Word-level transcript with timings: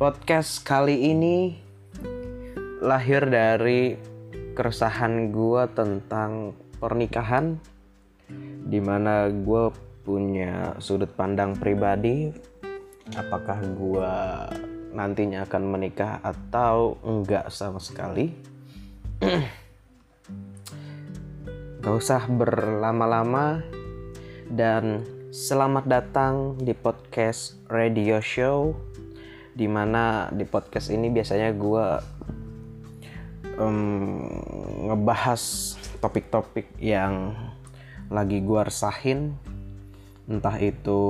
Podcast 0.00 0.64
kali 0.64 1.12
ini 1.12 1.60
lahir 2.80 3.20
dari 3.28 4.00
keresahan 4.56 5.28
gue 5.28 5.68
tentang 5.76 6.56
pernikahan 6.80 7.60
Di 8.64 8.80
mana 8.80 9.28
gue 9.28 9.68
punya 10.00 10.72
sudut 10.80 11.12
pandang 11.12 11.52
pribadi. 11.52 12.32
Apakah 13.12 13.60
gue 13.60 14.16
nantinya 14.96 15.44
akan 15.44 15.68
menikah 15.68 16.16
atau 16.24 16.96
enggak 17.04 17.52
sama 17.52 17.76
sekali? 17.76 18.32
Gak 21.84 21.94
usah 22.00 22.24
berlama-lama 22.24 23.60
dan 24.48 25.04
selamat 25.28 25.84
datang 25.84 26.56
di 26.56 26.72
podcast 26.72 27.60
radio 27.68 28.16
show 28.24 28.72
di 29.54 29.66
mana 29.66 30.30
di 30.30 30.46
podcast 30.46 30.94
ini 30.94 31.10
biasanya 31.10 31.50
gue 31.54 31.86
um, 33.58 34.24
ngebahas 34.90 35.74
topik-topik 36.00 36.78
yang 36.80 37.34
lagi 38.10 38.42
gue 38.42 38.60
resahin. 38.60 39.36
Entah 40.30 40.56
itu 40.62 41.00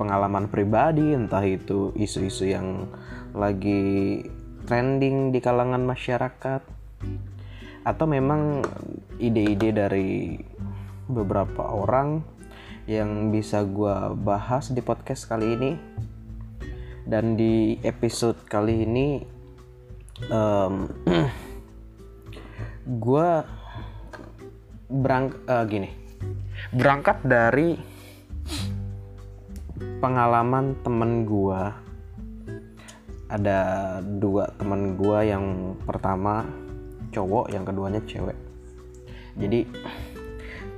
pengalaman 0.00 0.50
pribadi 0.50 1.14
entah 1.14 1.44
itu 1.44 1.94
isu-isu 1.94 2.50
yang 2.50 2.88
lagi 3.36 4.24
trending 4.64 5.30
di 5.30 5.38
kalangan 5.44 5.84
masyarakat. 5.84 6.62
Atau 7.84 8.06
memang 8.08 8.64
ide-ide 9.20 9.70
dari 9.76 10.40
beberapa 11.04 11.68
orang 11.68 12.24
yang 12.88 13.32
bisa 13.32 13.64
gue 13.64 14.12
bahas 14.20 14.72
di 14.72 14.80
podcast 14.80 15.28
kali 15.28 15.56
ini 15.56 15.72
dan 17.04 17.36
di 17.36 17.76
episode 17.84 18.40
kali 18.48 18.88
ini 18.88 19.20
um, 20.32 20.88
gue 23.04 23.28
berang 24.88 25.26
uh, 25.48 25.64
gini. 25.68 25.90
Berangkat 26.72 27.20
dari 27.24 27.76
pengalaman 30.00 30.80
temen 30.80 31.28
gue 31.28 31.62
ada 33.28 33.60
dua 34.00 34.48
temen 34.60 34.96
gue 34.96 35.18
yang 35.28 35.76
pertama 35.84 36.48
cowok 37.12 37.52
yang 37.52 37.68
keduanya 37.68 38.00
cewek. 38.08 38.36
Jadi 39.36 39.68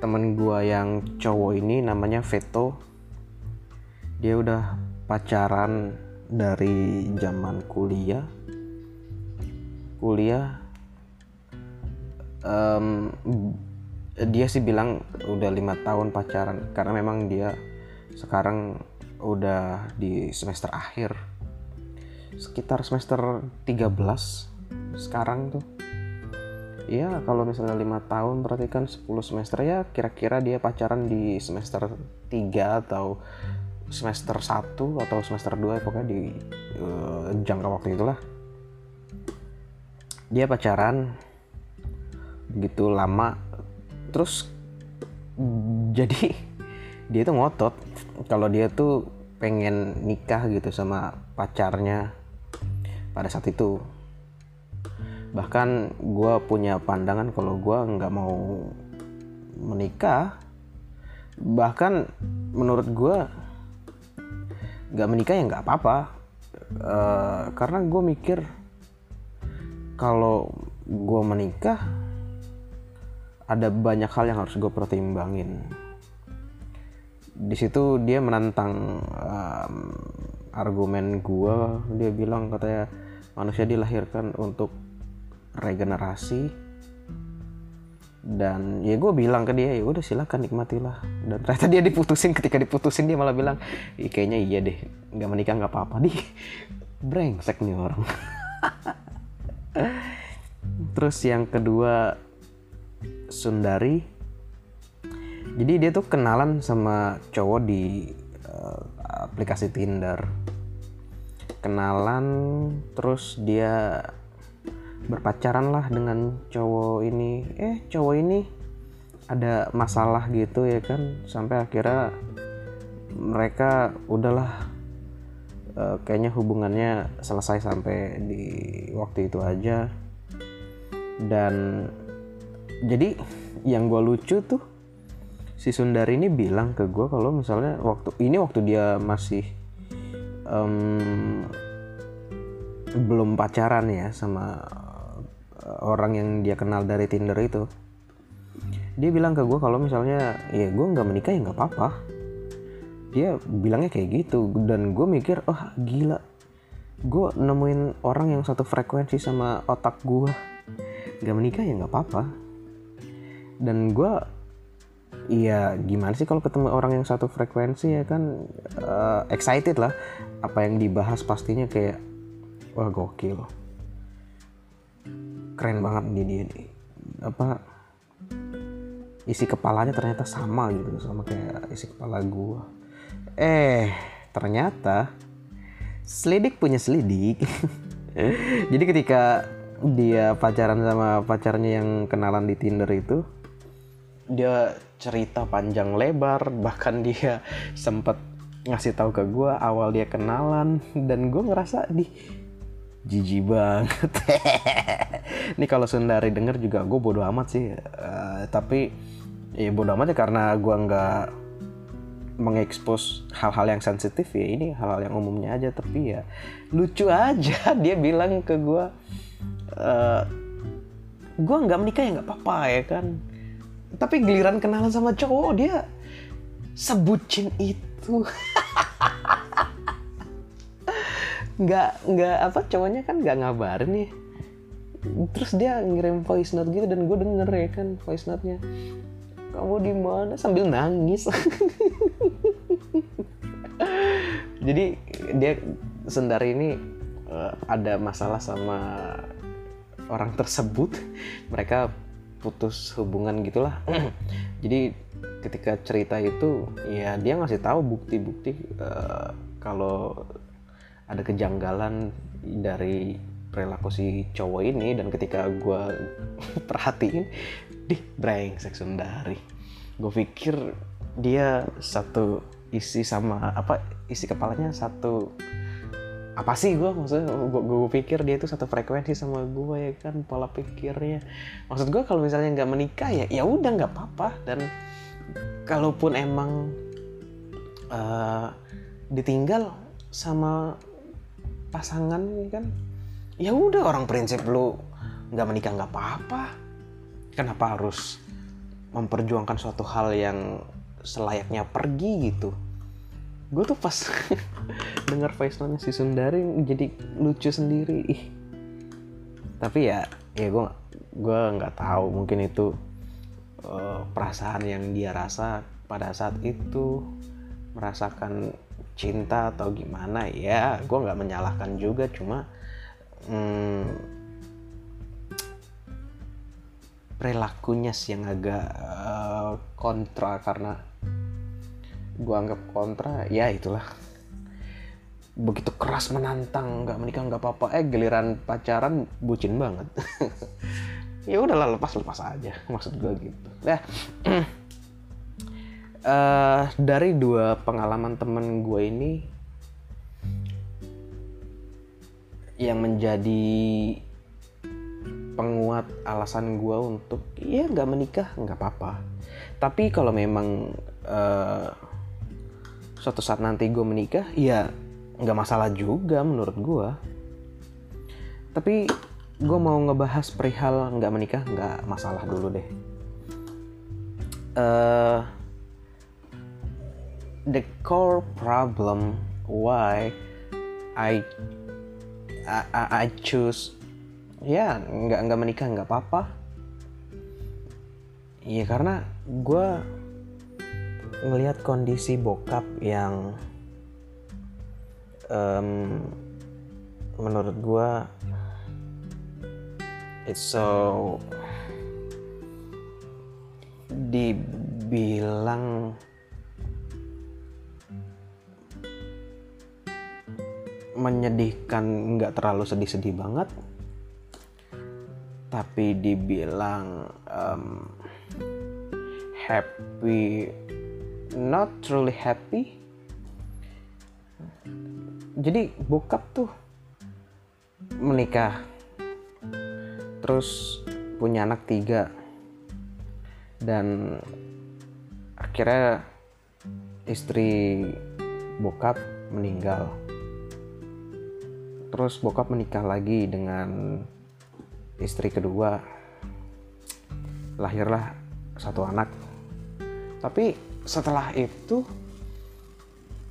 temen 0.03 0.35
gue 0.35 0.59
yang 0.67 1.07
cowok 1.23 1.53
ini 1.55 1.87
namanya 1.87 2.19
Veto. 2.25 2.83
Dia 4.17 4.41
udah 4.41 4.63
pacaran 5.05 6.06
dari 6.27 7.07
zaman 7.17 7.65
kuliah. 7.71 8.25
Kuliah 9.97 10.61
um, 12.47 13.11
dia 14.17 14.47
sih 14.49 14.65
bilang 14.65 15.05
udah 15.29 15.51
lima 15.53 15.77
tahun 15.85 16.15
pacaran 16.15 16.73
karena 16.73 16.93
memang 17.03 17.29
dia 17.29 17.53
sekarang 18.17 18.81
udah 19.21 19.93
di 20.01 20.33
semester 20.33 20.73
akhir. 20.73 21.13
Sekitar 22.37 22.85
semester 22.85 23.45
13 23.65 24.97
sekarang 24.97 25.53
tuh. 25.57 25.65
Ya 26.87 27.11
kalau 27.27 27.43
misalnya 27.43 27.75
lima 27.75 27.99
tahun 28.07 28.47
berarti 28.47 28.71
kan 28.71 28.87
10 28.87 29.05
semester. 29.25 29.59
Ya 29.65 29.85
kira-kira 29.91 30.39
dia 30.39 30.63
pacaran 30.63 31.11
di 31.11 31.43
semester 31.43 31.91
3 32.31 32.87
atau 32.87 33.19
semester 33.91 34.39
1 34.39 34.75
atau 34.77 35.19
semester 35.23 35.55
2 35.55 35.83
pokoknya 35.83 36.07
di 36.07 36.21
uh, 36.83 37.31
jangka 37.33 37.69
waktu 37.71 37.95
itulah. 37.95 38.19
Dia 40.27 40.51
pacaran 40.51 41.15
begitu 42.51 42.91
lama 42.91 43.39
terus 44.11 44.51
jadi 45.95 46.35
dia 47.13 47.23
tuh 47.23 47.37
ngotot. 47.37 47.75
Kalau 48.27 48.49
dia 48.51 48.67
tuh 48.73 49.07
pengen 49.37 50.03
nikah 50.03 50.49
gitu 50.49 50.73
sama 50.73 51.15
pacarnya 51.37 52.11
pada 53.13 53.29
saat 53.31 53.47
itu. 53.47 53.79
Bahkan 55.37 56.01
gue 56.01 56.35
punya 56.49 56.81
pandangan 56.81 57.31
kalau 57.31 57.61
gue 57.61 57.79
nggak 57.97 58.13
mau 58.13 58.67
menikah. 59.61 60.41
Bahkan 61.37 61.93
menurut 62.57 62.89
gue 62.97 63.46
gak 64.97 65.09
menikah 65.13 65.35
ya 65.37 65.45
nggak 65.45 65.63
apa-apa. 65.63 65.97
Uh, 66.81 67.53
karena 67.53 67.79
gue 67.85 68.03
mikir 68.03 68.39
kalau 70.01 70.51
gue 70.89 71.23
menikah 71.23 71.79
ada 73.47 73.71
banyak 73.71 74.11
hal 74.11 74.25
yang 74.27 74.39
harus 74.43 74.57
gue 74.59 74.73
pertimbangin. 74.73 75.63
Di 77.37 77.55
situ 77.55 78.01
dia 78.03 78.19
menantang 78.25 79.05
um, 79.05 79.75
argumen 80.57 81.21
gue 81.21 81.57
dia 82.01 82.11
bilang 82.11 82.49
katanya 82.49 82.89
manusia 83.37 83.69
dilahirkan 83.69 84.33
untuk 84.41 84.73
regenerasi 85.55 86.66
dan 88.27 88.83
ya 88.83 88.99
gue 88.99 89.13
bilang 89.15 89.47
ke 89.47 89.55
dia 89.55 89.79
ya 89.79 89.87
udah 89.87 90.03
silakan 90.03 90.43
nikmatilah. 90.43 90.99
Dan 91.23 91.39
ternyata 91.47 91.71
dia 91.71 91.79
diputusin 91.79 92.35
ketika 92.35 92.59
diputusin 92.59 93.07
dia 93.07 93.15
malah 93.15 93.31
bilang 93.31 93.63
kayaknya 93.95 94.43
iya 94.43 94.59
deh 94.59 94.75
nggak 95.15 95.31
menikah 95.31 95.55
nggak 95.55 95.71
apa-apa. 95.71 96.03
Di 96.03 96.11
brengsek 96.99 97.63
nih 97.63 97.79
orang. 97.79 98.03
Terus 100.99 101.17
yang 101.23 101.47
kedua 101.47 102.19
Sundari. 103.31 104.03
Jadi 105.57 105.73
dia 105.79 105.91
tuh 105.95 106.05
kenalan 106.05 106.61
sama 106.61 107.23
cowok 107.31 107.61
di 107.63 108.11
uh, 108.51 108.83
aplikasi 109.31 109.71
Tinder. 109.71 110.19
Kenalan 111.63 112.27
terus 112.93 113.41
dia 113.41 114.05
berpacaran 115.07 115.71
lah 115.71 115.87
dengan 115.89 116.39
cowok 116.51 117.07
ini. 117.07 117.47
Eh 117.57 117.77
cowok 117.91 118.15
ini 118.19 118.41
ada 119.27 119.71
masalah 119.75 120.27
gitu 120.31 120.67
ya 120.67 120.83
kan? 120.83 121.23
Sampai 121.27 121.63
akhirnya 121.63 122.15
mereka 123.17 123.97
udahlah 124.07 124.69
uh, 125.75 125.97
kayaknya 126.05 126.31
hubungannya 126.35 126.91
selesai 127.25 127.65
sampai 127.65 128.21
di 128.23 128.43
waktu 128.95 129.31
itu 129.31 129.39
aja. 129.43 129.89
Dan 131.17 131.87
jadi 132.85 133.17
yang 133.65 133.89
gue 133.89 134.01
lucu 134.05 134.45
tuh 134.45 134.61
si 135.57 135.73
Sundari 135.73 136.21
ini 136.21 136.29
bilang 136.29 136.77
ke 136.77 136.85
gue 136.85 137.09
kalau 137.09 137.33
misalnya 137.33 137.81
waktu 137.81 138.13
ini 138.21 138.37
waktu 138.37 138.61
dia 138.63 139.01
masih 139.01 139.43
um, 140.45 141.49
belum 142.93 143.35
pacaran 143.35 143.89
ya 143.89 144.13
sama 144.13 144.61
orang 145.65 146.13
yang 146.17 146.29
dia 146.45 146.55
kenal 146.59 146.85
dari 146.85 147.09
Tinder 147.09 147.37
itu. 147.41 147.65
Dia 148.97 149.11
bilang 149.13 149.37
ke 149.37 149.45
gue 149.45 149.59
kalau 149.61 149.77
misalnya 149.77 150.41
ya 150.53 150.73
gue 150.73 150.87
nggak 150.93 151.07
menikah 151.07 151.33
ya 151.33 151.41
nggak 151.45 151.57
apa-apa. 151.57 151.89
Dia 153.13 153.41
bilangnya 153.41 153.89
kayak 153.89 154.09
gitu 154.13 154.53
dan 154.69 154.93
gue 154.93 155.07
mikir 155.09 155.45
oh 155.49 155.61
gila. 155.77 156.21
Gue 157.05 157.29
nemuin 157.37 158.01
orang 158.05 158.33
yang 158.33 158.43
satu 158.45 158.65
frekuensi 158.65 159.21
sama 159.21 159.61
otak 159.69 160.01
gue 160.05 160.33
nggak 161.21 161.37
menikah 161.37 161.65
ya 161.65 161.73
nggak 161.77 161.93
apa-apa. 161.93 162.23
Dan 163.61 163.93
gue 163.93 164.37
Iya 165.27 165.75
gimana 165.75 166.15
sih 166.15 166.23
kalau 166.23 166.39
ketemu 166.39 166.71
orang 166.71 167.03
yang 167.03 167.07
satu 167.07 167.27
frekuensi 167.27 167.99
ya 167.99 168.07
kan 168.07 168.47
uh, 168.79 169.27
excited 169.27 169.75
lah. 169.75 169.91
Apa 170.39 170.63
yang 170.63 170.79
dibahas 170.79 171.27
pastinya 171.27 171.67
kayak 171.67 171.99
wah 172.79 172.87
gokil 172.95 173.43
keren 175.57 175.81
banget 175.81 176.05
nih 176.13 176.25
dia 176.25 176.43
nih. 176.47 176.69
Apa 177.25 177.59
isi 179.27 179.43
kepalanya 179.49 179.91
ternyata 179.91 180.23
sama 180.23 180.71
gitu 180.71 181.03
sama 181.03 181.27
kayak 181.27 181.73
isi 181.73 181.91
kepala 181.91 182.23
gua. 182.23 182.69
Eh 183.35 183.91
ternyata 184.31 185.11
selidik 186.07 186.61
punya 186.61 186.79
selidik. 186.79 187.43
Jadi 188.73 188.85
ketika 188.87 189.45
dia 189.83 190.33
pacaran 190.39 190.81
sama 190.81 191.21
pacarnya 191.27 191.83
yang 191.83 192.09
kenalan 192.09 192.49
di 192.49 192.57
Tinder 192.57 192.89
itu 192.89 193.21
dia 194.27 194.73
cerita 194.97 195.45
panjang 195.45 195.95
lebar 195.95 196.49
bahkan 196.49 197.05
dia 197.05 197.45
sempat 197.77 198.17
ngasih 198.67 198.99
tahu 198.99 199.15
ke 199.15 199.23
gue 199.31 199.53
awal 199.53 199.95
dia 199.95 200.07
kenalan. 200.09 200.83
Dan 200.95 201.31
gue 201.31 201.43
ngerasa 201.43 201.87
di 201.93 202.07
jijik 203.07 203.47
banget 203.47 204.13
ini 205.55 205.67
kalau 205.71 205.87
Sundari 205.87 206.35
denger 206.35 206.59
juga 206.59 206.83
gue 206.83 206.99
bodo 206.99 207.23
amat 207.23 207.47
sih. 207.55 207.71
Uh, 207.73 208.51
tapi 208.51 208.91
ya 209.55 209.71
bodo 209.71 209.95
amat 209.95 210.11
ya 210.11 210.17
karena 210.19 210.51
gue 210.59 210.75
nggak 210.75 211.23
mengekspos 212.37 213.25
hal-hal 213.33 213.79
yang 213.79 213.83
sensitif 213.83 214.27
ya. 214.35 214.47
Ini 214.47 214.75
hal-hal 214.75 215.07
yang 215.07 215.15
umumnya 215.15 215.55
aja. 215.55 215.71
Tapi 215.71 216.19
ya 216.19 216.27
lucu 216.75 217.07
aja. 217.07 217.73
Dia 217.85 217.95
bilang 217.95 218.43
ke 218.43 218.59
gue 218.59 218.85
uh, 219.79 220.23
gue 221.37 221.57
nggak 221.63 221.79
menikah 221.79 222.03
ya 222.03 222.11
nggak 222.19 222.27
apa-apa 222.27 222.57
ya 222.75 222.83
kan. 222.91 223.07
Tapi 223.97 224.15
giliran 224.21 224.59
kenalan 224.59 224.91
sama 224.91 225.15
cowok 225.15 225.57
dia 225.57 225.89
sebutin 226.77 227.49
itu 227.57 228.21
nggak 231.57 231.91
nggak 232.05 232.37
apa 232.53 232.61
cowoknya 232.69 233.01
kan 233.09 233.25
nggak 233.25 233.37
ngabarin 233.41 233.91
nih 233.93 234.09
terus 235.33 235.55
dia 235.55 235.79
ngirim 235.83 236.27
voice 236.27 236.53
note 236.53 236.71
gitu 236.73 236.87
dan 236.89 237.07
gue 237.07 237.17
denger 237.17 237.49
ya 237.49 237.69
kan 237.71 237.89
voice 238.03 238.27
note-nya. 238.27 238.59
Kamu 239.55 239.77
di 239.81 239.93
mana? 239.95 240.35
Sambil 240.37 240.69
nangis. 240.69 241.31
Jadi 244.67 244.85
dia 245.39 245.53
sendiri 246.11 246.53
ini 246.53 246.69
uh, 247.31 247.55
ada 247.71 247.97
masalah 247.97 248.43
sama 248.43 249.15
orang 250.11 250.35
tersebut. 250.37 250.93
Mereka 251.49 251.89
putus 252.43 252.93
hubungan 252.99 253.41
gitulah. 253.47 253.81
Jadi 254.63 254.93
ketika 255.41 255.79
cerita 255.87 256.19
itu 256.19 256.67
ya 256.91 257.15
dia 257.17 257.39
ngasih 257.39 257.63
tahu 257.63 257.81
bukti-bukti 257.81 258.77
uh, 258.83 259.31
kalau 259.63 260.27
ada 261.07 261.23
kejanggalan 261.23 262.11
dari 262.43 263.19
perilaku 263.51 263.89
si 263.89 264.27
cowok 264.37 264.63
ini 264.63 264.93
dan 264.99 265.09
ketika 265.09 265.49
gue 265.49 265.81
perhatiin 266.69 267.25
dih 267.87 268.01
brengsek 268.19 268.75
Sundari. 268.75 269.39
Gue 269.97 270.13
pikir 270.13 270.77
dia 271.17 271.65
satu 271.81 272.45
isi 272.75 273.07
sama 273.07 273.55
apa 273.57 273.81
isi 274.11 274.29
kepalanya 274.29 274.75
satu 274.75 275.33
apa 276.37 276.53
sih 276.53 276.77
gue 276.77 276.93
maksudnya 276.93 277.33
gue, 277.33 277.63
gue 277.65 277.91
pikir 277.97 278.21
dia 278.21 278.37
itu 278.37 278.45
satu 278.45 278.69
frekuensi 278.69 279.17
sama 279.17 279.41
gue 279.49 279.77
ya 279.81 279.93
kan 279.97 280.21
pola 280.21 280.53
pikirnya. 280.53 281.25
Maksud 281.73 281.89
gue 281.89 282.03
kalau 282.05 282.21
misalnya 282.21 282.53
nggak 282.61 282.71
menikah 282.71 283.09
ya 283.09 283.25
ya 283.33 283.43
udah 283.49 283.71
nggak 283.73 283.91
apa-apa. 283.97 284.29
Dan 284.45 284.69
kalaupun 285.65 286.13
emang 286.13 286.69
uh, 287.89 288.53
ditinggal 289.09 289.73
sama 290.13 290.77
pasangan 291.77 292.25
ya 292.41 292.49
kan. 292.49 292.65
Ya 293.37 293.53
udah 293.53 293.85
orang 293.85 294.09
prinsip 294.09 294.41
lu 294.49 294.81
nggak 295.29 295.45
menikah 295.45 295.77
nggak 295.77 295.93
apa-apa. 295.93 296.49
Kenapa 297.37 297.77
harus 297.77 298.17
memperjuangkan 298.97 299.61
suatu 299.61 299.85
hal 299.85 300.17
yang 300.17 300.65
selayaknya 301.05 301.69
pergi 301.69 302.33
gitu? 302.33 302.57
Gue 303.53 303.69
tuh 303.69 303.77
pas 303.77 303.93
denger 305.13 305.37
voice 305.37 305.61
note 305.61 305.85
si 305.85 305.93
Sundari 305.93 306.41
jadi 306.65 306.89
lucu 307.21 307.53
sendiri. 307.53 308.09
Ih. 308.09 308.23
Tapi 309.61 309.79
ya 309.85 310.09
ya 310.33 310.49
gue 310.49 310.67
gue 311.13 311.41
nggak 311.61 311.77
tahu. 311.77 312.25
Mungkin 312.25 312.41
itu 312.41 312.73
uh, 313.69 314.01
perasaan 314.17 314.65
yang 314.65 314.97
dia 314.97 315.13
rasa 315.13 315.61
pada 315.85 316.09
saat 316.17 316.41
itu. 316.41 317.05
Merasakan 317.77 318.57
cinta 318.97 319.53
atau 319.53 319.71
gimana 319.77 320.27
ya 320.33 320.81
gue 320.81 320.99
nggak 320.99 321.21
menyalahkan 321.21 321.77
juga 321.77 322.09
cuma 322.09 322.49
hmm, 323.29 324.17
perilakunya 327.17 327.97
sih 327.97 328.17
yang 328.17 328.29
agak 328.29 328.65
uh, 328.77 329.57
kontra 329.77 330.41
karena 330.41 330.77
gue 332.17 332.37
anggap 332.37 332.61
kontra 332.73 333.29
ya 333.29 333.49
itulah. 333.53 333.85
Begitu 335.37 335.69
keras 335.77 336.09
menantang 336.17 336.89
nggak 336.89 336.97
menikah 336.97 337.23
nggak 337.29 337.43
apa-apa 337.45 337.77
eh 337.77 337.85
giliran 337.85 338.41
pacaran 338.41 339.05
bucin 339.21 339.57
banget. 339.61 339.89
Ya 341.27 341.43
udahlah 341.43 341.75
lepas 341.75 341.91
lepas 341.99 342.23
aja 342.23 342.55
maksud 342.71 343.03
gue 343.03 343.11
gitu. 343.19 343.51
Ya 343.67 343.83
uh, 346.07 346.71
dari 346.79 347.19
dua 347.19 347.59
pengalaman 347.61 348.15
temen 348.15 348.63
gue 348.63 348.81
ini 348.87 349.13
yang 352.57 352.81
menjadi 352.81 353.53
penguat 355.37 355.85
alasan 356.09 356.57
gue 356.57 356.77
untuk 356.81 357.21
ya 357.37 357.69
nggak 357.69 357.89
menikah 357.91 358.29
nggak 358.39 358.57
apa-apa. 358.57 359.03
Tapi 359.61 359.93
kalau 359.93 360.15
memang 360.15 360.73
uh, 361.05 361.69
suatu 362.97 363.21
saat 363.21 363.45
nanti 363.45 363.69
gue 363.69 363.85
menikah 363.85 364.25
ya 364.33 364.73
nggak 365.21 365.37
masalah 365.37 365.69
juga 365.73 366.21
menurut 366.21 366.57
gue 366.61 366.89
tapi 368.57 368.89
gue 369.37 369.59
mau 369.61 369.77
ngebahas 369.85 370.33
perihal 370.33 370.97
nggak 370.97 371.13
menikah 371.13 371.43
nggak 371.45 371.85
masalah 371.85 372.25
dulu 372.25 372.57
deh. 372.57 372.69
Uh, 374.57 375.21
the 377.47 377.63
core 377.87 378.27
problem 378.35 379.15
why 379.47 380.11
I 380.99 381.23
I, 382.47 382.63
I 382.75 383.05
choose 383.23 383.79
ya 384.43 384.83
nggak 384.83 385.21
nggak 385.27 385.39
menikah 385.39 385.67
nggak 385.71 385.87
apa-apa. 385.87 386.23
Ya 388.47 388.63
karena 388.63 389.03
gue 389.27 389.67
ngelihat 391.27 391.67
kondisi 391.67 392.15
bokap 392.15 392.63
yang 392.79 393.35
um, 395.27 395.99
menurut 397.19 397.57
gue 397.59 397.91
it's 400.31 400.43
so 400.43 401.19
dibilang 403.91 405.95
menyedihkan 410.97 412.17
nggak 412.17 412.35
terlalu 412.35 412.65
sedih-sedih 412.65 413.15
banget. 413.15 413.49
Tapi 415.53 415.95
dibilang 415.97 417.13
um, 417.31 417.87
happy 419.47 420.51
not 421.37 421.69
truly 421.85 422.11
happy. 422.11 422.81
Jadi 425.37 425.69
bokap 425.85 426.25
tuh 426.33 426.49
menikah 428.01 428.65
terus 430.25 430.81
punya 431.21 431.45
anak 431.45 431.69
tiga. 431.69 432.09
Dan 433.61 434.17
akhirnya 435.37 436.05
istri 437.05 437.85
bokap 438.61 438.97
meninggal 439.29 439.93
terus 441.97 442.21
bokap 442.21 442.53
menikah 442.53 442.85
lagi 442.85 443.25
dengan 443.25 443.97
istri 445.01 445.33
kedua. 445.33 445.81
Lahirlah 447.57 448.13
satu 448.61 448.85
anak. 448.85 449.09
Tapi 450.21 450.53
setelah 450.85 451.33
itu 451.33 451.89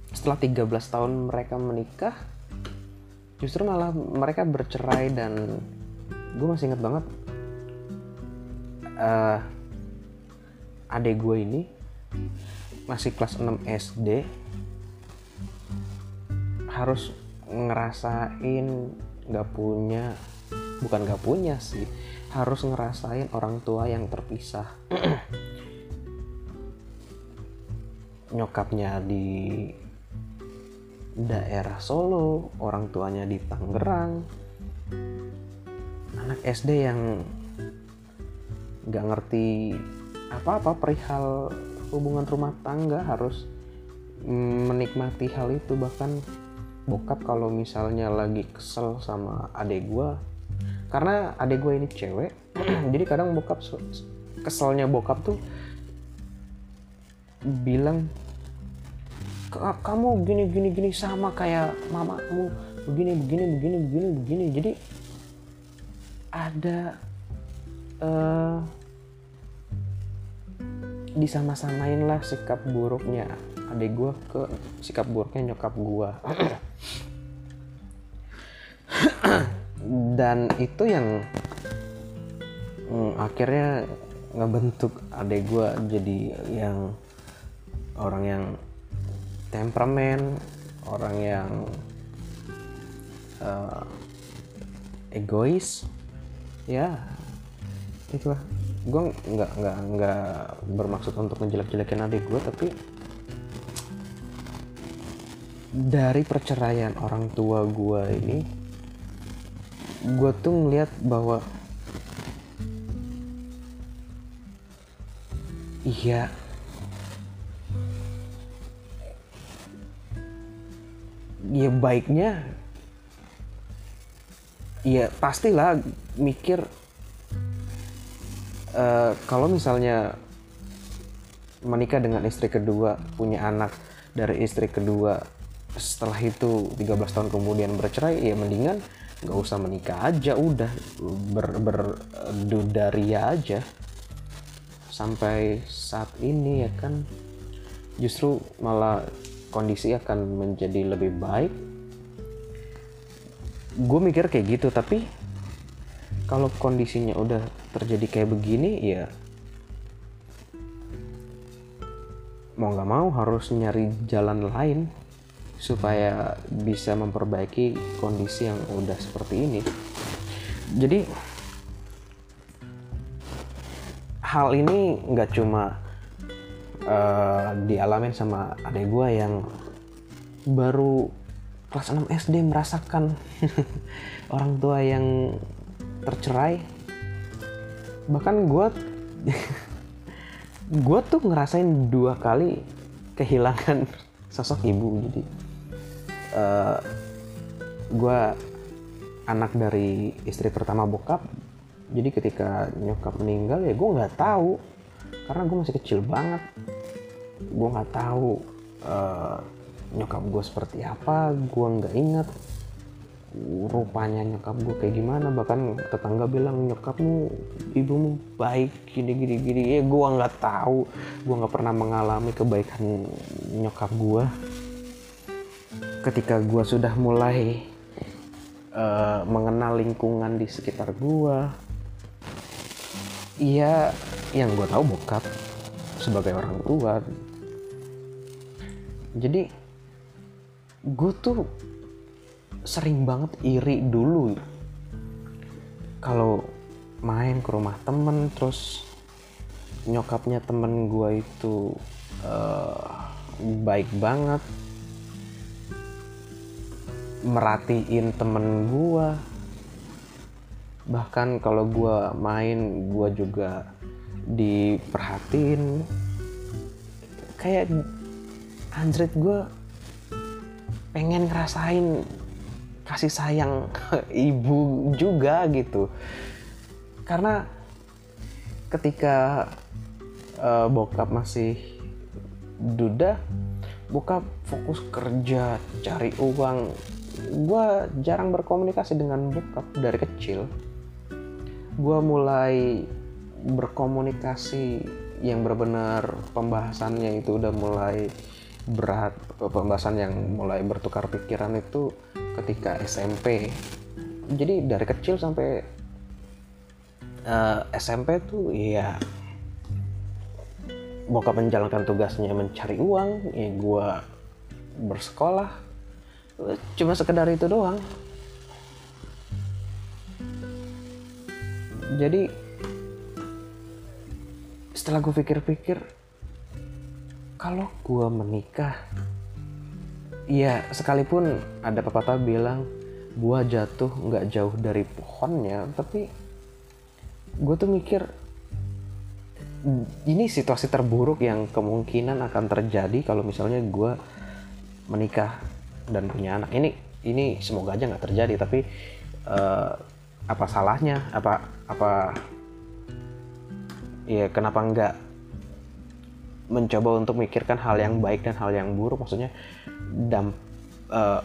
setelah 0.10 0.42
13 0.42 0.66
tahun 0.66 1.12
mereka 1.30 1.62
menikah 1.62 2.16
justru 3.38 3.62
malah 3.70 3.94
mereka 3.94 4.42
bercerai 4.42 5.14
dan 5.14 5.62
gue 6.34 6.48
masih 6.50 6.74
inget 6.74 6.82
banget 6.82 7.06
uh, 8.98 9.44
adik 10.90 11.22
gue 11.22 11.36
ini 11.38 11.62
masih 12.90 13.14
kelas 13.14 13.38
6 13.38 13.62
SD 13.68 14.26
harus 16.72 17.12
ngerasain 17.56 18.68
nggak 19.26 19.48
punya 19.56 20.14
bukan 20.84 21.08
nggak 21.08 21.24
punya 21.24 21.56
sih 21.58 21.88
harus 22.36 22.68
ngerasain 22.68 23.32
orang 23.32 23.64
tua 23.64 23.88
yang 23.88 24.12
terpisah. 24.12 24.68
Nyokapnya 28.36 29.00
di 29.00 29.72
daerah 31.16 31.80
Solo 31.80 32.52
orang 32.60 32.92
tuanya 32.92 33.24
di 33.24 33.40
Tangerang. 33.40 34.12
Anak 36.20 36.44
SD 36.44 36.70
yang 36.84 37.24
nggak 38.86 39.06
ngerti 39.16 39.72
apa-apa 40.36 40.76
perihal 40.76 41.56
hubungan 41.96 42.28
rumah 42.28 42.52
tangga 42.60 43.00
harus 43.08 43.48
menikmati 44.28 45.32
hal 45.32 45.56
itu 45.56 45.80
bahkan 45.80 46.20
bokap 46.86 47.26
kalau 47.26 47.50
misalnya 47.50 48.14
lagi 48.14 48.46
kesel 48.54 49.02
sama 49.02 49.50
adek 49.58 49.90
gue 49.90 50.10
karena 50.94 51.34
adek 51.42 51.60
gue 51.62 51.74
ini 51.82 51.88
cewek 51.90 52.32
jadi 52.94 53.04
kadang 53.04 53.34
bokap 53.34 53.62
keselnya 54.46 54.86
bokap 54.86 55.22
tuh 55.26 55.38
bilang 57.66 58.10
"Ka- 59.54 59.82
kamu 59.82 60.26
gini 60.26 60.44
gini 60.50 60.70
gini 60.74 60.90
sama 60.94 61.34
kayak 61.34 61.74
mamamu 61.94 62.50
begini 62.86 63.18
begini 63.18 63.44
begini 63.58 63.78
begini 63.90 64.08
begini. 64.22 64.46
Jadi 64.54 64.72
ada 66.30 66.80
eh 68.04 68.58
disama-samain 71.16 72.04
lah 72.04 72.20
sikap 72.20 72.60
buruknya 72.68 73.24
adik 73.76 73.92
gue 73.92 74.12
ke 74.32 74.42
sikap 74.80 75.06
buruknya 75.06 75.52
nyokap 75.52 75.76
gue 75.76 76.10
dan 80.20 80.48
itu 80.58 80.84
yang 80.88 81.22
mm, 82.88 83.12
akhirnya 83.20 83.84
ngebentuk 84.36 84.92
adik 85.12 85.48
gue 85.52 85.68
jadi 85.92 86.18
yang 86.52 86.96
orang 88.00 88.24
yang 88.24 88.44
temperamen 89.52 90.36
orang 90.90 91.16
yang 91.20 91.50
eh, 93.42 93.84
egois. 95.16 95.88
Ya 96.68 97.00
itulah. 98.12 98.40
Gue 98.86 99.10
nggak 99.26 99.52
nggak 99.58 99.78
nggak 99.98 100.26
bermaksud 100.78 101.14
untuk 101.18 101.42
ngejelek-jelekin 101.42 102.06
adik 102.06 102.24
gue 102.30 102.42
tapi 102.44 102.68
dari 105.76 106.24
perceraian 106.24 106.96
orang 107.04 107.28
tua 107.36 107.68
gue 107.68 108.04
ini 108.16 108.40
gue 110.16 110.32
tuh 110.40 110.56
ngeliat 110.56 110.88
bahwa 111.04 111.44
iya 115.84 116.32
ya 121.52 121.70
baiknya 121.76 122.40
ya 124.88 125.12
pastilah 125.20 125.84
mikir 126.16 126.64
eh, 128.72 129.12
kalau 129.28 129.52
misalnya 129.52 130.16
menikah 131.68 132.00
dengan 132.00 132.24
istri 132.24 132.48
kedua 132.48 132.96
punya 133.20 133.44
anak 133.44 133.76
dari 134.16 134.40
istri 134.40 134.72
kedua 134.72 135.35
setelah 135.76 136.18
itu 136.24 136.72
13 136.80 137.16
tahun 137.16 137.30
kemudian 137.32 137.76
bercerai 137.76 138.24
ya 138.24 138.36
mendingan 138.36 138.80
nggak 139.24 139.38
usah 139.38 139.58
menikah 139.60 140.00
aja 140.04 140.36
udah. 140.36 140.72
Ber 141.32 141.60
berdudaria 141.60 143.32
aja. 143.32 143.60
Sampai 144.92 145.64
saat 145.68 146.08
ini 146.24 146.64
ya 146.64 146.72
kan 146.80 147.04
justru 148.00 148.40
malah 148.64 149.04
kondisi 149.52 149.92
akan 149.96 150.40
menjadi 150.40 150.96
lebih 150.96 151.12
baik. 151.20 151.52
Gue 153.76 154.00
mikir 154.00 154.32
kayak 154.32 154.60
gitu 154.60 154.68
tapi 154.72 155.04
kalau 156.26 156.48
kondisinya 156.58 157.14
udah 157.20 157.44
terjadi 157.76 158.08
kayak 158.08 158.32
begini 158.32 158.72
ya 158.82 159.06
mau 162.56 162.72
nggak 162.72 162.88
mau 162.88 163.12
harus 163.12 163.52
nyari 163.52 163.92
jalan 164.08 164.48
lain 164.48 164.88
supaya 165.56 166.36
bisa 166.52 166.94
memperbaiki 166.94 168.00
kondisi 168.04 168.48
yang 168.48 168.60
udah 168.76 168.98
seperti 169.00 169.36
ini. 169.40 169.62
Jadi 170.76 171.00
hal 174.26 174.52
ini 174.52 175.00
nggak 175.06 175.32
cuma 175.32 175.80
eh, 176.84 177.50
dialamin 177.70 178.12
sama 178.12 178.52
adik 178.68 178.92
gue 178.92 179.08
yang 179.16 179.34
baru 180.46 181.08
kelas 181.72 181.92
6 181.92 182.08
SD 182.12 182.36
merasakan 182.46 183.16
orang 184.36 184.52
tua 184.60 184.80
yang 184.84 185.36
tercerai. 186.04 186.60
Bahkan 188.06 188.36
gue 188.46 188.66
gue 190.90 191.00
tuh 191.10 191.22
ngerasain 191.22 191.94
dua 191.94 192.18
kali 192.18 192.62
kehilangan 193.14 193.86
sosok 194.36 194.66
ibu 194.66 195.00
jadi 195.10 195.45
eh 196.36 196.78
gue 197.86 198.20
anak 199.26 199.52
dari 199.56 200.14
istri 200.28 200.52
pertama 200.52 200.84
bokap 200.86 201.24
jadi 201.94 202.10
ketika 202.10 202.68
nyokap 202.82 203.16
meninggal 203.22 203.62
ya 203.62 203.74
gue 203.78 203.90
nggak 203.96 204.18
tahu 204.18 204.58
karena 205.30 205.42
gue 205.46 205.58
masih 205.62 205.76
kecil 205.78 206.00
banget. 206.02 206.42
Gue 207.40 207.68
nggak 207.70 207.92
tahu 207.94 208.42
eh, 208.86 209.38
nyokap 209.94 210.24
gue 210.26 210.44
seperti 210.44 210.82
apa 210.82 211.32
gue 211.32 211.68
nggak 211.80 211.94
ingat 211.96 212.28
rupanya 213.68 214.24
nyokap 214.24 214.56
gue 214.66 214.76
kayak 214.82 214.96
gimana. 214.98 215.28
Bahkan 215.30 215.60
tetangga 215.94 216.26
bilang 216.26 216.66
nyokapmu 216.66 217.30
ibumu 217.78 218.18
baik 218.40 218.74
gini 218.90 219.12
gini 219.14 219.36
gini. 219.38 219.62
Ya 219.78 219.82
gue 219.86 220.08
nggak 220.18 220.42
tahu 220.42 220.90
gue 221.22 221.36
nggak 221.38 221.54
pernah 221.54 221.74
mengalami 221.76 222.32
kebaikan 222.34 223.06
nyokap 223.54 223.94
gue 223.94 224.24
ketika 226.06 226.38
gue 226.38 226.62
sudah 226.62 226.94
mulai 226.94 227.66
eh, 228.70 229.22
mengenal 229.26 229.82
lingkungan 229.82 230.38
di 230.38 230.46
sekitar 230.46 230.94
gue 230.94 231.50
iya 233.42 233.90
yang 234.38 234.54
gue 234.54 234.70
tahu 234.70 234.86
bokap 234.86 235.26
sebagai 235.98 236.38
orang 236.38 236.62
tua. 236.62 236.94
Jadi 239.16 239.48
gue 240.86 241.12
tuh 241.18 241.42
sering 242.62 243.08
banget 243.10 243.32
iri 243.42 243.82
dulu 243.82 244.38
kalau 246.04 246.46
main 247.02 247.42
ke 247.42 247.50
rumah 247.50 247.74
temen 247.82 248.30
terus 248.38 248.86
nyokapnya 249.90 250.38
temen 250.46 250.86
gue 250.86 251.26
itu 251.26 251.74
eh, 252.22 252.86
baik 253.66 253.90
banget 253.98 254.42
merhatiin 257.26 258.14
temen 258.14 258.70
gue 258.70 259.10
bahkan 260.86 261.42
kalau 261.42 261.66
gue 261.66 261.98
main 262.22 262.90
gue 262.94 263.08
juga 263.18 263.66
diperhatiin. 264.30 265.82
Kayak 267.42 267.74
anjrit 268.78 269.10
gue 269.18 269.40
pengen 270.94 271.26
ngerasain 271.26 272.06
kasih 272.86 273.10
sayang 273.10 273.66
ibu 274.30 274.94
juga 274.94 275.50
gitu. 275.50 275.90
Karena 277.02 277.50
ketika 278.70 279.50
eh, 280.38 280.68
bokap 280.70 281.10
masih 281.10 281.58
duda 282.56 283.20
bokap 283.86 284.26
fokus 284.50 284.82
kerja 284.90 285.62
cari 285.86 286.10
uang 286.18 286.74
gue 287.16 287.66
jarang 288.04 288.36
berkomunikasi 288.36 289.00
dengan 289.00 289.32
bokap 289.32 289.66
dari 289.78 289.98
kecil. 290.00 290.48
Gue 291.76 292.00
mulai 292.00 292.84
berkomunikasi 293.46 294.82
yang 295.22 295.46
benar-benar 295.46 296.18
pembahasannya 296.34 297.24
itu 297.24 297.40
udah 297.40 297.54
mulai 297.56 298.10
berat 298.66 299.14
pembahasan 299.38 300.02
yang 300.02 300.14
mulai 300.34 300.66
bertukar 300.66 301.06
pikiran 301.06 301.54
itu 301.54 301.94
ketika 302.42 302.82
SMP 302.82 303.54
jadi 304.34 304.66
dari 304.66 304.86
kecil 304.90 305.22
sampai 305.22 305.62
eh, 307.30 307.60
SMP 307.78 308.26
tuh 308.26 308.50
ya 308.50 308.98
bokap 311.06 311.38
menjalankan 311.38 311.86
tugasnya 311.86 312.34
mencari 312.34 312.82
uang 312.82 313.10
ya 313.38 313.50
gue 313.54 313.88
bersekolah 314.90 315.65
cuma 316.76 316.94
sekedar 316.94 317.28
itu 317.32 317.48
doang. 317.48 317.80
Jadi 321.96 322.28
setelah 324.76 325.00
gue 325.00 325.14
pikir-pikir 325.16 325.78
kalau 327.40 327.72
gue 327.82 328.08
menikah 328.12 328.76
ya 330.30 330.62
sekalipun 330.70 331.40
ada 331.64 331.80
pepatah 331.82 332.20
bilang 332.20 332.68
buah 333.16 333.48
jatuh 333.48 333.88
nggak 333.88 334.28
jauh 334.28 334.54
dari 334.60 334.84
pohonnya 334.84 335.66
tapi 335.74 336.12
gue 337.36 337.56
tuh 337.56 337.70
mikir 337.72 338.04
ini 340.06 340.30
situasi 340.30 340.70
terburuk 340.70 341.24
yang 341.24 341.50
kemungkinan 341.50 342.22
akan 342.22 342.46
terjadi 342.46 343.02
kalau 343.02 343.26
misalnya 343.26 343.64
gue 343.64 343.98
menikah 344.92 345.42
dan 345.90 346.10
punya 346.10 346.42
anak. 346.42 346.50
Ini 346.54 346.70
ini 347.06 347.38
semoga 347.42 347.78
aja 347.78 347.86
nggak 347.86 348.04
terjadi 348.10 348.34
tapi 348.42 348.66
eh, 349.30 349.74
apa 350.26 350.46
salahnya? 350.50 351.02
Apa 351.14 351.42
apa 351.70 351.92
ya 354.06 354.30
kenapa 354.30 354.60
nggak 354.62 354.94
mencoba 356.46 357.02
untuk 357.02 357.18
mikirkan 357.18 357.58
hal 357.58 357.78
yang 357.82 358.02
baik 358.02 358.26
dan 358.26 358.38
hal 358.38 358.54
yang 358.54 358.74
buruk? 358.78 359.02
Maksudnya 359.02 359.34
dam 360.10 360.34
uh, 360.94 361.22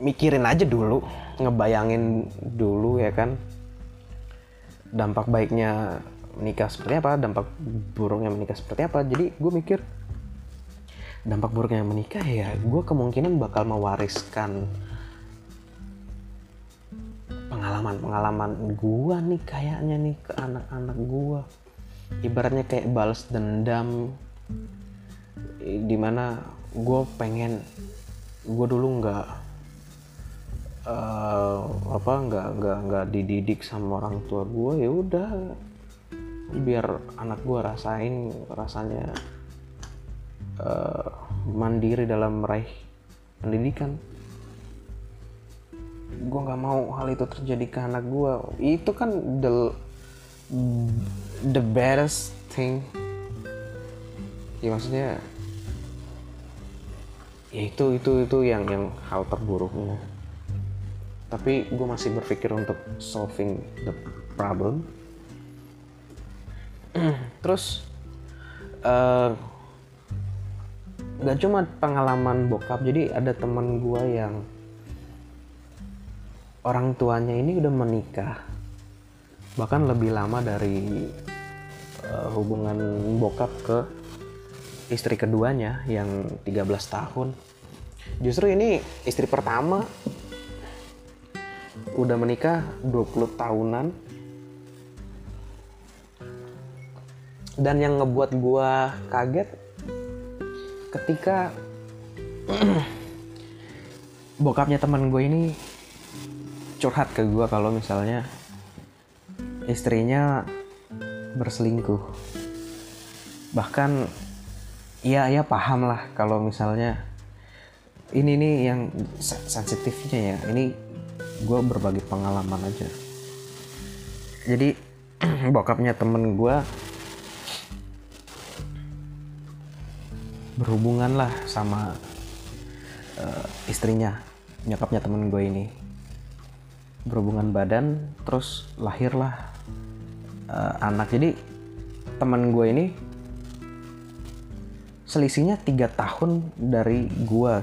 mikirin 0.00 0.44
aja 0.44 0.68
dulu 0.68 1.00
ngebayangin 1.40 2.28
dulu 2.56 3.00
ya 3.00 3.12
kan? 3.12 3.36
Dampak 4.94 5.26
baiknya 5.26 6.00
menikah 6.34 6.66
seperti 6.70 6.98
apa 6.98 7.16
dampak 7.18 7.46
buruknya 7.96 8.28
menikah 8.28 8.56
seperti 8.56 8.84
apa. 8.84 9.00
Jadi 9.02 9.32
gue 9.34 9.52
mikir 9.52 9.78
dampak 11.24 11.50
buruknya 11.56 11.80
menikah 11.80 12.20
ya 12.20 12.52
gue 12.60 12.82
kemungkinan 12.84 13.40
bakal 13.40 13.64
mewariskan 13.64 14.68
pengalaman-pengalaman 17.48 18.76
gue 18.76 19.16
nih 19.32 19.42
kayaknya 19.48 19.96
nih 19.96 20.16
ke 20.20 20.32
anak-anak 20.36 20.98
gue 21.00 21.40
ibaratnya 22.20 22.64
kayak 22.68 22.92
balas 22.92 23.24
dendam 23.32 24.12
di 25.64 25.96
mana 25.96 26.44
gue 26.76 27.00
pengen 27.16 27.64
gue 28.44 28.66
dulu 28.68 29.00
nggak 29.00 29.26
uh, 30.84 31.58
apa 31.88 32.12
nggak 32.28 32.48
nggak 32.60 32.78
nggak 32.84 33.04
dididik 33.08 33.64
sama 33.64 34.04
orang 34.04 34.20
tua 34.28 34.44
gue 34.44 34.84
ya 34.84 34.90
udah 34.92 35.28
biar 36.52 36.86
anak 37.16 37.40
gue 37.40 37.58
rasain 37.64 38.28
rasanya 38.52 39.08
uh, 40.60 41.08
mandiri 41.48 42.06
dalam 42.06 42.42
meraih 42.44 42.68
pendidikan. 43.42 43.96
Gue 46.14 46.40
nggak 46.40 46.60
mau 46.60 46.94
hal 46.96 47.10
itu 47.10 47.26
terjadi 47.26 47.66
ke 47.68 47.78
anak 47.82 48.04
gue 48.06 48.32
itu 48.62 48.90
kan 48.94 49.10
the 49.42 49.74
the 51.50 51.62
best 51.62 52.32
thing. 52.54 52.80
Ya 54.62 54.72
maksudnya 54.72 55.20
ya 57.54 57.62
itu 57.70 57.94
itu 57.94 58.26
itu 58.26 58.38
yang 58.46 58.64
yang 58.70 58.84
hal 59.10 59.26
terburuknya. 59.26 59.98
Tapi 61.28 61.66
gue 61.66 61.86
masih 61.86 62.14
berpikir 62.14 62.54
untuk 62.54 62.78
solving 63.02 63.58
the 63.82 63.92
problem. 64.38 64.86
Terus 67.42 67.82
uh, 68.86 69.34
gak 71.24 71.40
cuma 71.40 71.64
pengalaman 71.80 72.52
bokap 72.52 72.84
jadi 72.84 73.16
ada 73.16 73.32
teman 73.32 73.80
gue 73.80 74.02
yang 74.12 74.44
orang 76.68 76.92
tuanya 77.00 77.32
ini 77.32 77.56
udah 77.56 77.72
menikah 77.72 78.36
bahkan 79.54 79.86
lebih 79.86 80.10
lama 80.12 80.42
dari 80.42 81.06
uh, 82.10 82.28
hubungan 82.34 82.76
bokap 83.22 83.52
ke 83.62 83.78
istri 84.92 85.16
keduanya 85.16 85.80
yang 85.88 86.28
13 86.44 86.66
tahun. 86.68 87.32
Justru 88.20 88.52
ini 88.52 88.82
istri 89.08 89.24
pertama 89.24 89.86
udah 91.96 92.16
menikah 92.20 92.60
20 92.84 93.40
tahunan. 93.40 93.86
Dan 97.54 97.78
yang 97.78 98.02
ngebuat 98.02 98.34
gua 98.34 98.98
kaget 99.14 99.46
ketika 100.94 101.50
bokapnya 104.38 104.78
teman 104.78 105.10
gue 105.10 105.22
ini 105.26 105.42
curhat 106.78 107.10
ke 107.10 107.26
gue 107.26 107.46
kalau 107.50 107.74
misalnya 107.74 108.22
istrinya 109.66 110.46
berselingkuh. 111.34 111.98
Bahkan 113.58 114.06
ya 115.02 115.26
ya 115.26 115.42
paham 115.42 115.90
lah 115.90 116.06
kalau 116.14 116.38
misalnya 116.38 117.02
ini 118.14 118.38
nih 118.38 118.54
yang 118.70 118.80
sensitifnya 119.18 120.38
ya. 120.38 120.38
Ini 120.54 120.64
gue 121.42 121.58
berbagi 121.66 122.06
pengalaman 122.06 122.70
aja. 122.70 122.86
Jadi 124.46 124.78
bokapnya 125.54 125.98
temen 125.98 126.38
gue 126.38 126.56
berhubungan 130.54 131.18
lah 131.18 131.32
sama 131.50 131.94
uh, 133.18 133.46
istrinya 133.66 134.18
nyokapnya 134.64 135.02
temen 135.02 135.28
gue 135.28 135.42
ini. 135.42 135.64
Berhubungan 137.04 137.52
badan 137.52 138.16
terus 138.24 138.70
lahirlah 138.80 139.52
uh, 140.48 140.74
anak. 140.80 141.12
Jadi 141.12 141.36
teman 142.16 142.54
gue 142.54 142.66
ini 142.70 142.84
selisihnya 145.04 145.60
tiga 145.60 145.86
tahun 145.92 146.48
dari 146.56 147.06
gue 147.06 147.54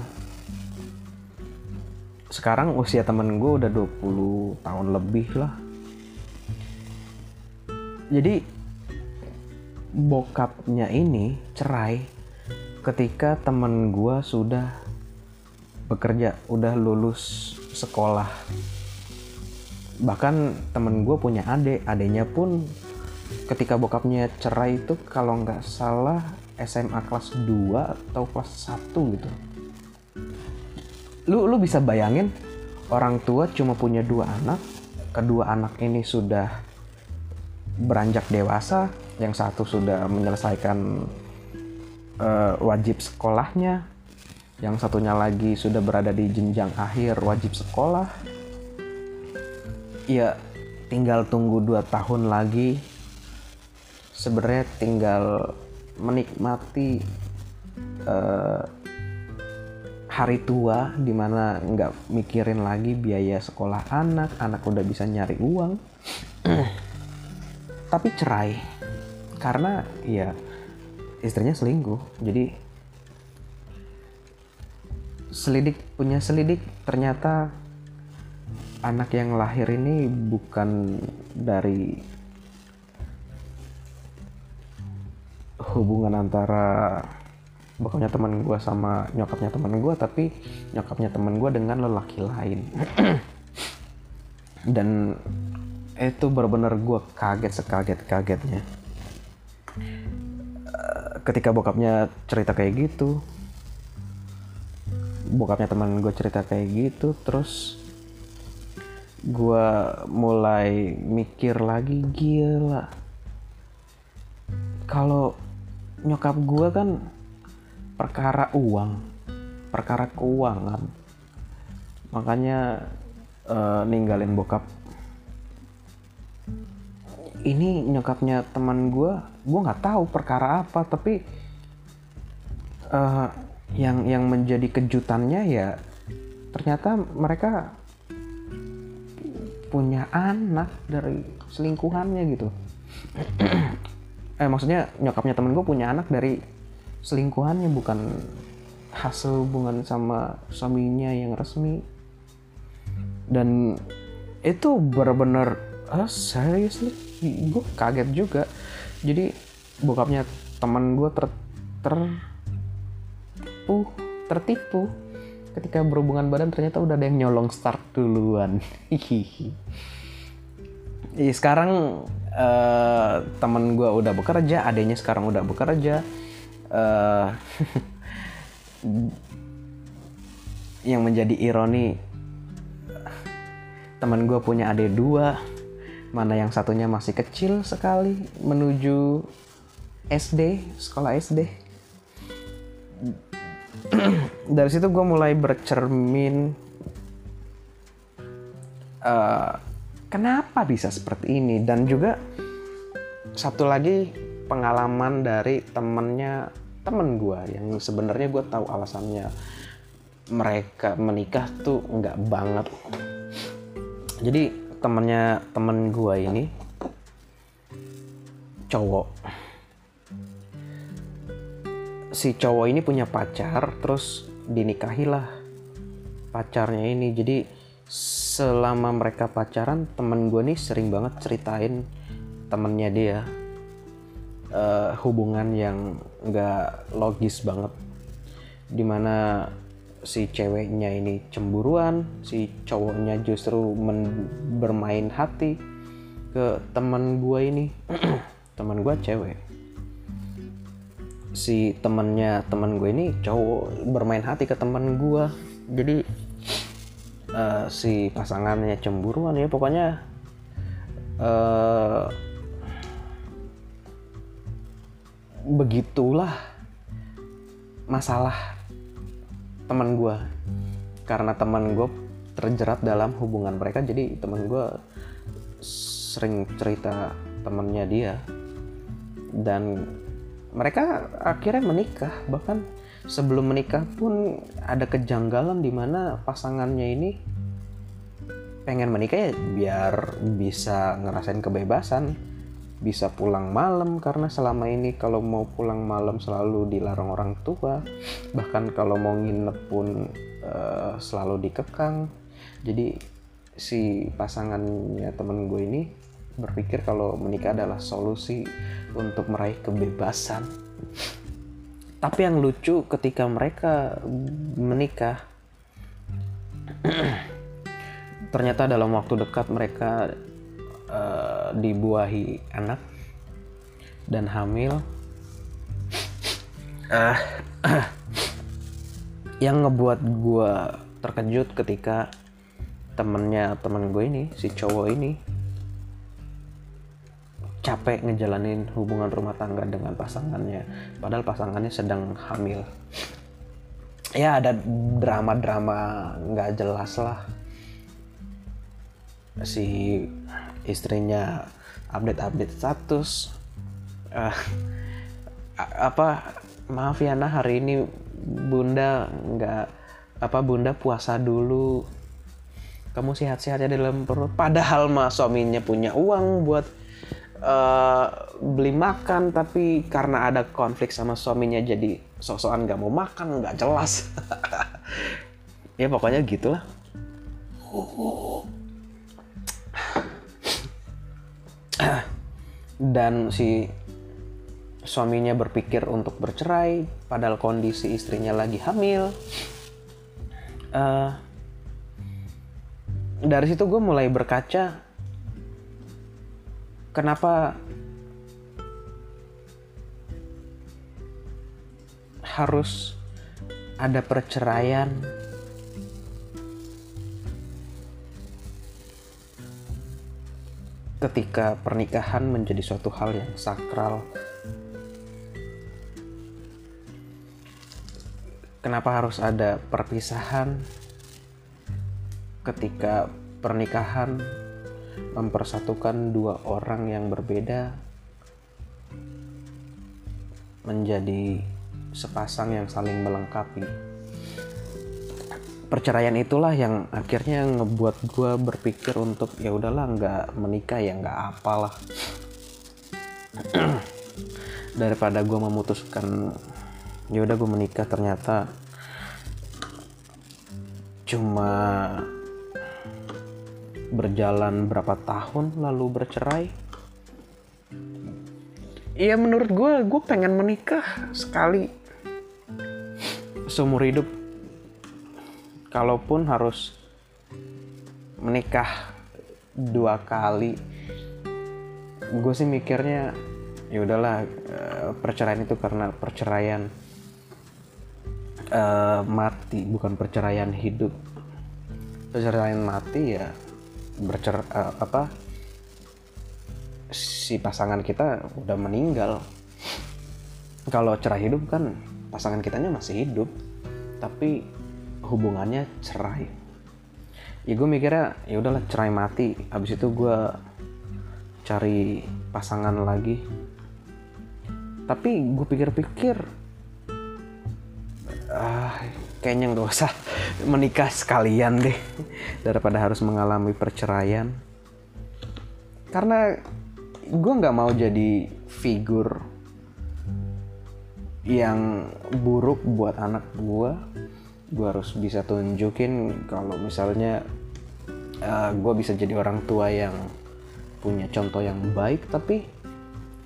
sekarang 2.32 2.80
usia 2.80 3.04
temen 3.04 3.36
gue 3.36 3.60
udah 3.60 3.68
20 3.68 4.64
tahun 4.64 4.86
lebih 4.96 5.28
lah. 5.36 5.52
Jadi 8.08 8.40
bokapnya 9.92 10.88
ini 10.88 11.36
cerai 11.52 12.21
ketika 12.82 13.38
temen 13.38 13.94
gue 13.94 14.18
sudah 14.26 14.74
bekerja 15.86 16.34
udah 16.50 16.74
lulus 16.74 17.54
sekolah. 17.78 18.26
Bahkan 20.02 20.34
temen 20.74 21.06
gue 21.06 21.14
punya 21.14 21.46
adik 21.46 21.86
adiknya 21.86 22.26
pun 22.26 22.66
ketika 23.46 23.78
bokapnya 23.78 24.26
cerai 24.42 24.82
itu 24.82 24.98
kalau 25.06 25.46
nggak 25.46 25.62
salah 25.62 26.26
SMA 26.58 26.98
kelas 27.06 27.38
2 27.38 27.94
atau 28.10 28.26
kelas 28.34 28.50
1 28.74 29.14
gitu. 29.14 29.28
Lu 31.30 31.46
lu 31.46 31.62
bisa 31.62 31.78
bayangin 31.78 32.34
orang 32.90 33.22
tua 33.22 33.46
cuma 33.46 33.78
punya 33.78 34.02
dua 34.02 34.26
anak 34.42 34.58
kedua 35.14 35.54
anak 35.54 35.78
ini 35.78 36.02
sudah 36.02 36.50
beranjak 37.78 38.26
dewasa 38.26 38.90
yang 39.22 39.30
satu 39.30 39.62
sudah 39.62 40.10
menyelesaikan 40.10 41.06
uh, 42.18 42.58
wajib 42.60 43.00
sekolahnya. 43.00 43.86
Yang 44.62 44.76
satunya 44.78 45.14
lagi 45.14 45.58
sudah 45.58 45.82
berada 45.82 46.14
di 46.14 46.30
jenjang 46.30 46.70
akhir 46.78 47.18
wajib 47.22 47.54
sekolah. 47.56 48.06
Ya 50.06 50.38
tinggal 50.86 51.26
tunggu 51.26 51.62
dua 51.62 51.82
tahun 51.82 52.30
lagi. 52.30 52.78
Sebenarnya 54.12 54.64
tinggal 54.78 55.24
menikmati 55.98 57.02
uh, 58.06 58.62
hari 60.06 60.44
tua 60.44 60.92
di 60.94 61.10
mana 61.10 61.58
nggak 61.58 62.12
mikirin 62.12 62.62
lagi 62.62 62.94
biaya 62.94 63.42
sekolah 63.42 63.82
anak. 63.90 64.38
Anak 64.38 64.62
udah 64.62 64.84
bisa 64.86 65.02
nyari 65.08 65.42
uang. 65.42 65.74
Tapi 67.92 68.08
cerai. 68.14 68.54
Karena 69.42 69.82
ya 70.06 70.30
istrinya 71.22 71.54
selingkuh. 71.54 72.02
Jadi 72.20 72.52
selidik 75.32 75.80
punya 75.96 76.20
selidik 76.20 76.60
ternyata 76.84 77.48
anak 78.84 79.14
yang 79.16 79.38
lahir 79.38 79.64
ini 79.70 80.10
bukan 80.10 81.00
dari 81.32 81.96
hubungan 85.72 86.20
antara 86.20 87.00
bokapnya 87.80 88.12
teman 88.12 88.44
gue 88.44 88.58
sama 88.60 89.08
nyokapnya 89.16 89.48
teman 89.48 89.80
gue 89.80 89.94
tapi 89.96 90.24
nyokapnya 90.76 91.08
teman 91.08 91.40
gue 91.40 91.50
dengan 91.54 91.78
lelaki 91.88 92.20
lain. 92.20 92.60
Dan 94.76 95.16
itu 95.96 96.26
benar-benar 96.28 96.74
gue 96.76 96.98
kaget 97.14 97.52
sekaget 97.62 97.98
kagetnya 98.04 98.62
ketika 101.22 101.54
bokapnya 101.54 102.10
cerita 102.26 102.52
kayak 102.52 102.90
gitu 102.90 103.22
bokapnya 105.32 105.70
teman 105.70 106.02
gue 106.04 106.12
cerita 106.12 106.44
kayak 106.44 106.66
gitu 106.68 107.16
terus 107.24 107.82
gue 109.22 109.66
mulai 110.10 110.98
mikir 110.98 111.62
lagi 111.62 112.02
gila. 112.10 112.90
Kalau 114.90 115.38
nyokap 116.02 116.36
gue 116.42 116.68
kan 116.74 116.88
perkara 117.94 118.50
uang 118.50 118.98
perkara 119.70 120.10
keuangan. 120.10 120.82
Makanya 122.10 122.82
uh, 123.46 123.86
ninggalin 123.86 124.34
bokap 124.34 124.66
ini 127.42 127.82
nyokapnya 127.90 128.46
teman 128.54 128.94
gue 128.94 129.12
gue 129.42 129.60
nggak 129.60 129.82
tahu 129.82 130.06
perkara 130.06 130.62
apa 130.62 130.86
tapi 130.86 131.22
uh, 132.92 133.28
yang 133.74 134.06
yang 134.06 134.28
menjadi 134.28 134.68
kejutannya 134.68 135.42
ya 135.48 135.80
ternyata 136.52 136.94
mereka 136.96 137.72
punya 139.72 140.04
anak 140.12 140.68
dari 140.84 141.24
selingkuhannya 141.48 142.22
gitu. 142.36 142.48
Eh 144.40 144.48
maksudnya 144.50 144.90
nyokapnya 144.98 145.38
temen 145.38 145.54
gue 145.54 145.62
punya 145.62 145.92
anak 145.92 146.10
dari 146.10 146.40
selingkuhannya 147.04 147.70
bukan 147.70 148.10
hasil 148.90 149.46
hubungan 149.46 149.86
sama 149.86 150.34
suaminya 150.50 151.14
yang 151.14 151.38
resmi. 151.38 151.78
Dan 153.30 153.78
itu 154.42 154.82
benar-benar 154.82 155.71
ah 155.92 156.08
seriously? 156.08 156.90
Gue 157.52 157.60
kaget 157.76 158.08
juga. 158.16 158.48
Jadi 159.04 159.28
bokapnya 159.84 160.24
teman 160.56 160.96
gue 160.96 161.12
ter 161.12 161.28
tertipu 161.84 163.92
tertipu. 164.26 164.82
Ketika 165.52 165.84
berhubungan 165.84 166.32
badan 166.32 166.48
ternyata 166.48 166.80
udah 166.80 166.96
ada 166.96 167.04
yang 167.04 167.28
nyolong 167.28 167.52
start 167.52 167.92
duluan. 167.92 168.64
Hihihi 168.88 169.52
Iya 171.12 171.36
sekarang 171.36 171.70
uh, 172.32 173.14
temen 173.36 173.76
gue 173.76 173.84
udah 173.84 174.16
bekerja, 174.16 174.64
adanya 174.64 174.96
sekarang 174.96 175.28
udah 175.28 175.44
bekerja. 175.44 176.00
Uh, 176.72 177.36
yang 180.88 181.04
menjadi 181.04 181.36
ironi, 181.36 182.00
temen 184.00 184.24
gue 184.24 184.40
punya 184.40 184.72
adik 184.72 184.96
dua, 184.96 185.36
mana 186.12 186.36
yang 186.36 186.52
satunya 186.52 186.84
masih 186.84 187.16
kecil 187.16 187.64
sekali 187.64 188.14
menuju 188.44 189.24
SD, 190.12 190.60
sekolah 190.76 191.16
SD. 191.16 191.40
Dari 194.56 194.70
situ 194.70 194.86
gue 194.92 195.04
mulai 195.04 195.32
bercermin. 195.32 196.52
Uh, 199.02 199.56
kenapa 200.12 200.62
bisa 200.62 200.92
seperti 200.92 201.42
ini 201.42 201.64
dan 201.66 201.88
juga 201.88 202.14
satu 203.34 203.66
lagi 203.66 204.12
pengalaman 204.46 205.26
dari 205.26 205.58
temennya 205.64 206.52
temen 206.86 207.18
gue 207.18 207.40
yang 207.56 207.66
sebenarnya 207.82 208.28
gue 208.30 208.44
tahu 208.46 208.64
alasannya 208.68 209.26
mereka 210.30 210.94
menikah 210.94 211.50
tuh 211.66 211.82
nggak 211.82 212.14
banget 212.30 212.66
jadi 214.22 214.61
temennya 214.82 215.38
temen 215.54 215.94
gue 215.94 216.14
ini 216.18 216.44
cowok. 218.66 219.06
Si 222.10 222.34
cowok 222.34 222.66
ini 222.66 222.82
punya 222.82 223.06
pacar 223.06 223.78
terus 223.78 224.26
dinikahilah 224.50 225.30
pacarnya 226.34 226.90
ini. 226.90 227.14
Jadi 227.14 227.46
selama 227.86 228.90
mereka 228.90 229.30
pacaran 229.30 229.86
temen 229.94 230.26
gue 230.26 230.42
nih 230.42 230.58
sering 230.58 230.90
banget 230.90 231.14
ceritain 231.22 231.86
temennya 232.50 232.90
dia 232.90 233.18
uh, 234.50 234.98
hubungan 235.06 235.54
yang 235.54 235.94
nggak 236.26 236.90
logis 236.98 237.38
banget. 237.46 237.70
Di 238.66 238.82
mana 238.82 239.46
si 240.02 240.26
ceweknya 240.26 240.90
ini 240.98 241.22
cemburuan 241.30 242.22
si 242.26 242.50
cowoknya 242.66 243.22
justru 243.22 243.74
bermain 244.58 245.06
hati 245.10 245.58
ke 246.34 246.58
temen 246.74 247.22
gue 247.22 247.40
ini. 247.42 247.66
Temen 248.58 248.84
gue 248.84 248.94
cewek. 249.00 249.38
Si 251.32 251.72
temennya 251.80 252.44
temen 252.52 252.76
gue 252.76 252.92
ini 252.92 253.16
cowok 253.24 253.88
bermain 253.88 254.20
hati 254.20 254.44
ke 254.44 254.52
temen 254.52 255.00
gue 255.00 255.24
jadi 255.72 256.04
uh, 257.32 257.64
si 257.72 258.12
pasangannya 258.12 258.76
cemburuan 258.76 259.40
ya 259.40 259.48
pokoknya 259.48 260.04
uh, 261.16 262.12
begitulah 265.42 266.36
masalah 267.88 268.61
teman 269.72 269.96
gue 269.96 270.16
karena 271.08 271.32
teman 271.32 271.72
gue 271.72 271.88
terjerat 272.36 272.84
dalam 272.84 273.16
hubungan 273.16 273.56
mereka 273.56 273.80
jadi 273.80 274.20
teman 274.20 274.44
gue 274.44 274.66
sering 276.12 276.44
cerita 276.60 277.16
temennya 277.40 277.88
dia. 277.88 278.14
Dan 279.32 279.80
mereka 280.52 281.08
akhirnya 281.24 281.64
menikah 281.64 282.12
bahkan 282.28 282.60
sebelum 283.08 283.48
menikah 283.48 283.88
pun 283.96 284.44
ada 284.60 284.84
kejanggalan 284.84 285.64
di 285.64 285.72
mana 285.72 286.20
pasangannya 286.20 286.86
ini 286.92 287.10
pengen 288.68 288.92
menikah 288.92 289.16
ya 289.16 289.30
biar 289.32 289.94
bisa 290.36 291.00
ngerasain 291.00 291.40
kebebasan 291.40 292.12
bisa 292.82 293.14
pulang 293.14 293.54
malam 293.54 294.02
karena 294.02 294.26
selama 294.26 294.66
ini 294.66 294.98
kalau 294.98 295.22
mau 295.22 295.46
pulang 295.46 295.86
malam 295.86 296.18
selalu 296.18 296.66
dilarang 296.66 297.14
orang 297.14 297.38
tua. 297.46 297.78
Bahkan 298.34 298.74
kalau 298.74 298.98
mau 298.98 299.14
nginep 299.14 299.58
pun 299.70 300.10
uh, 300.42 300.98
selalu 300.98 301.48
dikekang. 301.48 302.10
Jadi 302.66 302.98
si 303.54 304.10
pasangannya 304.18 305.14
temen 305.14 305.46
gue 305.46 305.62
ini 305.62 305.82
berpikir 306.34 306.82
kalau 306.82 307.14
menikah 307.14 307.54
adalah 307.54 307.78
solusi 307.78 308.42
untuk 308.98 309.30
meraih 309.30 309.62
kebebasan. 309.62 310.42
Tapi 312.02 312.20
yang 312.26 312.42
lucu 312.42 312.82
ketika 312.90 313.30
mereka 313.30 314.02
menikah 314.58 315.22
ternyata 318.34 318.66
dalam 318.66 318.90
waktu 318.96 319.22
dekat 319.22 319.46
mereka 319.54 320.10
uh, 320.92 321.56
dibuahi 321.56 322.52
anak 322.52 322.78
dan 324.06 324.28
hamil. 324.28 324.84
Uh, 326.92 327.16
yang 329.44 329.64
ngebuat 329.64 330.00
gue 330.04 330.52
terkejut 331.00 331.48
ketika 331.56 332.12
temennya 332.92 333.56
temen 333.64 333.90
gue 333.90 334.04
ini 334.04 334.22
si 334.36 334.52
cowok 334.52 334.86
ini 334.92 335.16
capek 337.62 338.02
ngejalanin 338.02 338.66
hubungan 338.74 339.08
rumah 339.08 339.38
tangga 339.38 339.62
dengan 339.62 339.94
pasangannya. 339.94 340.66
Padahal 340.98 341.22
pasangannya 341.22 341.70
sedang 341.70 342.12
hamil. 342.18 342.66
Ya 344.12 344.42
ada 344.42 344.52
drama-drama 344.98 346.12
nggak 346.20 346.58
jelas 346.58 346.92
lah. 346.98 347.22
Si 349.46 350.04
istrinya 350.66 351.46
update-update 351.92 352.52
status. 352.52 353.30
Uh, 354.12 354.36
apa 355.56 356.36
maaf 356.68 357.00
ya 357.00 357.16
nah 357.16 357.28
hari 357.28 357.60
ini 357.60 357.84
bunda 358.22 359.08
nggak 359.08 359.64
apa 360.22 360.38
bunda 360.42 360.72
puasa 360.74 361.18
dulu. 361.18 361.86
Kamu 362.92 363.16
sehat-sehat 363.16 363.64
ya 363.64 363.68
dalam 363.72 364.04
perut. 364.04 364.36
Padahal 364.36 364.92
mah 364.92 365.08
suaminya 365.08 365.64
punya 365.64 365.96
uang 365.96 366.44
buat 366.44 366.66
uh, 367.40 368.06
beli 368.38 368.72
makan 368.76 369.32
tapi 369.32 369.88
karena 369.88 370.28
ada 370.28 370.44
konflik 370.44 370.92
sama 370.92 371.16
suaminya 371.16 371.58
jadi 371.64 371.96
sosokan 372.20 372.68
nggak 372.68 372.78
mau 372.80 372.92
makan 372.92 373.40
nggak 373.40 373.56
jelas. 373.58 373.92
Ya 375.80 375.88
pokoknya 375.88 376.20
gitulah 376.22 376.62
dan 382.96 383.34
si 383.34 383.66
suaminya 384.82 385.34
berpikir 385.38 385.86
untuk 385.86 386.18
bercerai 386.18 386.86
padahal 387.06 387.38
kondisi 387.38 387.94
istrinya 387.94 388.34
lagi 388.34 388.58
hamil. 388.58 389.14
Uh, 390.72 391.12
dari 393.22 393.46
situ 393.46 393.68
gue 393.68 393.78
mulai 393.78 394.08
berkaca 394.08 394.82
kenapa 396.90 397.54
harus 402.24 402.96
ada 403.76 404.00
perceraian 404.00 404.88
ketika 411.02 411.58
pernikahan 411.58 412.30
menjadi 412.30 412.62
suatu 412.62 412.86
hal 412.94 413.10
yang 413.10 413.34
sakral 413.34 414.06
kenapa 418.62 419.02
harus 419.02 419.18
ada 419.18 419.58
perpisahan 419.58 420.62
ketika 422.46 423.10
pernikahan 423.42 424.22
mempersatukan 425.18 426.14
dua 426.14 426.38
orang 426.46 426.86
yang 426.86 427.10
berbeda 427.10 427.74
menjadi 430.62 431.42
sepasang 431.92 432.54
yang 432.54 432.66
saling 432.70 433.02
melengkapi. 433.02 433.91
Perceraian 435.72 436.12
itulah 436.20 436.52
yang 436.52 436.84
akhirnya 436.92 437.48
ngebuat 437.48 438.04
gue 438.04 438.36
berpikir 438.36 438.92
untuk 439.00 439.32
ya 439.40 439.56
udahlah 439.56 439.88
nggak 439.88 440.24
menikah 440.36 440.84
ya 440.84 440.92
nggak 441.00 441.18
apalah. 441.32 441.72
daripada 444.76 445.20
gue 445.24 445.38
memutuskan 445.40 446.32
ya 447.12 447.20
udah 447.24 447.36
gue 447.36 447.48
menikah 447.48 447.84
ternyata 447.84 448.48
cuma 451.04 451.52
berjalan 453.92 454.64
berapa 454.64 454.96
tahun 455.04 455.60
lalu 455.60 455.84
bercerai 455.92 456.46
Iya 458.92 459.16
menurut 459.16 459.48
gue, 459.48 459.72
gue 459.88 460.00
pengen 460.04 460.36
menikah 460.36 460.84
sekali 461.16 461.72
seumur 463.48 463.80
hidup. 463.88 464.21
Kalaupun 465.72 466.28
harus 466.28 466.76
menikah 468.20 468.92
dua 469.56 469.96
kali, 470.04 470.52
gue 472.12 472.34
sih 472.36 472.44
mikirnya 472.44 473.16
ya 473.72 473.80
udahlah 473.80 474.20
eh, 474.28 474.88
perceraian 475.00 475.40
itu 475.40 475.56
karena 475.56 475.88
perceraian 475.88 476.68
uh, 478.52 479.00
mati, 479.08 479.64
bukan 479.64 479.96
perceraian 479.96 480.52
hidup. 480.52 480.92
Perceraian 482.12 482.60
mati 482.60 483.16
ya 483.16 483.32
bercer 483.96 484.44
uh, 484.44 484.72
apa 484.76 485.08
si 486.92 487.40
pasangan 487.40 487.80
kita 487.80 488.28
udah 488.44 488.56
meninggal 488.56 489.20
kalau 490.68 490.96
cerai 491.00 491.28
hidup 491.28 491.48
kan 491.48 491.72
pasangan 492.12 492.44
kitanya 492.44 492.68
masih 492.68 493.08
hidup 493.08 493.28
tapi 494.00 494.44
hubungannya 495.02 495.66
cerai. 495.82 496.26
Ya 497.42 497.54
gue 497.58 497.68
mikirnya 497.68 498.14
ya 498.26 498.38
udahlah 498.38 498.62
cerai 498.70 498.90
mati. 498.94 499.34
Habis 499.50 499.74
itu 499.74 499.86
gue 499.90 500.18
cari 501.42 502.06
pasangan 502.30 502.74
lagi. 502.86 503.18
Tapi 504.86 505.10
gue 505.34 505.46
pikir-pikir 505.46 506.16
ah, 508.30 508.78
kayaknya 509.22 509.54
nggak 509.54 509.68
usah 509.68 509.90
menikah 510.46 510.90
sekalian 510.90 511.62
deh 511.62 511.78
daripada 512.46 512.78
harus 512.78 513.02
mengalami 513.02 513.54
perceraian. 513.54 514.30
Karena 515.92 516.34
gue 517.12 517.32
nggak 517.36 517.54
mau 517.54 517.68
jadi 517.74 518.30
figur 518.48 519.20
yang 521.22 521.86
buruk 522.10 522.66
buat 522.66 522.98
anak 522.98 523.22
gue 523.38 523.72
gue 524.52 524.66
harus 524.68 524.92
bisa 525.00 525.24
tunjukin 525.24 526.28
kalau 526.28 526.60
misalnya 526.60 527.24
uh, 528.20 528.52
gue 528.52 528.72
bisa 528.76 528.92
jadi 528.92 529.16
orang 529.16 529.48
tua 529.48 529.72
yang 529.72 529.96
punya 530.84 531.08
contoh 531.08 531.40
yang 531.40 531.56
baik 531.72 532.04
tapi 532.12 532.44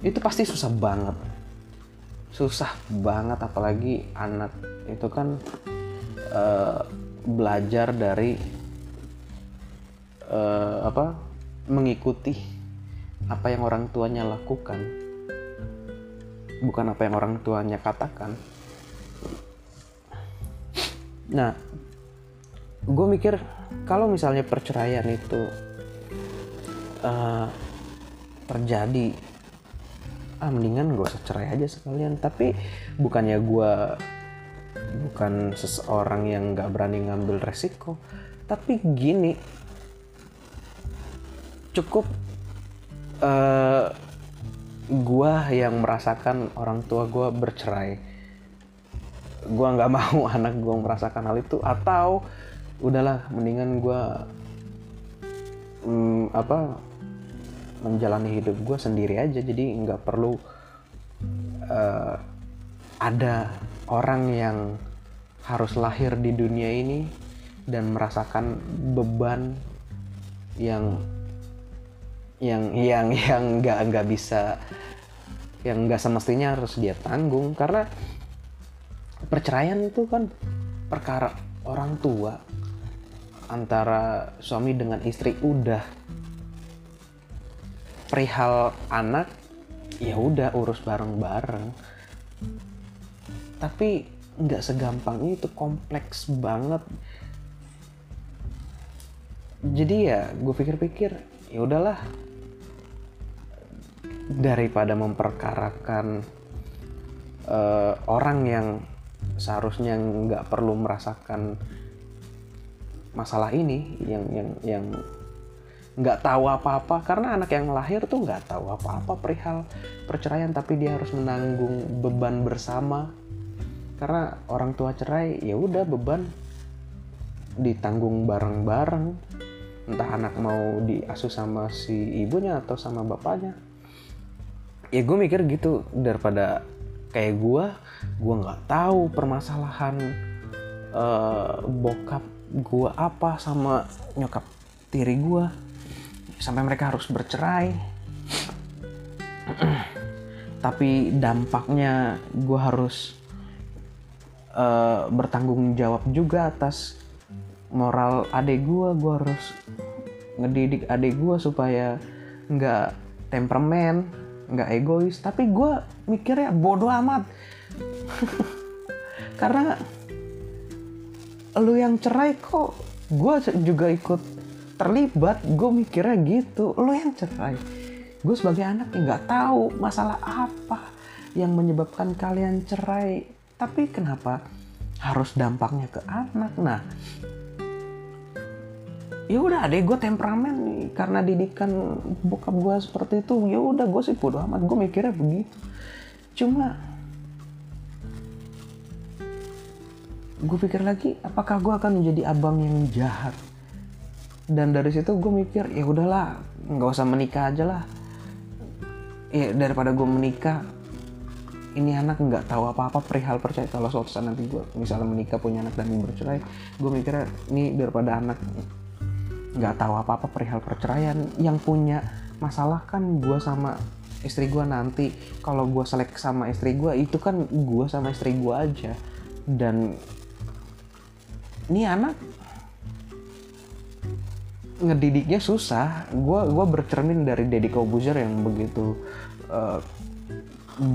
itu 0.07 0.19
pasti 0.23 0.47
susah 0.47 0.71
banget. 0.71 1.17
Susah 2.31 2.71
banget 3.03 3.43
apalagi 3.43 4.07
anak 4.15 4.55
itu 4.87 5.09
kan 5.11 5.35
uh, 6.31 6.87
belajar 7.27 7.91
dari 7.91 8.39
uh, 10.31 10.87
apa 10.87 11.19
mengikuti 11.67 12.39
apa 13.27 13.51
yang 13.51 13.67
orang 13.67 13.91
tuanya 13.91 14.23
lakukan 14.23 14.79
bukan 16.63 16.95
apa 16.95 17.03
yang 17.03 17.15
orang 17.19 17.43
tuanya 17.43 17.83
katakan 17.83 18.39
nah 21.31 21.53
gue 22.87 23.07
mikir 23.11 23.35
kalau 23.83 24.07
misalnya 24.07 24.47
perceraian 24.47 25.07
itu 25.11 25.51
uh, 27.03 27.51
terjadi 28.47 29.11
ah 30.39 30.53
mendingan 30.53 30.95
gue 30.95 31.07
usah 31.07 31.23
cerai 31.27 31.51
aja 31.51 31.67
sekalian. 31.67 32.21
Tapi 32.21 32.53
bukannya 33.01 33.41
gue 33.41 33.73
bukan 35.09 35.57
seseorang 35.57 36.29
yang 36.31 36.55
nggak 36.55 36.71
berani 36.71 37.09
ngambil 37.09 37.43
resiko. 37.43 37.99
Tapi 38.47 38.79
gini 38.95 39.35
cukup 41.77 42.09
uh, 43.21 43.93
gua 44.89 45.51
yang 45.53 45.85
merasakan 45.85 46.49
orang 46.57 46.81
tua 46.87 47.05
gua 47.05 47.29
bercerai 47.29 48.01
gua 49.53 49.69
nggak 49.79 49.93
mau 49.93 50.19
anak 50.37 50.55
gua 50.59 50.75
merasakan 50.81 51.31
hal 51.31 51.37
itu 51.39 51.59
atau 51.63 52.25
udahlah 52.83 53.25
mendingan 53.33 53.81
gua 53.81 54.27
um, 55.87 56.29
apa 56.35 56.77
menjalani 57.87 58.43
hidup 58.43 58.57
gue 58.67 58.79
sendiri 58.79 59.15
aja. 59.21 59.41
Jadi 59.41 59.79
nggak 59.87 60.03
perlu 60.03 60.35
uh, 61.71 62.15
ada 62.99 63.53
orang 63.87 64.23
yang 64.35 64.59
harus 65.47 65.79
lahir 65.79 66.19
di 66.19 66.35
dunia 66.35 66.71
ini 66.75 67.07
dan 67.67 67.95
merasakan 67.95 68.59
beban 68.99 69.55
yang 70.59 70.99
yang 72.43 72.75
yang 72.75 73.07
yang 73.15 73.43
nggak 73.63 73.79
nggak 73.91 74.07
bisa 74.11 74.59
yang 75.63 75.87
nggak 75.87 76.03
semestinya 76.03 76.59
harus 76.59 76.75
dia 76.79 76.99
tanggung. 76.99 77.55
Karena 77.55 77.87
perceraian 79.27 79.83
itu 79.83 80.07
kan 80.07 80.31
perkara 80.87 81.35
orang 81.67 81.99
tua 81.99 82.39
antara 83.51 84.35
suami 84.39 84.75
dengan 84.75 85.03
istri 85.03 85.35
udah. 85.39 85.83
Perihal 88.07 88.71
anak 88.91 89.27
ya 89.99 90.15
udah 90.15 90.55
urus 90.55 90.83
bareng-bareng. 90.83 91.67
Tapi 93.59 93.91
nggak 94.37 94.63
segampang 94.63 95.27
itu 95.27 95.51
kompleks 95.55 96.31
banget. 96.31 96.83
Jadi 99.67 99.97
ya 100.07 100.31
gue 100.31 100.55
pikir-pikir 100.55 101.11
ya 101.51 101.61
udahlah. 101.67 101.99
Daripada 104.27 104.99
memperkarakan 104.99 106.23
uh, 107.47 107.95
orang 108.11 108.39
yang 108.47 108.67
seharusnya 109.37 109.97
nggak 109.97 110.49
perlu 110.49 110.73
merasakan 110.77 111.57
masalah 113.17 113.49
ini 113.53 113.97
yang 114.05 114.25
yang 114.29 114.49
yang 114.61 114.85
nggak 115.97 116.21
tahu 116.21 116.45
apa-apa. 116.53 117.01
Karena 117.03 117.35
anak 117.41 117.51
yang 117.57 117.73
lahir 117.73 118.05
tuh 118.05 118.23
nggak 118.23 118.53
tahu 118.53 118.69
apa-apa 118.69 119.17
perihal 119.17 119.65
perceraian 120.05 120.53
tapi 120.53 120.77
dia 120.77 120.95
harus 121.01 121.11
menanggung 121.17 122.05
beban 122.05 122.45
bersama. 122.45 123.11
Karena 123.97 124.37
orang 124.53 124.77
tua 124.77 124.93
cerai 124.93 125.41
ya 125.41 125.57
udah 125.57 125.89
beban 125.89 126.29
ditanggung 127.57 128.29
bareng-bareng. 128.29 129.17
Entah 129.89 130.11
anak 130.19 130.37
mau 130.37 130.85
diasuh 130.85 131.33
sama 131.33 131.73
si 131.73 132.21
ibunya 132.21 132.61
atau 132.61 132.77
sama 132.77 133.01
bapaknya. 133.01 133.57
Ya 134.93 135.01
gue 135.03 135.17
mikir 135.17 135.49
gitu 135.49 135.83
daripada 135.97 136.63
kayak 137.11 137.35
gue 137.41 137.65
gue 138.17 138.35
nggak 138.41 138.61
tahu 138.65 139.13
permasalahan 139.13 139.97
uh, 140.97 141.61
bokap 141.69 142.25
gue 142.49 142.89
apa 142.97 143.37
sama 143.37 143.85
nyokap 144.17 144.45
tiri 144.89 145.21
gue 145.21 145.45
sampai 146.41 146.63
mereka 146.65 146.93
harus 146.93 147.09
bercerai. 147.13 147.73
Tapi 150.65 151.13
dampaknya 151.17 152.17
gue 152.33 152.59
harus 152.59 153.17
uh, 154.57 155.09
bertanggung 155.13 155.77
jawab 155.77 156.03
juga 156.11 156.49
atas 156.49 156.97
moral 157.69 158.31
adik 158.31 158.63
gue 158.63 158.89
gue 158.97 159.13
harus 159.21 159.45
ngedidik 160.41 160.87
adik 160.87 161.19
gue 161.19 161.37
supaya 161.37 162.01
nggak 162.49 162.97
temperamen 163.29 164.09
nggak 164.49 164.71
egois. 164.73 165.21
Tapi 165.21 165.51
gue 165.51 165.73
mikirnya 166.09 166.55
bodoh 166.55 166.89
amat 166.89 167.27
karena 169.41 169.77
lu 171.57 171.75
yang 171.77 171.97
cerai 171.97 172.37
kok. 172.37 172.77
Gue 173.07 173.39
juga 173.63 173.87
ikut 173.87 174.19
terlibat 174.77 175.47
gue 175.47 175.71
mikirnya 175.73 176.17
gitu. 176.27 176.75
Lu 176.77 176.93
yang 176.93 177.15
cerai. 177.17 177.57
Gue 178.21 178.35
sebagai 178.35 178.67
anak 178.67 178.91
nggak 178.93 179.31
tahu 179.31 179.79
masalah 179.79 180.19
apa 180.21 180.91
yang 181.39 181.55
menyebabkan 181.55 182.13
kalian 182.19 182.67
cerai. 182.67 183.25
Tapi 183.57 183.89
kenapa 183.89 184.45
harus 185.01 185.33
dampaknya 185.37 185.89
ke 185.89 186.01
anak? 186.05 186.53
Nah 186.61 186.81
ya 189.27 189.39
udah 189.43 189.67
deh 189.71 189.81
gue 189.87 189.97
temperamen 189.97 190.55
nih. 190.67 190.85
Karena 190.93 191.23
didikan 191.23 191.71
bokap 192.27 192.57
gue 192.59 192.77
seperti 192.83 193.23
itu 193.23 193.49
ya 193.49 193.63
udah 193.63 193.87
gue 193.87 194.03
sih 194.03 194.19
bodo 194.19 194.43
amat. 194.43 194.61
Gue 194.67 194.77
mikirnya 194.83 195.15
begitu. 195.15 195.57
Cuma 196.37 196.96
gue 200.37 200.59
pikir 200.61 200.85
lagi 200.85 201.17
apakah 201.25 201.61
gue 201.61 201.73
akan 201.73 202.03
menjadi 202.03 202.33
abang 202.33 202.61
yang 202.61 202.89
jahat? 202.93 203.33
Dan 204.47 204.77
dari 204.77 204.93
situ 204.93 205.17
gue 205.17 205.33
mikir 205.33 205.73
ya 205.73 205.83
udahlah 205.83 206.39
nggak 206.69 206.91
usah 206.93 207.07
menikah 207.09 207.51
aja 207.51 207.65
lah. 207.65 207.83
Ya 209.33 209.53
daripada 209.53 209.91
gue 209.97 210.07
menikah 210.07 210.63
ini 211.77 211.93
anak 211.93 212.21
nggak 212.21 212.49
tahu 212.49 212.73
apa-apa 212.73 213.05
perihal 213.05 213.37
percaya 213.37 213.69
kalau 213.69 213.93
suatu 213.93 214.09
saat 214.09 214.25
nanti 214.25 214.49
gue 214.49 214.65
misalnya 214.81 215.05
menikah 215.05 215.37
punya 215.37 215.61
anak 215.61 215.77
dan 215.77 215.93
bercerai 215.93 216.41
gue 216.81 216.89
mikirnya 216.89 217.29
ini 217.53 217.77
daripada 217.77 218.17
anak 218.17 218.41
nggak 219.61 219.77
tahu 219.77 219.93
apa-apa 219.93 220.25
perihal 220.33 220.65
perceraian 220.65 221.21
yang 221.37 221.61
punya 221.61 222.01
masalah 222.41 222.85
kan 222.89 223.21
gue 223.21 223.39
sama 223.41 223.77
istri 224.27 224.51
gue 224.51 224.65
nanti. 224.67 225.15
Kalau 225.41 225.71
gue 225.71 225.87
selek 225.87 226.19
sama 226.19 226.51
istri 226.51 226.75
gue 226.75 226.93
itu 226.99 227.17
kan 227.23 227.47
gue 227.47 227.85
sama 227.87 228.11
istri 228.11 228.35
gue 228.35 228.55
aja. 228.55 228.93
Dan 229.47 229.95
ini 231.71 231.83
anak 231.83 232.15
ngedidiknya 234.77 235.41
susah. 235.41 236.09
Gue 236.13 236.41
gua 236.53 236.67
bercermin 236.69 237.25
dari 237.25 237.49
Deddy 237.49 237.73
Kobuzer 237.73 238.21
yang 238.21 238.45
begitu 238.45 238.95
uh, 239.49 239.81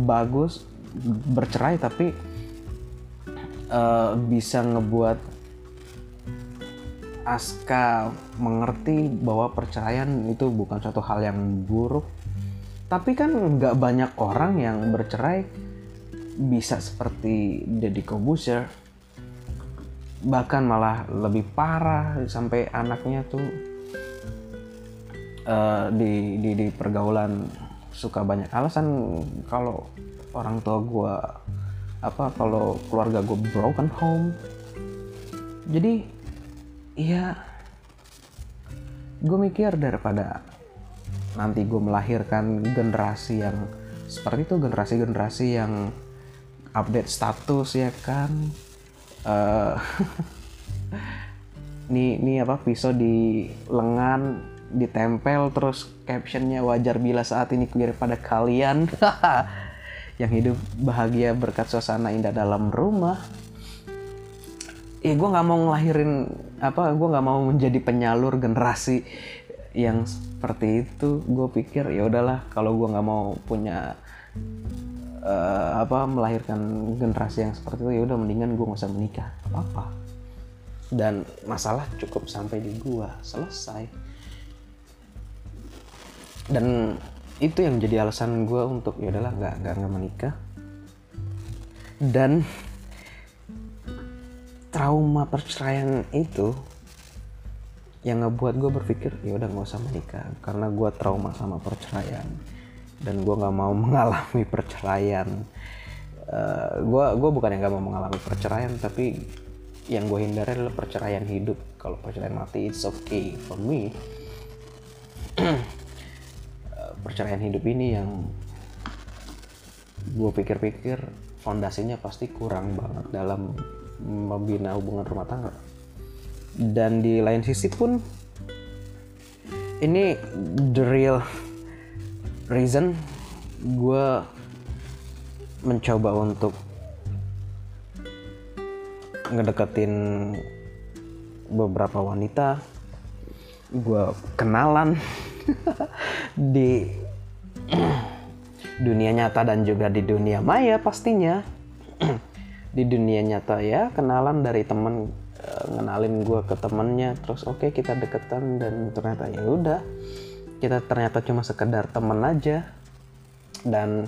bagus 0.05 0.61
bercerai 1.33 1.81
tapi 1.81 2.13
uh, 3.71 4.13
bisa 4.15 4.61
ngebuat 4.61 5.31
Aska 7.21 8.09
mengerti 8.41 9.05
bahwa 9.07 9.53
perceraian 9.53 10.09
itu 10.25 10.49
bukan 10.49 10.81
suatu 10.81 11.05
hal 11.05 11.21
yang 11.21 11.37
buruk. 11.69 12.05
Tapi 12.89 13.15
kan 13.15 13.31
nggak 13.31 13.77
banyak 13.77 14.11
orang 14.19 14.59
yang 14.59 14.77
bercerai 14.91 15.47
bisa 16.41 16.81
seperti 16.81 17.63
Deddy 17.63 18.03
Kobuser 18.03 18.80
bahkan 20.21 20.65
malah 20.65 21.05
lebih 21.09 21.45
parah 21.57 22.21
sampai 22.29 22.69
anaknya 22.69 23.25
tuh 23.25 23.45
uh, 25.49 25.89
di, 25.93 26.37
di 26.37 26.51
di 26.53 26.67
pergaulan 26.69 27.45
suka 27.91 28.21
banyak 28.21 28.49
alasan. 28.53 28.85
Kalau 29.49 29.89
orang 30.31 30.63
tua 30.63 30.77
gue 30.79 31.13
apa 32.01 32.33
kalau 32.33 32.81
keluarga 32.89 33.21
gue 33.21 33.37
broken 33.53 33.89
home 33.93 34.33
jadi 35.69 36.01
iya 36.97 37.37
gue 39.21 39.37
mikir 39.37 39.77
daripada 39.77 40.41
nanti 41.37 41.61
gue 41.61 41.77
melahirkan 41.77 42.65
generasi 42.73 43.45
yang 43.45 43.69
seperti 44.09 44.49
itu 44.49 44.55
generasi-generasi 44.57 45.47
yang 45.55 45.93
update 46.73 47.07
status 47.07 47.77
ya 47.77 47.93
kan 48.01 48.49
uh, 49.25 49.75
nih 51.91 52.21
nih 52.23 52.37
apa 52.47 52.55
pisau 52.63 52.95
di 52.95 53.47
lengan 53.67 54.39
ditempel 54.71 55.51
terus 55.51 55.91
captionnya 56.07 56.63
wajar 56.63 56.95
bila 56.97 57.21
saat 57.27 57.51
ini 57.51 57.67
pada 57.91 58.15
kalian. 58.15 58.87
Yang 60.21 60.31
hidup 60.37 60.57
bahagia 60.77 61.33
berkat 61.33 61.67
suasana 61.67 62.13
indah 62.13 62.31
dalam 62.31 62.69
rumah. 62.69 63.17
Ya 65.01 65.17
gue 65.17 65.29
nggak 65.33 65.47
mau 65.49 65.57
ngelahirin 65.65 66.29
apa 66.61 66.93
gue 66.93 67.07
nggak 67.09 67.25
mau 67.25 67.41
menjadi 67.41 67.79
penyalur 67.81 68.37
generasi 68.37 69.01
yang 69.73 70.05
seperti 70.05 70.85
itu. 70.85 71.25
Gue 71.25 71.49
pikir 71.49 71.89
ya 71.89 72.05
udahlah 72.05 72.45
kalau 72.53 72.77
gue 72.77 72.93
nggak 72.93 73.07
mau 73.07 73.33
punya 73.49 73.97
uh, 75.21 75.81
apa 75.81 76.05
melahirkan 76.09 76.59
generasi 76.97 77.45
yang 77.45 77.53
seperti 77.53 77.85
itu 77.85 77.91
ya 77.97 78.01
udah 78.05 78.17
mendingan 78.17 78.57
gue 78.57 78.65
nggak 78.65 78.81
usah 78.81 78.91
menikah. 78.91 79.29
Apa 79.49 79.59
apa 79.65 79.85
dan 80.91 81.23
masalah 81.47 81.87
cukup 81.95 82.27
sampai 82.27 82.59
di 82.59 82.75
gue 82.75 83.07
selesai. 83.23 83.87
Dan 86.51 86.99
itu 87.39 87.63
yang 87.63 87.79
jadi 87.79 88.03
alasan 88.03 88.43
gue 88.43 88.59
untuk 88.67 88.99
ya 88.99 89.07
udahlah 89.07 89.31
nggak 89.31 89.53
nggak 89.63 89.73
nggak 89.79 89.93
menikah. 89.95 90.33
Dan 91.95 92.43
trauma 94.67 95.23
perceraian 95.31 96.03
itu 96.11 96.51
yang 98.03 98.25
ngebuat 98.25 98.57
gue 98.57 98.71
berpikir 98.81 99.11
ya 99.23 99.39
udah 99.39 99.47
nggak 99.47 99.63
usah 99.63 99.79
menikah. 99.79 100.27
Karena 100.43 100.67
gue 100.67 100.89
trauma 100.91 101.31
sama 101.31 101.55
perceraian 101.55 102.27
dan 103.01 103.25
gue 103.25 103.35
nggak 103.35 103.55
mau 103.55 103.73
mengalami 103.83 104.43
perceraian. 104.45 105.27
Gue 106.81 107.03
uh, 107.03 107.13
gue 107.17 107.29
bukan 107.33 107.49
yang 107.51 107.61
nggak 107.65 107.73
mau 107.75 107.83
mengalami 107.91 108.19
perceraian 108.21 108.71
tapi 108.79 109.19
yang 109.91 110.07
gue 110.07 110.19
hindari 110.23 110.55
adalah 110.55 110.73
perceraian 110.73 111.25
hidup. 111.25 111.57
Kalau 111.81 111.97
perceraian 111.99 112.37
mati 112.37 112.69
it's 112.69 112.85
okay 112.87 113.35
for 113.35 113.57
me. 113.57 113.91
Perceraian 117.01 117.41
hidup 117.41 117.65
ini 117.65 117.97
yang 117.97 118.29
gue 120.05 120.31
pikir-pikir 120.31 121.01
fondasinya 121.41 121.97
pasti 121.97 122.29
kurang 122.29 122.77
banget 122.77 123.09
dalam 123.09 123.57
membina 124.05 124.77
hubungan 124.77 125.05
rumah 125.09 125.25
tangga. 125.25 125.53
Dan 126.53 127.01
di 127.01 127.17
lain 127.17 127.41
sisi 127.41 127.73
pun 127.73 127.97
ini 129.81 130.13
the 130.77 130.85
real 130.85 131.25
reason 132.51 132.91
gue 133.63 134.05
mencoba 135.63 136.09
untuk 136.19 136.51
ngedeketin 139.31 139.93
beberapa 141.47 142.03
wanita. 142.03 142.59
Gue 143.71 144.11
kenalan 144.35 144.99
di 146.55 146.91
dunia 148.83 149.15
nyata 149.15 149.47
dan 149.47 149.63
juga 149.63 149.87
di 149.87 150.03
dunia 150.03 150.43
maya 150.43 150.75
pastinya. 150.75 151.39
Di 152.71 152.87
dunia 152.87 153.19
nyata 153.19 153.59
ya 153.59 153.91
kenalan 153.91 154.47
dari 154.47 154.63
temen 154.63 155.11
uh, 155.43 155.65
ngenalin 155.75 156.23
gue 156.23 156.39
ke 156.47 156.55
temennya. 156.55 157.19
Terus 157.19 157.43
oke 157.43 157.67
okay, 157.67 157.69
kita 157.75 157.99
deketan 157.99 158.63
dan 158.63 158.95
ternyata 158.95 159.27
ya 159.27 159.43
udah 159.43 159.83
kita 160.61 160.77
ternyata 160.85 161.25
cuma 161.25 161.41
sekedar 161.41 161.89
temen 161.89 162.21
aja 162.21 162.69
dan 163.65 164.05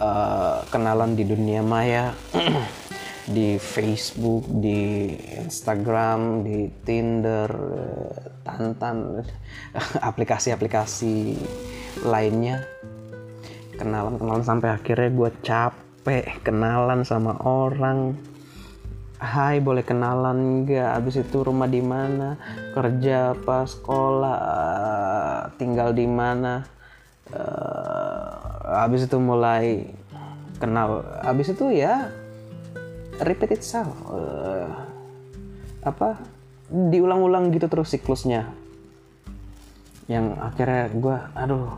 uh, 0.00 0.64
kenalan 0.72 1.12
di 1.12 1.28
dunia 1.28 1.60
maya 1.60 2.16
di 3.36 3.60
Facebook, 3.60 4.48
di 4.48 5.12
Instagram, 5.38 6.42
di 6.42 6.66
Tinder, 6.82 7.50
Tantan, 8.42 9.20
aplikasi-aplikasi 10.10 11.36
lainnya. 12.08 12.64
Kenalan-kenalan 13.76 14.44
sampai 14.44 14.74
akhirnya 14.74 15.08
gue 15.12 15.30
capek 15.44 16.42
kenalan 16.42 17.04
sama 17.04 17.36
orang. 17.44 18.16
Hai, 19.20 19.60
boleh 19.60 19.84
kenalan 19.84 20.64
nggak? 20.64 20.96
Abis 20.96 21.20
itu 21.20 21.44
rumah 21.44 21.68
di 21.68 21.84
mana? 21.84 22.40
Kerja 22.72 23.36
apa? 23.36 23.68
Sekolah? 23.68 24.40
Tinggal 25.60 25.92
di 25.92 26.08
mana? 26.08 26.64
Uh, 27.28 28.80
abis 28.80 29.04
itu 29.04 29.20
mulai 29.20 29.92
kenal. 30.56 31.04
Abis 31.20 31.52
itu 31.52 31.68
ya 31.68 32.08
repeat 33.20 33.60
itself 33.60 33.92
uh, 34.08 34.72
apa 35.84 36.16
diulang-ulang 36.72 37.52
gitu 37.52 37.68
terus 37.68 37.92
siklusnya 37.92 38.48
yang 40.08 40.40
akhirnya 40.40 40.88
gue 40.90 41.16
aduh 41.36 41.68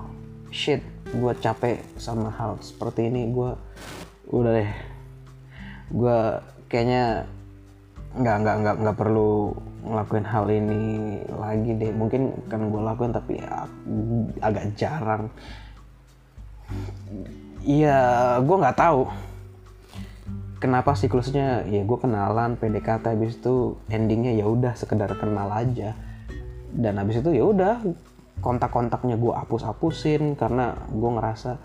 shit 0.55 0.81
gue 1.11 1.33
capek 1.43 1.83
sama 1.99 2.31
hal 2.33 2.63
seperti 2.63 3.11
ini 3.11 3.29
gue 3.35 3.51
udah 4.31 4.53
deh 4.55 4.73
gue 5.93 6.19
kayaknya 6.73 7.29
nggak 8.17 8.37
nggak 8.41 8.57
nggak 8.65 8.77
nggak 8.81 8.97
perlu 8.97 9.53
ngelakuin 9.85 10.25
hal 10.25 10.49
ini 10.49 10.83
lagi 11.37 11.71
deh. 11.77 11.93
Mungkin 11.93 12.49
kan 12.49 12.73
gue 12.73 12.81
lakuin 12.81 13.13
tapi 13.13 13.37
ya, 13.37 13.69
agak 14.41 14.73
jarang. 14.81 15.29
Iya 17.61 18.01
gue 18.41 18.57
nggak 18.57 18.79
tahu. 18.81 19.05
Kenapa 20.63 20.97
siklusnya? 20.97 21.67
Ya 21.69 21.85
gue 21.85 21.99
kenalan 22.01 22.57
PDKT 22.57 23.05
habis 23.05 23.37
itu 23.37 23.77
endingnya 23.93 24.33
ya 24.33 24.49
udah 24.49 24.73
sekedar 24.73 25.13
kenal 25.21 25.53
aja. 25.53 25.93
Dan 26.73 26.97
habis 26.97 27.21
itu 27.21 27.37
ya 27.37 27.45
udah 27.45 27.85
kontak-kontaknya 28.41 29.21
gue 29.21 29.33
hapus-hapusin 29.35 30.35
karena 30.35 30.75
gue 30.89 31.11
ngerasa 31.15 31.61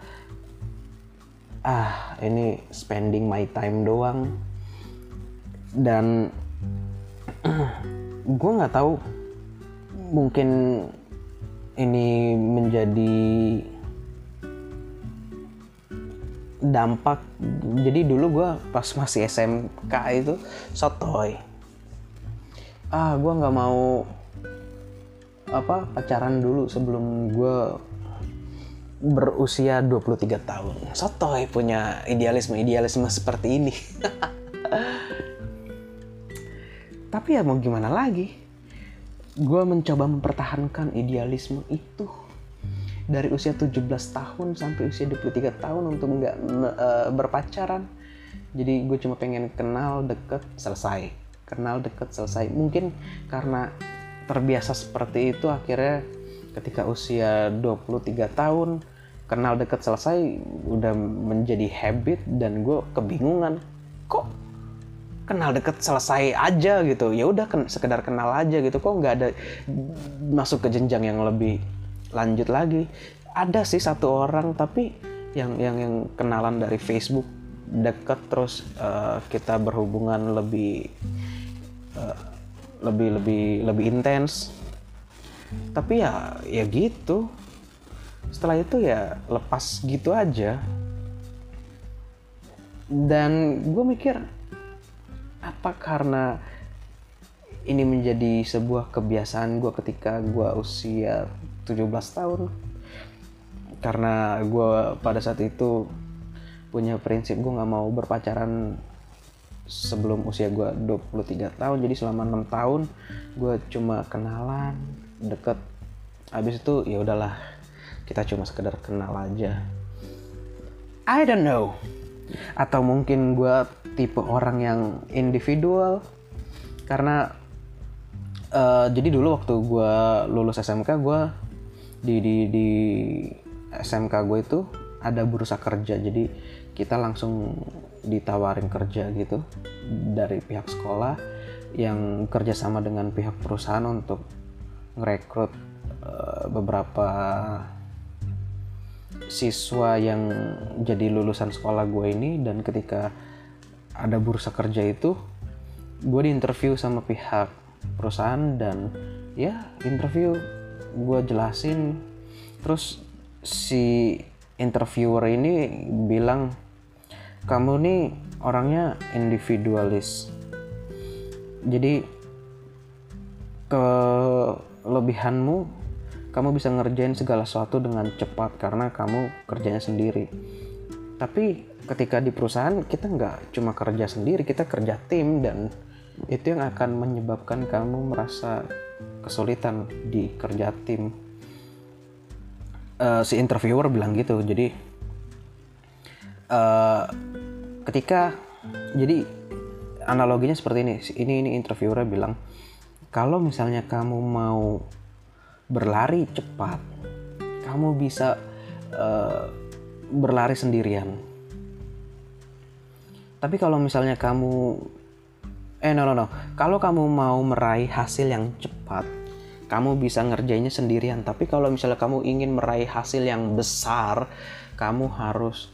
ah 1.66 2.16
ini 2.22 2.62
spending 2.70 3.26
my 3.26 3.50
time 3.50 3.84
doang 3.84 4.32
dan 5.76 6.32
gue 8.28 8.52
nggak 8.60 8.76
tahu 8.76 9.00
mungkin 10.12 10.50
ini 11.78 12.36
menjadi 12.36 13.16
dampak 16.58 17.22
jadi 17.86 18.02
dulu 18.04 18.26
gue 18.42 18.50
pas 18.74 18.88
masih 18.98 19.30
SMK 19.30 19.94
itu 20.18 20.36
sotoy 20.74 21.38
ah 22.92 23.16
gue 23.20 23.32
nggak 23.32 23.56
mau 23.56 24.08
apa 25.48 25.88
pacaran 25.96 26.44
dulu 26.44 26.68
sebelum 26.68 27.32
gue 27.32 27.58
berusia 28.98 29.86
23 29.86 30.42
tahun. 30.42 30.76
Sotoy 30.98 31.46
punya 31.46 32.02
idealisme-idealisme 32.10 33.06
seperti 33.14 33.62
ini. 33.62 33.74
Tapi 37.18 37.34
ya 37.34 37.42
mau 37.42 37.58
gimana 37.58 37.90
lagi? 37.90 38.30
Gue 39.34 39.66
mencoba 39.66 40.06
mempertahankan 40.06 40.94
idealisme 40.94 41.66
itu 41.66 42.06
dari 43.10 43.34
usia 43.34 43.58
17 43.58 43.74
tahun 43.90 44.54
sampai 44.54 44.94
usia 44.94 45.10
23 45.10 45.50
tahun 45.58 45.98
untuk 45.98 46.14
nggak 46.14 46.36
uh, 46.78 47.10
berpacaran. 47.10 47.90
Jadi 48.54 48.86
gue 48.86 48.98
cuma 49.02 49.18
pengen 49.18 49.50
kenal 49.50 50.06
deket 50.06 50.46
selesai. 50.62 51.10
Kenal 51.50 51.82
deket 51.82 52.14
selesai. 52.14 52.54
Mungkin 52.54 52.94
karena 53.34 53.74
terbiasa 54.30 54.78
seperti 54.78 55.34
itu 55.34 55.50
akhirnya 55.50 56.06
ketika 56.54 56.86
usia 56.86 57.50
23 57.50 58.14
tahun 58.38 58.86
kenal 59.26 59.58
deket 59.58 59.82
selesai 59.82 60.38
udah 60.70 60.94
menjadi 61.02 61.66
habit 61.66 62.22
dan 62.30 62.62
gue 62.62 62.86
kebingungan 62.94 63.58
kok 64.06 64.30
kenal 65.28 65.52
deket 65.52 65.84
selesai 65.84 66.32
aja 66.32 66.82
gitu. 66.88 67.12
Ya 67.12 67.28
udah 67.28 67.46
ken 67.52 67.68
sekedar 67.68 68.00
kenal 68.02 68.32
aja 68.32 68.64
gitu. 68.64 68.80
Kok 68.80 68.94
nggak 69.04 69.14
ada 69.20 69.28
masuk 70.24 70.64
ke 70.66 70.72
jenjang 70.72 71.04
yang 71.04 71.20
lebih 71.22 71.60
lanjut 72.16 72.48
lagi? 72.48 72.88
Ada 73.36 73.68
sih 73.68 73.84
satu 73.84 74.26
orang 74.26 74.56
tapi 74.56 74.96
yang 75.36 75.60
yang 75.60 75.76
yang 75.78 75.96
kenalan 76.16 76.64
dari 76.64 76.80
Facebook 76.80 77.28
deket 77.68 78.18
terus 78.32 78.64
uh, 78.80 79.20
kita 79.28 79.60
berhubungan 79.60 80.34
lebih 80.34 80.88
uh, 82.00 82.18
lebih 82.82 83.20
lebih 83.20 83.44
lebih 83.68 83.86
intens. 83.92 84.56
Tapi 85.76 86.00
ya 86.00 86.40
ya 86.48 86.64
gitu. 86.64 87.28
Setelah 88.32 88.64
itu 88.64 88.80
ya 88.80 89.20
lepas 89.28 89.84
gitu 89.84 90.16
aja. 90.16 90.60
Dan 92.88 93.60
gue 93.68 93.84
mikir 93.84 94.16
apa 95.48 95.72
karena 95.80 96.44
ini 97.68 97.84
menjadi 97.88 98.44
sebuah 98.44 98.92
kebiasaan 98.92 99.64
gue 99.64 99.72
ketika 99.80 100.20
gue 100.20 100.48
usia 100.60 101.28
17 101.64 101.88
tahun? 101.88 102.52
Karena 103.80 104.44
gue 104.44 105.00
pada 105.00 105.20
saat 105.24 105.40
itu 105.40 105.88
punya 106.68 107.00
prinsip 107.00 107.40
gue 107.40 107.52
nggak 107.52 107.72
mau 107.72 107.88
berpacaran 107.92 108.76
sebelum 109.68 110.28
usia 110.28 110.52
gue 110.52 110.72
23 110.76 111.60
tahun. 111.60 111.78
Jadi 111.84 111.94
selama 111.96 112.24
enam 112.28 112.44
tahun 112.48 112.88
gue 113.36 113.54
cuma 113.72 114.04
kenalan 114.08 114.76
deket. 115.20 115.60
Habis 116.32 116.60
itu 116.60 116.84
ya 116.88 117.00
udahlah 117.04 117.36
kita 118.08 118.24
cuma 118.24 118.48
sekedar 118.48 118.76
kenal 118.80 119.12
aja. 119.16 119.64
I 121.08 121.24
don't 121.24 121.44
know. 121.44 121.76
Atau 122.56 122.84
mungkin 122.84 123.36
gue 123.36 123.68
tipe 123.98 124.22
orang 124.22 124.58
yang 124.62 124.80
individual. 125.10 126.06
Karena 126.86 127.34
uh, 128.54 128.88
jadi 128.94 129.10
dulu 129.10 129.28
waktu 129.42 129.54
gue 129.58 129.94
lulus 130.32 130.62
SMK 130.62 130.90
gue 131.02 131.20
di 132.06 132.16
di 132.22 132.36
di 132.48 132.70
SMK 133.74 134.14
gue 134.30 134.40
itu 134.40 134.60
ada 135.02 135.26
bursa 135.26 135.58
kerja. 135.58 135.98
Jadi 135.98 136.30
kita 136.78 136.96
langsung 136.96 137.58
ditawarin 138.06 138.70
kerja 138.70 139.10
gitu 139.12 139.42
dari 140.14 140.40
pihak 140.40 140.70
sekolah 140.70 141.18
yang 141.76 142.30
kerjasama 142.30 142.80
dengan 142.80 143.12
pihak 143.12 143.36
perusahaan 143.42 143.84
untuk 143.84 144.24
merekrut 144.96 145.52
uh, 146.06 146.46
beberapa 146.48 147.10
siswa 149.28 150.00
yang 150.00 150.32
jadi 150.86 151.12
lulusan 151.12 151.52
sekolah 151.52 151.84
gue 151.90 152.06
ini. 152.14 152.40
Dan 152.40 152.64
ketika 152.64 153.12
ada 153.98 154.22
bursa 154.22 154.54
kerja 154.54 154.86
itu 154.86 155.18
gue 156.06 156.22
diinterview 156.22 156.78
sama 156.78 157.02
pihak 157.02 157.50
perusahaan 157.98 158.58
dan 158.62 158.94
ya 159.34 159.74
interview 159.82 160.38
gue 160.94 161.20
jelasin 161.26 161.98
terus 162.62 163.02
si 163.42 164.18
interviewer 164.62 165.26
ini 165.26 165.86
bilang 166.06 166.54
kamu 167.50 167.74
nih 167.82 168.02
orangnya 168.46 168.94
individualis 169.18 170.30
jadi 171.66 172.06
kelebihanmu 173.68 175.58
kamu 176.32 176.54
bisa 176.54 176.70
ngerjain 176.70 177.18
segala 177.18 177.50
sesuatu 177.50 177.82
dengan 177.82 178.06
cepat 178.14 178.62
karena 178.62 178.94
kamu 178.94 179.50
kerjanya 179.50 179.82
sendiri. 179.82 180.30
Tapi 181.18 181.66
ketika 181.88 182.20
di 182.20 182.36
perusahaan 182.36 182.84
kita 182.84 183.08
nggak 183.08 183.56
cuma 183.56 183.72
kerja 183.72 184.06
sendiri, 184.12 184.44
kita 184.44 184.68
kerja 184.68 185.00
tim 185.08 185.40
dan 185.40 185.72
itu 186.28 186.52
yang 186.52 186.66
akan 186.68 187.00
menyebabkan 187.00 187.64
kamu 187.70 188.12
merasa 188.12 188.68
kesulitan 189.24 189.88
di 190.12 190.36
kerja 190.36 190.76
tim. 190.84 191.14
Uh, 192.98 193.22
si 193.22 193.38
interviewer 193.38 193.94
bilang 193.94 194.18
gitu, 194.18 194.42
jadi 194.42 194.74
uh, 196.50 197.06
ketika 197.86 198.34
jadi 198.98 199.22
analoginya 200.10 200.58
seperti 200.58 200.80
ini, 200.82 200.96
ini 201.14 201.34
ini 201.46 201.50
interviewer 201.54 202.02
bilang 202.10 202.34
kalau 203.14 203.38
misalnya 203.38 203.86
kamu 203.86 204.18
mau 204.18 204.82
berlari 205.70 206.26
cepat, 206.34 206.82
kamu 207.70 208.02
bisa 208.02 208.42
uh, 208.98 209.46
berlari 210.10 210.58
sendirian. 210.58 211.37
Tapi 213.38 213.56
kalau 213.62 213.78
misalnya 213.78 214.18
kamu 214.18 214.82
eh 215.78 215.94
no 215.94 216.10
no 216.10 216.18
no, 216.18 216.26
kalau 216.58 216.82
kamu 216.82 217.06
mau 217.06 217.38
meraih 217.46 217.86
hasil 217.86 218.26
yang 218.26 218.50
cepat, 218.58 219.06
kamu 219.70 220.02
bisa 220.02 220.26
ngerjainnya 220.26 220.74
sendirian. 220.74 221.22
Tapi 221.22 221.46
kalau 221.46 221.70
misalnya 221.70 222.02
kamu 222.02 222.26
ingin 222.26 222.58
meraih 222.58 222.90
hasil 222.90 223.22
yang 223.22 223.54
besar, 223.54 224.26
kamu 224.74 225.06
harus 225.14 225.70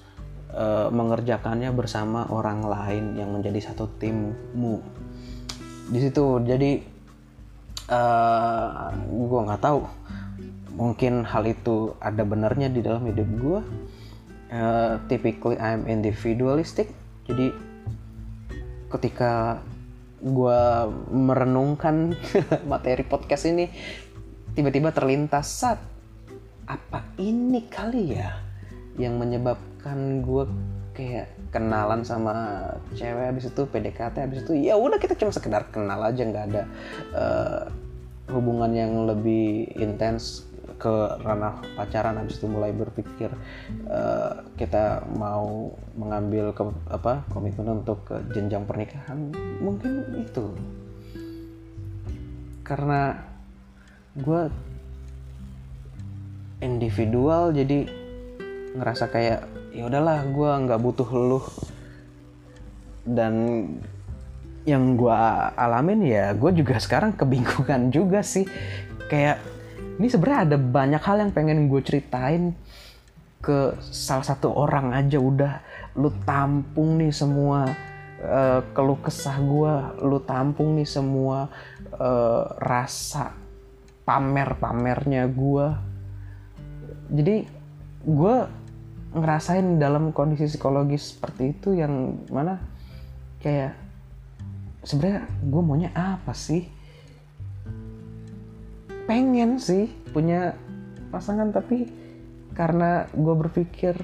uh, 0.51 0.91
mengerjakannya 0.91 1.71
bersama 1.71 2.27
orang 2.27 2.67
lain 2.67 3.15
yang 3.15 3.31
menjadi 3.31 3.71
satu 3.71 3.87
timmu. 3.95 4.83
Di 5.87 5.99
situ 6.03 6.43
jadi 6.43 6.93
uh, 7.89 8.91
eh, 8.91 8.95
gue 9.07 9.39
nggak 9.43 9.63
tahu 9.63 9.81
mungkin 10.73 11.21
hal 11.27 11.45
itu 11.45 11.93
ada 12.01 12.25
benarnya 12.25 12.71
di 12.71 12.81
dalam 12.81 13.05
hidup 13.05 13.29
gue 13.37 13.59
uh, 14.53 14.93
typically 15.05 15.57
I'm 15.61 15.85
individualistic 15.85 16.89
jadi 17.27 17.55
ketika 18.91 19.63
gue 20.23 20.61
merenungkan 21.11 22.15
materi 22.71 23.03
podcast 23.03 23.49
ini 23.49 23.67
tiba-tiba 24.55 24.93
terlintas 24.95 25.47
saat 25.49 25.79
apa 26.63 27.03
ini 27.19 27.67
kali 27.67 28.15
ya 28.15 28.39
yang 28.95 29.19
menyebabkan 29.19 30.23
gue 30.23 30.45
kayak 30.93 31.27
kenalan 31.49 32.05
sama 32.05 32.61
cewek? 32.93 33.33
Habis 33.33 33.49
itu 33.49 33.61
PDKT 33.65 34.15
habis 34.15 34.39
itu 34.45 34.53
ya 34.55 34.77
udah 34.77 35.01
kita 35.01 35.17
cuma 35.17 35.33
sekedar 35.33 35.67
kenal 35.73 35.99
aja 36.05 36.21
nggak 36.21 36.45
ada 36.53 36.63
uh, 37.17 37.63
hubungan 38.31 38.71
yang 38.71 38.93
lebih 39.09 39.67
intens 39.75 40.47
ke 40.79 40.95
ranah 41.23 41.59
pacaran 41.75 42.19
habis 42.19 42.39
itu 42.39 42.47
mulai 42.47 42.71
berpikir 42.71 43.31
uh, 43.87 44.43
kita 44.55 45.03
mau 45.15 45.71
mengambil 45.95 46.55
ke, 46.55 46.63
apa 46.87 47.23
komitmen 47.31 47.83
untuk 47.83 48.03
ke 48.07 48.19
jenjang 48.31 48.63
pernikahan 48.63 49.31
mungkin 49.59 50.23
itu. 50.23 50.55
Karena 52.63 53.19
gue 54.15 54.47
individual 56.63 57.51
jadi 57.51 57.87
ngerasa 58.73 59.11
kayak 59.11 59.41
ya 59.75 59.83
udahlah 59.87 60.23
gue 60.31 60.51
nggak 60.67 60.79
butuh 60.79 61.09
lu 61.11 61.41
dan 63.03 63.33
yang 64.63 64.95
gue 64.95 65.19
alamin 65.59 66.07
ya 66.07 66.31
gue 66.31 66.51
juga 66.55 66.79
sekarang 66.79 67.15
kebingungan 67.19 67.91
juga 67.91 68.23
sih. 68.23 68.47
Kayak 69.11 69.52
ini 69.99 70.07
sebenarnya 70.09 70.53
ada 70.53 70.57
banyak 70.57 71.01
hal 71.03 71.17
yang 71.21 71.31
pengen 71.31 71.69
gue 71.69 71.81
ceritain 71.85 72.53
ke 73.43 73.75
salah 73.79 74.23
satu 74.23 74.53
orang 74.55 74.95
aja 74.95 75.19
udah. 75.19 75.53
Lu 75.99 76.09
tampung 76.23 76.97
nih 76.97 77.11
semua 77.11 77.67
uh, 78.23 78.59
keluh 78.71 78.99
kesah 79.03 79.37
gue 79.39 79.73
lu 80.07 80.17
tampung 80.23 80.79
nih 80.79 80.87
semua 80.87 81.51
uh, 81.99 82.43
rasa 82.59 83.35
pamer 84.03 84.55
pamernya 84.59 85.27
gue 85.27 85.67
jadi 87.13 87.35
gue 88.03 88.35
ngerasain 89.13 89.77
dalam 89.77 90.09
kondisi 90.09 90.49
psikologis 90.49 91.13
seperti 91.13 91.53
itu 91.53 91.77
yang 91.77 92.25
mana 92.33 92.57
kayak 93.43 93.77
sebenarnya 94.81 95.29
gue 95.45 95.61
maunya 95.61 95.91
apa 95.93 96.33
sih 96.33 96.67
pengen 99.03 99.59
sih 99.59 99.91
punya 100.15 100.55
pasangan 101.11 101.51
tapi 101.51 101.91
karena 102.53 103.09
gue 103.11 103.35
berpikir 103.35 103.95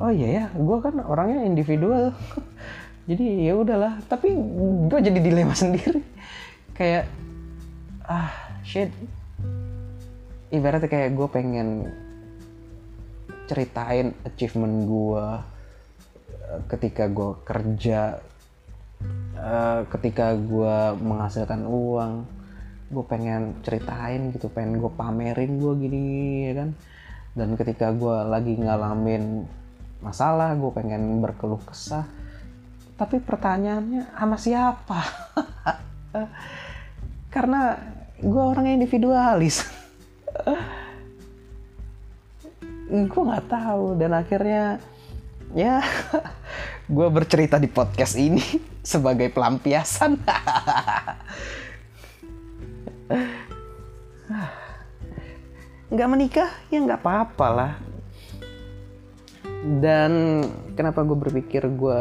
oh 0.00 0.10
iya 0.10 0.28
ya 0.28 0.44
gue 0.54 0.78
kan 0.80 0.98
orangnya 1.04 1.44
individual. 1.44 2.12
Jadi 3.10 3.44
ya 3.44 3.52
udahlah 3.52 4.00
tapi 4.08 4.32
gue 4.88 5.00
jadi 5.04 5.20
dilema 5.20 5.52
sendiri. 5.60 6.00
Kayak 6.72 7.04
ah 8.08 8.32
shit. 8.64 8.88
Ibaratnya 10.48 10.88
kayak 10.88 11.12
gue 11.12 11.28
pengen 11.28 11.68
ceritain 13.44 14.16
achievement 14.24 14.88
gue 14.88 15.26
ketika 16.72 17.12
gue 17.12 17.36
kerja 17.44 18.24
uh, 19.36 19.80
ketika 19.92 20.32
gue 20.32 20.76
menghasilkan 21.04 21.68
uang 21.68 22.24
gue 22.90 23.04
pengen 23.08 23.56
ceritain 23.64 24.32
gitu 24.32 24.52
pengen 24.52 24.80
gue 24.80 24.92
pamerin 24.92 25.56
gue 25.56 25.72
gini 25.80 26.04
ya 26.50 26.52
kan? 26.64 26.70
Dan 27.34 27.48
ketika 27.58 27.90
gue 27.90 28.16
lagi 28.28 28.54
ngalamin 28.60 29.48
masalah 30.04 30.52
gue 30.54 30.70
pengen 30.74 31.24
berkeluh 31.24 31.60
kesah. 31.64 32.04
Tapi 32.94 33.18
pertanyaannya 33.18 34.14
sama 34.14 34.36
siapa? 34.38 35.00
Karena 37.34 37.74
gue 38.22 38.42
orangnya 38.42 38.78
individualis. 38.78 39.66
Gue 42.84 43.22
nggak 43.26 43.48
tahu 43.48 43.96
dan 43.96 44.12
akhirnya 44.12 44.76
ya 45.54 45.78
gue 46.94 47.08
bercerita 47.08 47.56
di 47.62 47.70
podcast 47.70 48.18
ini 48.18 48.42
sebagai 48.82 49.30
pelampiasan 49.30 50.18
nggak 55.94 56.10
menikah 56.10 56.50
ya 56.72 56.78
nggak 56.80 57.00
apa-apa 57.00 57.46
lah. 57.52 57.72
Dan 59.64 60.44
kenapa 60.76 61.00
gue 61.04 61.16
berpikir 61.16 61.64
gue 61.72 62.00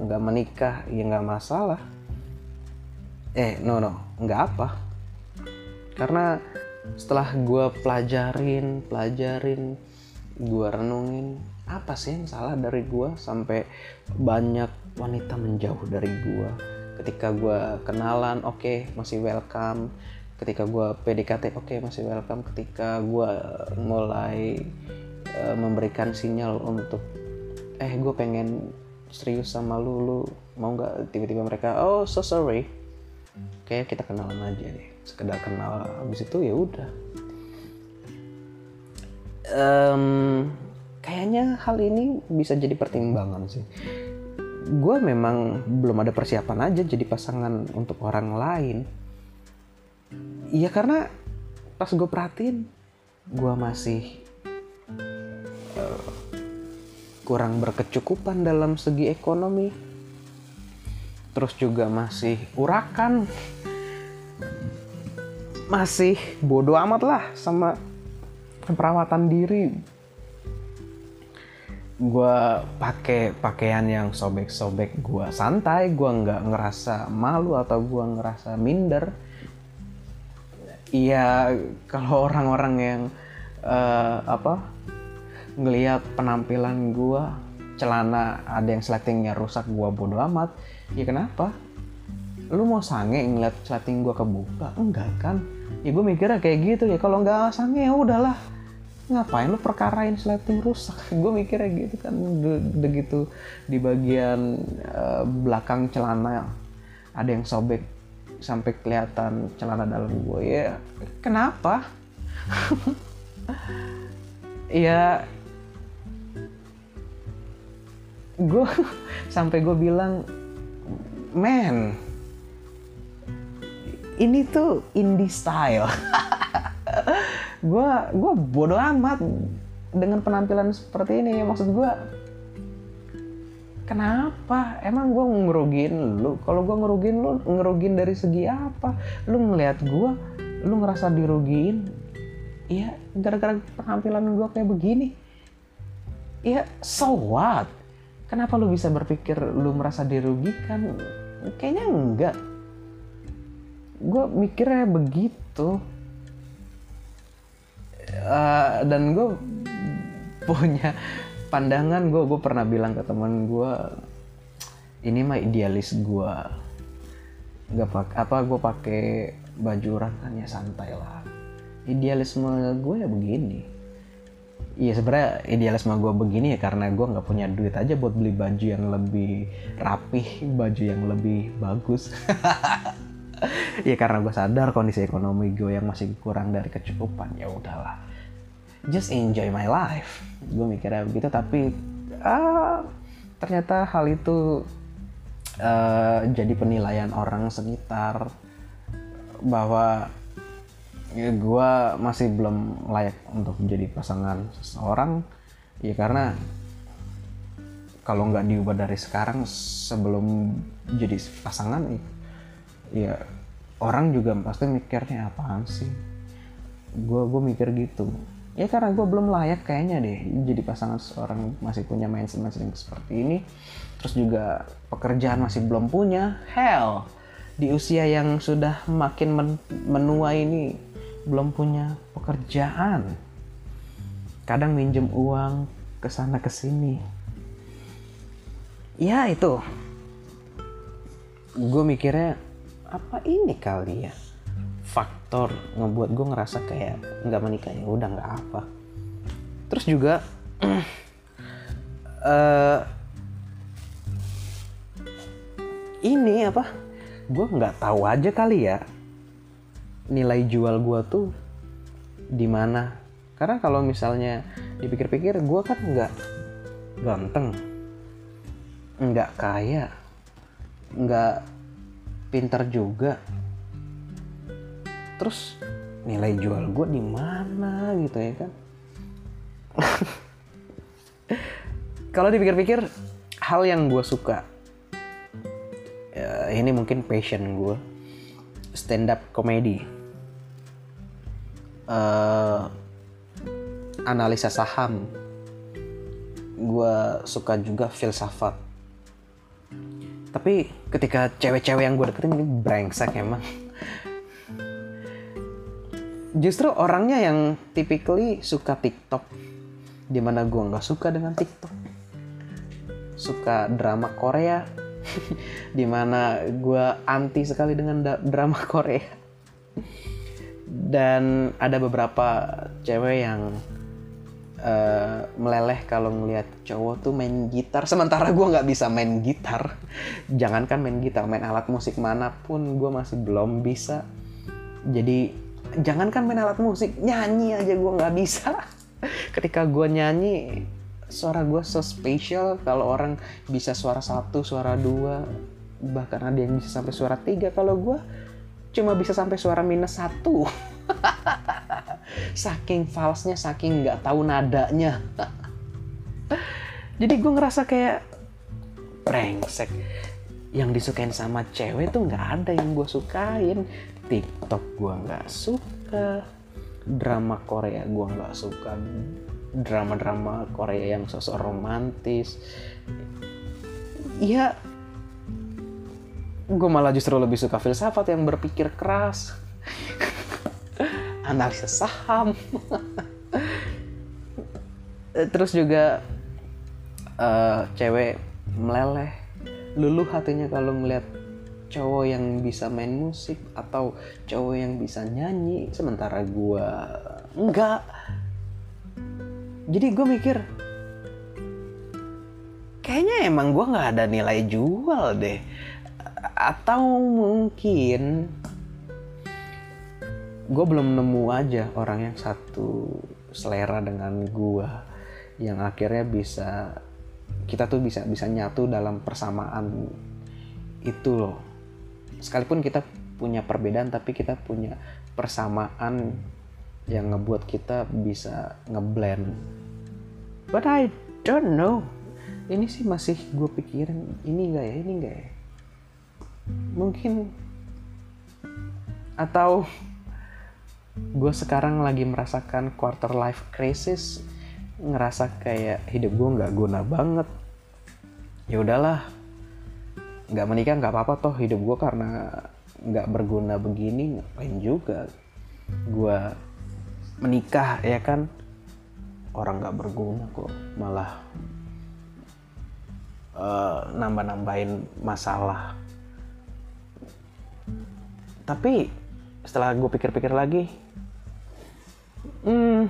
nggak 0.00 0.22
menikah 0.22 0.74
ya 0.88 1.02
nggak 1.04 1.26
masalah. 1.26 1.80
Eh 3.36 3.60
no 3.60 3.80
no 3.80 4.16
nggak 4.20 4.40
apa. 4.52 4.68
Karena 5.96 6.40
setelah 6.98 7.30
gue 7.38 7.64
pelajarin 7.80 8.82
pelajarin 8.82 9.78
gue 10.34 10.68
renungin 10.68 11.38
apa 11.70 11.94
sih 11.94 12.18
yang 12.18 12.26
salah 12.26 12.58
dari 12.58 12.82
gue 12.82 13.14
sampai 13.14 13.62
banyak 14.18 14.98
wanita 14.98 15.38
menjauh 15.38 15.86
dari 15.86 16.10
gue 16.10 16.50
ketika 17.00 17.30
gue 17.30 17.80
kenalan 17.86 18.42
oke 18.42 18.60
okay, 18.60 18.78
masih 18.98 19.22
welcome 19.22 19.94
ketika 20.42 20.66
gue 20.66 20.86
PDKT 21.06 21.54
oke 21.54 21.70
okay, 21.70 21.78
masih 21.78 22.02
welcome. 22.02 22.42
Ketika 22.50 22.98
gue 22.98 23.30
mulai 23.78 24.58
uh, 25.38 25.54
memberikan 25.54 26.10
sinyal 26.10 26.58
untuk 26.58 26.98
eh 27.78 27.94
gue 27.94 28.14
pengen 28.18 28.74
serius 29.14 29.54
sama 29.54 29.78
lu 29.78 30.02
lu 30.02 30.20
mau 30.58 30.74
nggak 30.74 31.14
tiba-tiba 31.14 31.46
mereka 31.46 31.78
oh 31.86 32.02
so 32.02 32.26
sorry. 32.26 32.66
Kayak 33.70 33.94
kita 33.94 34.02
kenalan 34.02 34.42
aja 34.42 34.66
deh. 34.66 34.88
Sekedar 35.06 35.38
kenal. 35.46 35.86
Habis 36.02 36.26
itu 36.26 36.42
ya 36.42 36.54
udah. 36.58 36.88
Um, 39.52 40.04
kayaknya 41.00 41.60
hal 41.62 41.78
ini 41.78 42.18
bisa 42.26 42.58
jadi 42.58 42.74
pertimbangan 42.74 43.46
sih. 43.46 43.62
Gue 44.62 44.96
memang 44.98 45.66
belum 45.82 46.02
ada 46.02 46.10
persiapan 46.10 46.70
aja 46.70 46.82
jadi 46.82 47.02
pasangan 47.06 47.70
untuk 47.74 47.98
orang 48.02 48.28
lain 48.34 48.78
iya 50.52 50.68
karena 50.68 51.08
pas 51.80 51.90
gue 51.90 52.08
perhatiin 52.08 52.68
gue 53.30 53.54
masih 53.54 54.22
uh, 55.78 56.10
kurang 57.22 57.62
berkecukupan 57.62 58.42
dalam 58.42 58.74
segi 58.74 59.08
ekonomi. 59.08 59.70
Terus 61.32 61.56
juga 61.56 61.88
masih 61.88 62.36
urakan. 62.58 63.24
Masih 65.70 66.20
bodoh 66.44 66.76
amat 66.76 67.02
lah 67.06 67.24
sama 67.32 67.78
perawatan 68.68 69.32
diri. 69.32 69.72
Gue 71.96 72.36
pakai 72.82 73.32
pakaian 73.38 73.86
yang 73.86 74.10
sobek-sobek 74.10 75.00
gue 75.00 75.26
santai 75.30 75.94
gue 75.94 76.10
nggak 76.10 76.50
ngerasa 76.50 77.06
malu 77.08 77.54
atau 77.54 77.78
gue 77.78 78.04
ngerasa 78.18 78.58
minder 78.58 79.14
iya 80.92 81.50
kalau 81.88 82.28
orang-orang 82.28 82.74
yang 82.78 83.02
uh, 83.64 84.20
apa 84.28 84.60
ngelihat 85.56 86.00
penampilan 86.16 86.96
gue 86.96 87.22
celana 87.76 88.44
ada 88.46 88.68
yang 88.68 88.84
sletingnya 88.84 89.32
rusak 89.34 89.66
gue 89.66 89.88
bodo 89.90 90.20
amat. 90.20 90.52
Ya 90.92 91.08
kenapa? 91.08 91.50
Lu 92.52 92.68
mau 92.68 92.84
sange 92.84 93.24
ngeliat 93.24 93.56
sleting 93.64 94.04
gue 94.04 94.14
kebuka? 94.14 94.76
Enggak 94.76 95.08
kan? 95.18 95.40
Ya 95.82 95.90
gue 95.90 96.04
mikirnya 96.04 96.38
kayak 96.38 96.58
gitu 96.62 96.84
ya. 96.88 97.00
Kalau 97.00 97.24
nggak 97.24 97.56
sange 97.56 97.82
ya 97.82 97.92
udahlah. 97.92 98.36
Ngapain 99.10 99.50
lu 99.50 99.58
perkarain 99.58 100.14
sleting 100.14 100.62
rusak? 100.62 100.94
Gue 101.20 101.34
mikirnya 101.34 101.68
gitu 101.74 102.00
kan. 102.00 102.14
Begitu 102.80 103.28
di 103.66 103.76
bagian 103.76 104.62
uh, 104.88 105.26
belakang 105.26 105.90
celana 105.90 106.48
ada 107.12 107.28
yang 107.28 107.44
sobek 107.44 107.82
sampai 108.42 108.74
kelihatan 108.82 109.48
celana 109.56 109.86
dalam 109.88 110.12
gue 110.26 110.42
ya. 110.42 110.76
Kenapa? 111.22 111.86
Ya 114.72 115.28
gue 118.40 118.64
sampai 119.34 119.60
gue 119.60 119.76
bilang 119.76 120.24
man 121.36 121.92
ini 124.20 124.44
tuh 124.44 124.84
indie 124.92 125.32
style. 125.32 125.88
Gue 127.62 127.90
gue 128.12 128.32
bodoh 128.52 128.76
amat 128.76 129.18
dengan 129.94 130.20
penampilan 130.20 130.70
seperti 130.70 131.24
ini. 131.24 131.42
Maksud 131.42 131.72
gue 131.72 131.90
kenapa? 133.86 134.78
Emang 134.82 135.12
gue 135.12 135.24
ngerugin 135.24 136.22
lu? 136.22 136.38
Kalau 136.46 136.62
gue 136.62 136.76
ngerugin 136.76 137.16
lu 137.18 137.30
ngerugin 137.44 137.94
dari 137.98 138.14
segi 138.16 138.46
apa? 138.46 138.94
Lu 139.26 139.38
ngeliat 139.38 139.82
gue 139.82 140.10
lu 140.62 140.74
ngerasa 140.78 141.10
dirugiin? 141.10 141.86
Iya 142.70 142.94
gara-gara 143.12 143.58
penampilan 143.76 144.38
gue 144.38 144.48
kayak 144.54 144.68
begini. 144.68 145.08
Iya 146.42 146.66
so 146.82 147.14
what? 147.14 147.68
Kenapa 148.32 148.56
lu 148.56 148.72
bisa 148.72 148.88
berpikir 148.88 149.36
lu 149.36 149.76
merasa 149.76 150.08
dirugikan? 150.08 150.96
Kayaknya 151.60 151.84
enggak. 151.90 152.36
Gue 154.00 154.24
mikirnya 154.30 154.88
begitu. 154.88 155.78
Uh, 158.12 158.82
dan 158.88 159.14
gue 159.14 159.36
punya 160.48 160.96
pandangan 161.52 162.08
gue 162.08 162.22
gue 162.24 162.40
pernah 162.40 162.64
bilang 162.64 162.96
ke 162.96 163.04
teman 163.04 163.44
gue 163.44 163.72
ini 165.04 165.20
mah 165.20 165.36
idealis 165.36 165.92
gue 166.00 166.32
nggak 167.72 167.88
pak 167.88 168.08
apa 168.16 168.36
gue 168.44 168.58
pakai 168.60 169.02
baju 169.56 169.92
rangannya 170.08 170.46
santai 170.48 170.92
lah. 170.96 171.20
Idealisme 171.88 172.78
gue 172.78 172.94
ya 173.00 173.08
begini. 173.08 173.60
Iya 174.72 174.92
sebenarnya 174.96 175.44
idealisme 175.52 175.92
gue 176.00 176.12
begini 176.16 176.56
ya 176.56 176.58
karena 176.60 176.88
gue 176.88 177.04
nggak 177.04 177.26
punya 177.28 177.44
duit 177.48 177.76
aja 177.76 177.92
buat 177.92 178.16
beli 178.16 178.32
baju 178.32 178.64
yang 178.64 178.84
lebih 178.88 179.48
rapih, 179.76 180.28
baju 180.56 180.82
yang 180.82 181.02
lebih 181.08 181.52
bagus. 181.60 182.12
ya 183.88 183.94
karena 183.98 184.22
gue 184.22 184.32
sadar 184.32 184.72
kondisi 184.72 185.04
ekonomi 185.04 185.52
gue 185.52 185.76
yang 185.76 185.88
masih 185.88 186.14
kurang 186.22 186.54
dari 186.54 186.70
kecukupan 186.70 187.34
ya 187.36 187.50
udahlah 187.50 188.11
just 188.90 189.14
enjoy 189.14 189.52
my 189.54 189.70
life. 189.70 190.24
Gue 190.42 190.66
mikirnya 190.66 191.06
begitu 191.06 191.30
tapi 191.30 191.70
ah, 192.22 192.82
ternyata 193.38 193.86
hal 193.86 194.10
itu 194.10 194.66
uh, 195.62 196.20
jadi 196.26 196.52
penilaian 196.58 197.10
orang 197.14 197.50
sekitar 197.50 198.30
bahwa 199.42 200.06
ya, 201.14 201.30
gue 201.30 201.70
masih 201.98 202.30
belum 202.34 202.88
layak 202.90 203.18
untuk 203.30 203.58
menjadi 203.62 203.86
pasangan 203.90 204.50
seseorang. 204.62 205.22
Ya 205.82 205.94
karena 205.98 206.34
kalau 208.02 208.30
nggak 208.30 208.46
diubah 208.46 208.74
dari 208.74 208.98
sekarang 208.98 209.46
sebelum 209.46 210.58
jadi 210.98 211.18
pasangan 211.42 211.86
ya 212.90 213.14
orang 213.78 214.10
juga 214.10 214.34
pasti 214.42 214.66
mikirnya 214.66 215.30
apaan 215.30 215.66
sih? 215.66 215.90
Gue 216.94 217.26
gue 217.30 217.40
mikir 217.42 217.70
gitu 217.74 218.10
ya 218.52 218.68
karena 218.68 218.92
gue 218.92 219.06
belum 219.08 219.32
layak 219.32 219.64
kayaknya 219.64 220.04
deh 220.04 220.18
jadi 220.44 220.60
pasangan 220.60 221.00
seorang 221.00 221.56
masih 221.64 221.88
punya 221.88 222.04
mindset 222.04 222.44
mindset 222.44 222.64
yang 222.64 222.76
seperti 222.76 223.12
ini. 223.16 223.38
Terus 224.02 224.18
juga 224.18 224.66
pekerjaan 224.90 225.40
masih 225.46 225.62
belum 225.64 225.86
punya. 225.88 226.42
Hell 226.50 227.06
di 227.56 227.70
usia 227.70 228.08
yang 228.08 228.40
sudah 228.40 228.82
makin 228.88 229.30
men 229.36 229.48
menua 229.86 230.34
ini 230.34 230.74
belum 231.28 231.54
punya 231.54 231.94
pekerjaan. 232.16 233.06
Kadang 234.42 234.74
minjem 234.74 235.06
uang 235.12 235.70
ke 236.02 236.10
sana 236.10 236.42
ke 236.42 236.50
sini. 236.50 236.98
Ya 238.98 239.30
itu. 239.30 239.62
Gue 241.54 241.84
mikirnya 241.84 242.34
apa 242.90 243.24
ini 243.24 243.56
kali 243.56 244.04
ya 244.08 244.12
faktor 244.92 245.48
ngebuat 245.80 246.10
gue 246.12 246.26
ngerasa 246.28 246.58
kayak 246.68 246.96
nggak 247.24 247.42
menikah 247.42 247.72
ya 247.72 247.84
udah 247.88 248.08
nggak 248.12 248.30
apa. 248.44 248.60
Terus 249.72 249.84
juga 249.88 250.14
uh, 252.20 252.80
ini 256.12 256.44
apa 256.44 256.68
gue 257.32 257.46
nggak 257.48 257.80
tahu 257.80 258.04
aja 258.04 258.30
kali 258.36 258.68
ya 258.68 258.84
nilai 260.12 260.44
jual 260.44 260.76
gue 260.84 261.00
tuh 261.08 261.26
di 262.28 262.44
mana. 262.44 263.00
Karena 263.40 263.58
kalau 263.58 263.80
misalnya 263.80 264.44
dipikir-pikir 264.78 265.40
gue 265.40 265.60
kan 265.64 265.78
nggak 265.80 266.12
ganteng 267.02 267.50
nggak 269.02 269.30
kaya 269.34 269.90
nggak 270.94 271.42
pinter 272.30 272.62
juga 272.70 273.18
terus 275.22 275.54
nilai 276.02 276.34
jual 276.34 276.74
gue 276.74 276.86
di 276.90 276.98
mana 276.98 277.94
gitu 277.94 278.18
ya 278.18 278.32
kan? 278.42 278.50
Kalau 282.18 282.26
dipikir-pikir 282.34 282.82
hal 283.38 283.62
yang 283.62 283.86
gue 283.86 284.02
suka 284.02 284.42
ya, 286.10 286.50
ini 286.50 286.74
mungkin 286.74 287.06
passion 287.06 287.54
gue 287.54 287.78
stand 288.74 289.14
up 289.14 289.22
comedy 289.30 289.86
uh, 291.86 292.66
analisa 294.02 294.50
saham. 294.50 295.06
Gue 296.58 297.22
suka 297.30 297.62
juga 297.62 297.86
filsafat. 297.86 298.58
Tapi 300.34 300.66
ketika 300.90 301.30
cewek-cewek 301.38 301.86
yang 301.86 301.94
gue 301.94 302.10
deketin 302.10 302.34
ini 302.34 302.42
brengsek 302.42 303.14
emang 303.14 303.38
justru 306.36 306.68
orangnya 306.72 307.20
yang 307.20 307.60
typically 307.76 308.40
suka 308.40 308.76
TikTok. 308.76 309.24
Di 310.12 310.20
mana 310.20 310.44
gue 310.44 310.62
nggak 310.72 310.84
suka 310.84 311.12
dengan 311.12 311.32
TikTok. 311.36 311.72
Suka 313.16 313.68
drama 313.68 314.12
Korea. 314.16 314.64
Di 315.78 315.84
mana 315.84 316.40
gue 316.48 316.84
anti 317.04 317.42
sekali 317.44 317.76
dengan 317.76 318.04
drama 318.20 318.58
Korea. 318.72 319.20
Dan 320.68 321.52
ada 321.60 321.76
beberapa 321.76 322.48
cewek 322.84 323.16
yang 323.20 323.52
uh, 324.62 325.28
meleleh 325.36 325.84
kalau 325.84 326.08
ngelihat 326.08 326.48
cowok 326.64 327.04
tuh 327.04 327.12
main 327.12 327.50
gitar. 327.52 327.84
Sementara 327.84 328.32
gue 328.32 328.46
nggak 328.46 328.66
bisa 328.66 328.88
main 328.88 329.20
gitar. 329.20 329.76
Jangankan 330.32 330.80
main 330.80 330.98
gitar 331.04 331.28
main 331.28 331.44
alat 331.44 331.68
musik 331.68 332.00
mana 332.00 332.32
pun 332.46 332.80
gue 332.80 332.90
masih 332.90 333.20
belum 333.20 333.60
bisa. 333.60 334.06
Jadi 334.82 335.41
jangankan 335.80 336.28
main 336.28 336.42
alat 336.42 336.60
musik 336.60 336.98
nyanyi 337.00 337.56
aja 337.56 337.74
gue 337.74 337.92
nggak 337.96 338.14
bisa. 338.16 338.52
Ketika 339.34 339.64
gue 339.64 339.86
nyanyi 339.88 340.66
suara 341.12 341.44
gue 341.44 341.60
so 341.60 341.84
spesial 341.84 342.56
kalau 342.64 342.88
orang 342.88 343.20
bisa 343.44 343.76
suara 343.76 344.00
satu 344.00 344.40
suara 344.40 344.80
dua 344.80 345.28
bahkan 345.82 346.24
ada 346.24 346.38
yang 346.40 346.56
bisa 346.56 346.80
sampai 346.80 346.92
suara 346.94 347.16
tiga. 347.18 347.50
Kalau 347.50 347.74
gue 347.76 347.98
cuma 348.72 348.96
bisa 348.96 349.12
sampai 349.12 349.36
suara 349.36 349.60
minus 349.60 349.98
satu. 349.98 350.46
Saking 352.44 352.88
falsnya 352.88 353.36
saking 353.36 353.84
nggak 353.84 354.04
tahu 354.04 354.24
nadanya. 354.24 355.00
Jadi 357.00 357.14
gue 357.18 357.32
ngerasa 357.32 357.64
kayak 357.66 357.98
brengsek 359.02 359.68
yang 360.52 360.70
disukain 360.70 361.10
sama 361.10 361.48
cewek 361.50 361.90
tuh 361.90 362.04
nggak 362.04 362.24
ada 362.40 362.52
yang 362.52 362.76
gue 362.76 362.84
sukain 362.84 363.64
TikTok 364.10 364.62
gue 364.78 364.94
nggak 365.06 365.26
suka 365.30 366.26
drama 366.82 367.38
Korea 367.46 367.86
gue 367.86 368.06
nggak 368.10 368.34
suka 368.34 368.74
drama-drama 369.52 370.48
Korea 370.56 370.96
yang 370.96 371.04
sosok 371.06 371.36
romantis. 371.36 372.40
Ya 374.16 374.56
gue 376.48 376.68
malah 376.68 376.92
justru 376.92 377.16
lebih 377.16 377.40
suka 377.40 377.56
filsafat 377.60 378.12
yang 378.12 378.24
berpikir 378.24 378.72
keras 378.72 379.36
analisis 381.30 381.84
saham. 381.84 382.32
Terus 385.32 385.52
juga 385.52 386.00
uh, 387.20 387.68
cewek 387.76 388.16
meleleh 388.56 389.12
luluh 389.76 390.08
hatinya 390.08 390.48
kalau 390.48 390.72
melihat 390.72 391.04
cowok 391.72 392.04
yang 392.04 392.44
bisa 392.44 392.68
main 392.68 392.92
musik 392.92 393.40
atau 393.56 393.96
cowok 394.28 394.54
yang 394.54 394.76
bisa 394.76 395.08
nyanyi 395.08 395.72
sementara 395.72 396.20
gue 396.20 396.66
enggak. 397.32 397.80
Jadi 399.72 399.86
gue 399.96 400.06
mikir 400.06 400.36
kayaknya 402.84 403.24
emang 403.24 403.56
gue 403.56 403.64
nggak 403.72 403.88
ada 403.96 404.04
nilai 404.04 404.44
jual 404.44 405.16
deh. 405.16 405.40
Atau 406.36 407.00
mungkin 407.00 408.28
gue 410.52 410.64
belum 410.68 411.00
nemu 411.00 411.24
aja 411.32 411.72
orang 411.72 412.12
yang 412.12 412.16
satu 412.20 413.00
selera 413.32 413.80
dengan 413.80 414.28
gue 414.28 414.68
yang 415.40 415.64
akhirnya 415.64 416.04
bisa 416.04 416.76
kita 417.48 417.64
tuh 417.64 417.80
bisa 417.80 418.04
bisa 418.04 418.28
nyatu 418.28 418.68
dalam 418.68 419.00
persamaan 419.00 419.88
itu 420.84 421.10
loh 421.16 421.51
sekalipun 422.22 422.62
kita 422.62 422.86
punya 423.18 423.42
perbedaan 423.42 423.90
tapi 423.90 424.14
kita 424.14 424.38
punya 424.38 424.78
persamaan 425.18 426.16
yang 426.90 427.10
ngebuat 427.14 427.46
kita 427.46 427.86
bisa 427.90 428.58
ngeblend. 428.66 429.34
But 430.50 430.66
I 430.66 430.90
don't 431.22 431.54
know. 431.54 431.86
Ini 432.50 432.66
sih 432.66 432.82
masih 432.82 433.16
gue 433.32 433.46
pikirin 433.46 434.18
ini 434.26 434.50
enggak 434.50 434.66
ya 434.66 434.74
ini 434.82 434.92
enggak 434.98 435.14
ya? 435.14 435.28
Mungkin 436.74 437.12
atau 439.14 439.62
gue 440.98 441.32
sekarang 441.32 441.80
lagi 441.80 442.04
merasakan 442.04 442.74
quarter 442.76 443.14
life 443.16 443.46
crisis 443.54 444.20
ngerasa 444.82 445.38
kayak 445.40 445.86
hidup 445.88 446.12
gue 446.18 446.28
nggak 446.42 446.52
guna 446.52 446.82
banget. 446.82 447.28
Ya 448.50 448.58
udahlah 448.58 449.21
nggak 450.32 450.48
menikah 450.48 450.80
nggak 450.80 450.92
apa-apa 450.92 451.14
toh 451.20 451.34
hidup 451.36 451.60
gue 451.60 451.76
karena 451.76 452.08
nggak 452.82 453.06
berguna 453.12 453.60
begini 453.60 454.18
ngapain 454.18 454.56
juga 454.58 455.06
gue 455.86 456.18
menikah 457.22 457.78
ya 457.84 458.00
kan? 458.02 458.26
Orang 459.32 459.60
nggak 459.64 459.76
berguna 459.76 460.24
kok 460.32 460.52
malah 460.76 461.12
uh, 463.36 463.88
nambah-nambahin 463.92 464.84
masalah. 465.00 465.76
Tapi 468.42 468.90
setelah 469.42 469.74
gue 469.74 469.90
pikir-pikir 469.90 470.30
lagi 470.30 470.70
hmm, 472.46 472.86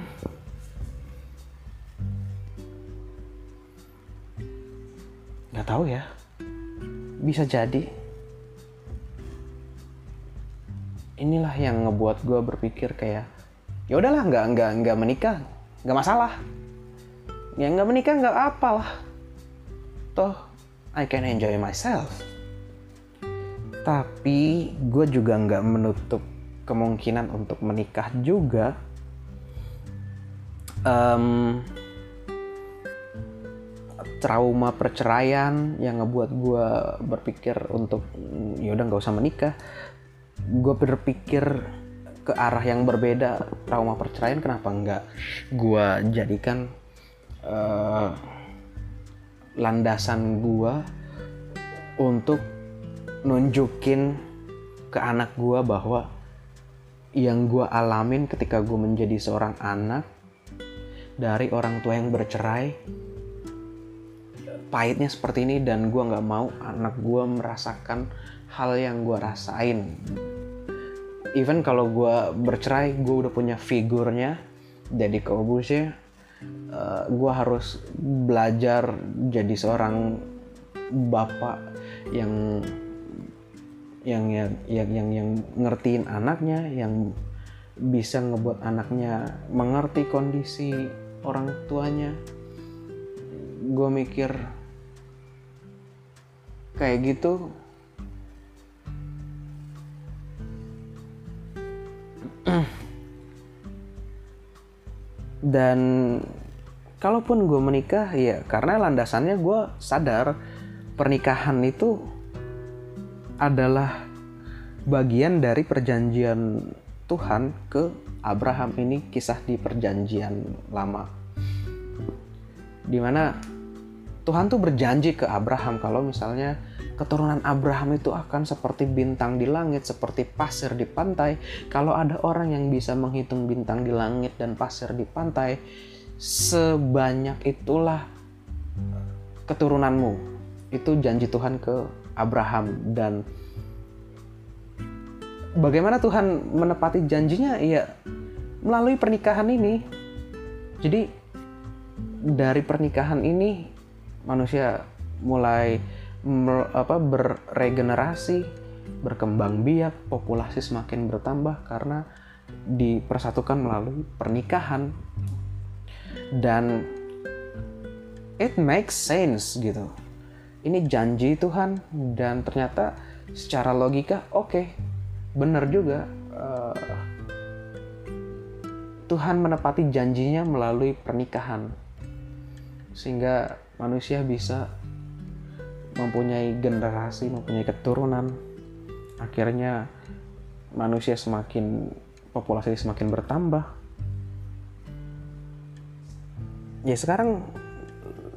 nggak 5.52 5.68
tahu 5.68 5.88
ya 5.88 6.04
bisa 7.22 7.46
jadi. 7.46 7.86
Inilah 11.22 11.54
yang 11.54 11.86
ngebuat 11.86 12.26
gue 12.26 12.40
berpikir 12.42 12.98
kayak 12.98 13.30
ya 13.86 13.94
udahlah 13.94 14.26
nggak 14.26 14.44
nggak 14.58 14.70
nggak 14.82 14.96
menikah 14.98 15.36
nggak 15.86 15.98
masalah. 16.02 16.34
Ya 17.54 17.70
nggak 17.70 17.86
menikah 17.86 18.14
nggak 18.18 18.36
apalah. 18.36 18.90
Toh 20.18 20.34
I 20.98 21.06
can 21.06 21.22
enjoy 21.22 21.54
myself. 21.56 22.10
Tapi 23.86 24.70
gue 24.76 25.06
juga 25.06 25.38
nggak 25.38 25.62
menutup 25.62 26.22
kemungkinan 26.66 27.30
untuk 27.30 27.62
menikah 27.62 28.10
juga. 28.22 28.74
Um, 30.82 31.62
trauma 34.22 34.70
perceraian 34.70 35.74
yang 35.82 35.98
ngebuat 35.98 36.30
gue 36.30 36.66
berpikir 37.02 37.58
untuk 37.74 38.06
ya 38.62 38.70
udah 38.70 38.84
nggak 38.86 39.02
usah 39.02 39.14
menikah. 39.18 39.54
Gue 40.38 40.78
berpikir 40.78 41.42
ke 42.22 42.30
arah 42.30 42.62
yang 42.62 42.86
berbeda 42.86 43.50
trauma 43.66 43.98
perceraian 43.98 44.38
kenapa 44.38 44.70
nggak 44.70 45.02
gue 45.58 45.86
jadikan 46.14 46.70
uh, 47.42 48.14
landasan 49.58 50.38
gue 50.38 50.72
untuk 51.98 52.38
nunjukin 53.26 54.14
ke 54.94 55.02
anak 55.02 55.34
gue 55.34 55.58
bahwa 55.66 56.06
yang 57.12 57.50
gue 57.50 57.66
alamin 57.66 58.30
ketika 58.30 58.62
gue 58.62 58.78
menjadi 58.78 59.18
seorang 59.18 59.58
anak 59.58 60.06
dari 61.18 61.52
orang 61.52 61.84
tua 61.84 61.98
yang 61.98 62.08
bercerai 62.08 62.72
pahitnya 64.72 65.12
seperti 65.12 65.44
ini 65.44 65.60
dan 65.60 65.92
gue 65.92 66.00
nggak 66.02 66.24
mau 66.24 66.48
anak 66.64 66.96
gue 66.96 67.22
merasakan 67.28 68.08
hal 68.56 68.72
yang 68.80 69.04
gue 69.04 69.20
rasain. 69.20 70.00
Even 71.36 71.60
kalau 71.60 71.92
gue 71.92 72.32
bercerai 72.40 72.96
gue 72.96 73.16
udah 73.28 73.32
punya 73.32 73.60
figurnya 73.60 74.40
jadi 74.92 75.20
Kobusya 75.24 75.92
uh, 76.72 77.04
gue 77.08 77.32
harus 77.32 77.80
belajar 78.00 78.92
jadi 79.32 79.54
seorang 79.56 80.20
bapak 81.12 81.58
yang 82.12 82.60
yang 84.02 84.24
yang 84.28 84.50
yang 84.66 84.88
yang, 84.90 85.08
yang 85.14 85.28
ngertiin 85.56 86.04
anaknya 86.10 86.68
yang 86.68 87.14
bisa 87.78 88.20
ngebuat 88.20 88.60
anaknya 88.60 89.40
mengerti 89.48 90.04
kondisi 90.10 90.74
orang 91.24 91.48
tuanya. 91.70 92.12
Gue 93.62 93.88
mikir 93.88 94.34
kayak 96.76 96.98
gitu. 97.04 97.52
Dan 105.42 105.78
kalaupun 107.02 107.50
gue 107.50 107.58
menikah 107.58 108.14
ya 108.14 108.46
karena 108.46 108.78
landasannya 108.86 109.42
gue 109.42 109.60
sadar 109.82 110.38
pernikahan 110.94 111.58
itu 111.66 111.98
adalah 113.42 114.06
bagian 114.86 115.42
dari 115.42 115.66
perjanjian 115.66 116.62
Tuhan 117.10 117.50
ke 117.66 117.90
Abraham. 118.22 118.70
Ini 118.78 119.10
kisah 119.10 119.42
di 119.42 119.58
perjanjian 119.58 120.70
lama. 120.70 121.10
Di 122.86 122.98
mana 123.02 123.34
Tuhan 124.22 124.46
tuh 124.46 124.62
berjanji 124.62 125.18
ke 125.18 125.26
Abraham 125.26 125.82
kalau 125.82 125.98
misalnya 125.98 126.54
keturunan 126.94 127.42
Abraham 127.42 127.98
itu 127.98 128.14
akan 128.14 128.46
seperti 128.46 128.86
bintang 128.86 129.34
di 129.34 129.50
langit, 129.50 129.82
seperti 129.82 130.22
pasir 130.22 130.78
di 130.78 130.86
pantai. 130.86 131.42
Kalau 131.66 131.90
ada 131.90 132.22
orang 132.22 132.54
yang 132.54 132.70
bisa 132.70 132.94
menghitung 132.94 133.50
bintang 133.50 133.82
di 133.82 133.90
langit 133.90 134.38
dan 134.38 134.54
pasir 134.54 134.94
di 134.94 135.02
pantai, 135.02 135.58
sebanyak 136.22 137.42
itulah 137.42 138.06
keturunanmu. 139.50 140.30
Itu 140.70 141.02
janji 141.02 141.26
Tuhan 141.26 141.58
ke 141.58 141.82
Abraham 142.14 142.94
dan 142.94 143.26
bagaimana 145.58 145.98
Tuhan 145.98 146.46
menepati 146.54 147.10
janjinya? 147.10 147.58
Ya 147.58 147.90
melalui 148.62 148.94
pernikahan 148.94 149.50
ini. 149.50 149.82
Jadi 150.78 151.10
dari 152.22 152.62
pernikahan 152.62 153.26
ini 153.26 153.71
manusia 154.26 154.86
mulai 155.22 155.78
apa 156.74 156.96
berregenerasi, 157.02 158.46
berkembang 159.02 159.66
biak, 159.66 159.94
populasi 160.06 160.62
semakin 160.62 161.10
bertambah 161.10 161.66
karena 161.66 162.06
dipersatukan 162.66 163.58
melalui 163.58 164.06
pernikahan. 164.18 164.94
Dan 166.32 166.86
it 168.38 168.54
makes 168.56 168.94
sense 168.94 169.58
gitu. 169.58 169.90
Ini 170.62 170.86
janji 170.86 171.34
Tuhan 171.34 171.82
dan 172.14 172.46
ternyata 172.46 172.94
secara 173.34 173.74
logika 173.74 174.22
oke, 174.30 174.46
okay, 174.46 174.66
benar 175.34 175.66
juga 175.66 176.06
uh, 176.30 176.76
Tuhan 179.10 179.44
menepati 179.44 179.90
janjinya 179.92 180.46
melalui 180.46 180.96
pernikahan 180.96 181.68
sehingga 182.96 183.60
manusia 183.82 184.22
bisa 184.22 184.70
mempunyai 185.98 186.54
generasi, 186.62 187.26
mempunyai 187.26 187.66
keturunan, 187.66 188.30
akhirnya 189.18 189.90
manusia 190.70 191.18
semakin 191.18 191.90
populasi 192.30 192.78
semakin 192.78 193.10
bertambah. 193.10 193.64
Ya 196.86 196.94
sekarang 196.94 197.42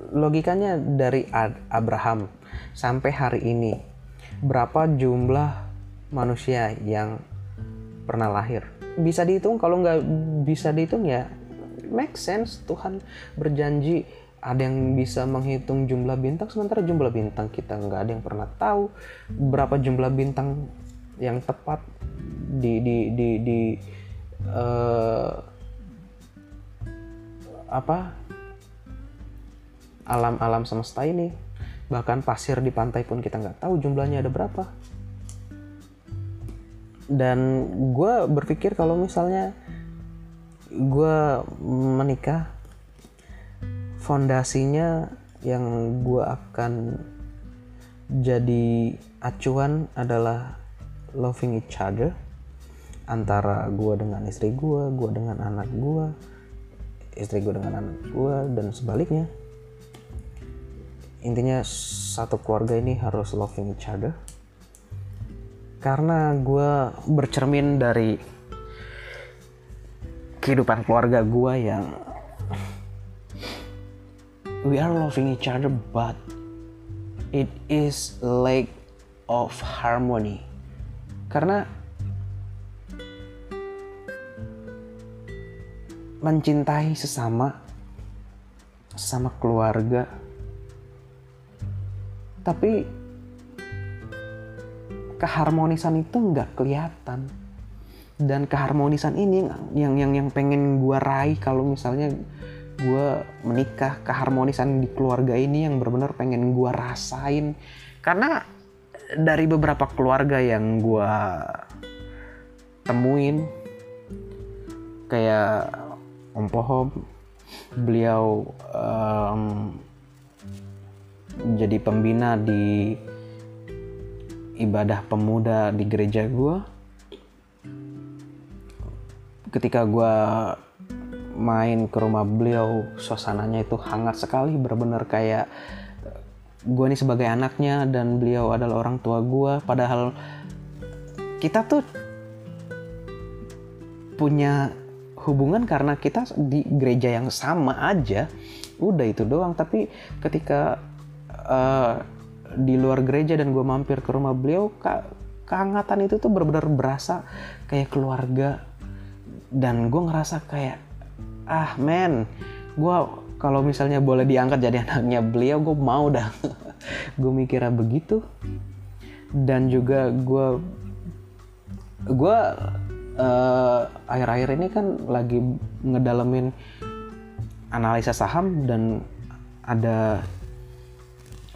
logikanya 0.09 0.81
dari 0.81 1.29
Abraham 1.69 2.25
sampai 2.73 3.11
hari 3.13 3.41
ini 3.45 3.73
berapa 4.41 4.89
jumlah 4.97 5.51
manusia 6.09 6.73
yang 6.81 7.21
pernah 8.09 8.33
lahir? 8.33 8.65
Bisa 8.97 9.21
dihitung 9.21 9.61
kalau 9.61 9.81
nggak 9.81 10.01
bisa 10.45 10.73
dihitung 10.73 11.05
ya 11.05 11.29
make 11.89 12.17
sense 12.17 12.61
Tuhan 12.65 12.99
berjanji 13.37 14.05
ada 14.45 14.61
yang 14.61 14.93
bisa 14.93 15.25
menghitung 15.25 15.89
jumlah 15.89 16.13
bintang? 16.21 16.53
Sementara 16.53 16.85
jumlah 16.85 17.09
bintang 17.09 17.49
kita 17.49 17.81
nggak 17.81 17.99
ada 18.05 18.11
yang 18.13 18.21
pernah 18.21 18.45
tahu 18.45 18.93
berapa 19.33 19.81
jumlah 19.81 20.13
bintang 20.13 20.69
yang 21.17 21.41
tepat 21.41 21.81
di 22.61 22.77
di 22.77 22.97
di 23.17 23.29
di 23.41 23.59
uh, 24.45 25.33
apa? 27.73 28.13
Alam-alam 30.05 30.69
semesta 30.69 31.01
ini. 31.01 31.33
Bahkan 31.89 32.21
pasir 32.21 32.61
di 32.61 32.69
pantai 32.69 33.01
pun 33.01 33.25
kita 33.25 33.41
nggak 33.41 33.65
tahu 33.65 33.81
jumlahnya 33.81 34.21
ada 34.21 34.29
berapa. 34.29 34.69
Dan 37.09 37.69
gue 37.93 38.13
berpikir 38.29 38.77
kalau 38.77 38.93
misalnya 38.93 39.57
gue 40.69 41.17
menikah 41.97 42.54
fondasinya 44.05 45.09
yang 45.41 45.65
gue 46.05 46.21
akan 46.21 46.93
jadi 48.21 48.93
acuan 49.25 49.89
adalah 49.97 50.61
loving 51.17 51.57
each 51.57 51.81
other 51.81 52.13
antara 53.09 53.65
gue 53.73 53.93
dengan 53.97 54.21
istri 54.29 54.53
gue, 54.53 54.93
gue 54.93 55.09
dengan 55.09 55.41
anak 55.41 55.69
gue, 55.73 56.05
istri 57.17 57.41
gue 57.41 57.57
dengan 57.57 57.81
anak 57.81 57.97
gue 58.13 58.35
dan 58.53 58.69
sebaliknya. 58.69 59.25
Intinya 61.25 61.65
satu 61.65 62.37
keluarga 62.37 62.77
ini 62.77 63.01
harus 63.01 63.33
loving 63.33 63.73
each 63.73 63.89
other. 63.89 64.13
Karena 65.81 66.33
gue 66.37 66.93
bercermin 67.09 67.81
dari 67.81 68.17
kehidupan 70.41 70.85
keluarga 70.85 71.25
gue 71.25 71.53
yang 71.57 72.14
we 74.65 74.81
are 74.81 74.89
loving 74.89 75.29
each 75.29 75.45
other 75.45 75.69
but 75.69 76.17
it 77.29 77.45
is 77.69 78.17
lack 78.25 78.65
of 79.29 79.53
harmony. 79.61 80.41
Karena 81.29 81.69
mencintai 86.25 86.97
sesama 86.97 87.53
sesama 88.97 89.29
keluarga. 89.37 90.09
Tapi 92.41 92.89
keharmonisan 95.21 96.01
itu 96.01 96.17
nggak 96.17 96.57
kelihatan. 96.57 97.29
Dan 98.15 98.49
keharmonisan 98.49 99.13
ini 99.13 99.45
yang 99.77 99.99
yang 99.99 100.11
yang 100.15 100.27
pengen 100.33 100.81
gue 100.81 100.97
raih 100.97 101.37
kalau 101.37 101.67
misalnya 101.67 102.09
gue 102.75 103.07
menikah 103.47 104.03
keharmonisan 104.03 104.83
di 104.83 104.87
keluarga 104.91 105.33
ini 105.37 105.63
yang 105.67 105.79
benar-benar 105.79 106.13
pengen 106.15 106.51
gue 106.51 106.71
rasain. 106.71 107.55
Karena 108.03 108.43
dari 109.13 109.45
beberapa 109.45 109.85
keluarga 109.93 110.41
yang 110.41 110.81
gue 110.81 111.11
temuin 112.85 113.45
kayak 115.09 115.69
Om 116.33 116.47
Pohom 116.49 116.89
beliau 117.77 118.49
um, 118.73 119.73
jadi 121.59 121.77
pembina 121.77 122.39
di 122.39 122.95
ibadah 124.55 125.03
pemuda 125.05 125.69
di 125.75 125.83
gereja 125.85 126.25
gue 126.25 126.55
ketika 129.51 129.87
gue 129.87 130.13
main 131.35 131.91
ke 131.91 131.97
rumah 131.99 132.23
beliau 132.23 132.87
suasananya 132.95 133.67
itu 133.67 133.75
hangat 133.75 134.15
sekali 134.19 134.55
benar-benar 134.55 135.03
kayak 135.05 135.51
gue 136.65 136.85
nih 136.89 136.97
sebagai 136.97 137.27
anaknya 137.29 137.85
dan 137.85 138.17
beliau 138.17 138.55
adalah 138.55 138.81
orang 138.81 138.97
tua 139.03 139.21
gue 139.21 139.61
padahal 139.67 140.15
kita 141.43 141.67
tuh 141.67 141.83
punya 144.15 144.71
hubungan 145.25 145.67
karena 145.67 145.99
kita 145.99 146.29
di 146.37 146.63
gereja 146.63 147.11
yang 147.11 147.27
sama 147.33 147.89
aja 147.91 148.29
udah 148.79 149.05
itu 149.05 149.25
doang. 149.27 149.57
Tapi 149.57 149.89
ketika 150.21 150.79
uh, 151.45 151.99
di 152.55 152.79
luar 152.79 153.03
gereja 153.03 153.35
dan 153.35 153.51
gue 153.51 153.65
mampir 153.65 153.99
ke 153.99 154.09
rumah 154.13 154.31
beliau 154.31 154.71
ke 154.79 154.89
kehangatan 155.45 156.07
itu 156.07 156.17
tuh 156.17 156.31
benar-benar 156.31 156.69
berasa 156.71 157.25
kayak 157.67 157.91
keluarga. 157.91 158.63
Dan 159.49 159.87
gue 159.89 160.01
ngerasa 160.01 160.45
kayak 160.45 160.77
ah 161.45 161.77
men. 161.77 162.25
Gue 162.75 162.97
kalau 163.39 163.61
misalnya 163.61 164.01
boleh 164.01 164.25
diangkat 164.25 164.59
jadi 164.61 164.77
anaknya 164.85 165.21
beliau 165.21 165.57
gue 165.61 165.75
mau 165.77 166.09
dah. 166.09 166.29
Gue 167.21 167.31
mikirnya 167.33 167.73
begitu. 167.73 168.21
Dan 169.33 169.67
juga 169.73 170.13
gue 170.13 170.61
gue 172.05 172.37
uh, 173.17 173.81
akhir-akhir 174.05 174.49
ini 174.53 174.67
kan 174.69 174.85
lagi 175.09 175.41
ngedalamin 175.81 176.53
analisa 177.73 178.13
saham 178.13 178.69
dan 178.69 179.01
ada 179.65 180.21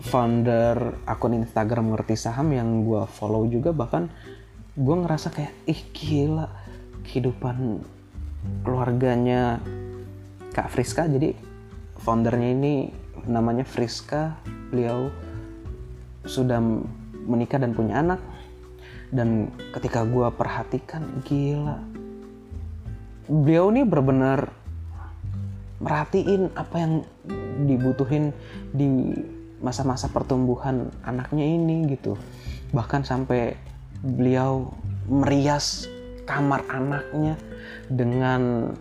founder 0.02 0.98
akun 1.06 1.38
Instagram 1.38 1.94
ngerti 1.94 2.18
saham 2.18 2.52
yang 2.56 2.84
gue 2.84 3.06
follow 3.06 3.46
juga. 3.46 3.70
Bahkan 3.70 4.04
gue 4.80 4.96
ngerasa 5.06 5.30
kayak 5.30 5.54
ih 5.70 5.82
gila 5.94 6.48
kehidupan 7.06 7.84
keluarganya 8.64 9.60
Kak 10.54 10.72
Friska. 10.72 11.06
Jadi 11.08 11.34
foundernya 12.00 12.50
ini 12.56 12.74
namanya 13.30 13.64
Friska. 13.66 14.38
Beliau 14.70 15.10
sudah 16.26 16.62
menikah 17.26 17.62
dan 17.62 17.74
punya 17.74 18.02
anak. 18.02 18.22
Dan 19.10 19.50
ketika 19.74 20.06
gue 20.06 20.28
perhatikan 20.34 21.02
gila. 21.26 21.82
Beliau 23.30 23.70
ini 23.70 23.86
benar-benar 23.86 24.50
merhatiin 25.80 26.52
apa 26.60 26.76
yang 26.76 26.94
dibutuhin 27.64 28.36
di 28.76 29.16
masa-masa 29.60 30.08
pertumbuhan 30.12 30.92
anaknya 31.04 31.46
ini 31.46 31.88
gitu. 31.94 32.16
Bahkan 32.72 33.04
sampai 33.04 33.56
beliau 34.00 34.72
merias 35.10 35.90
kamar 36.24 36.64
anaknya 36.70 37.36
dengan 37.90 38.74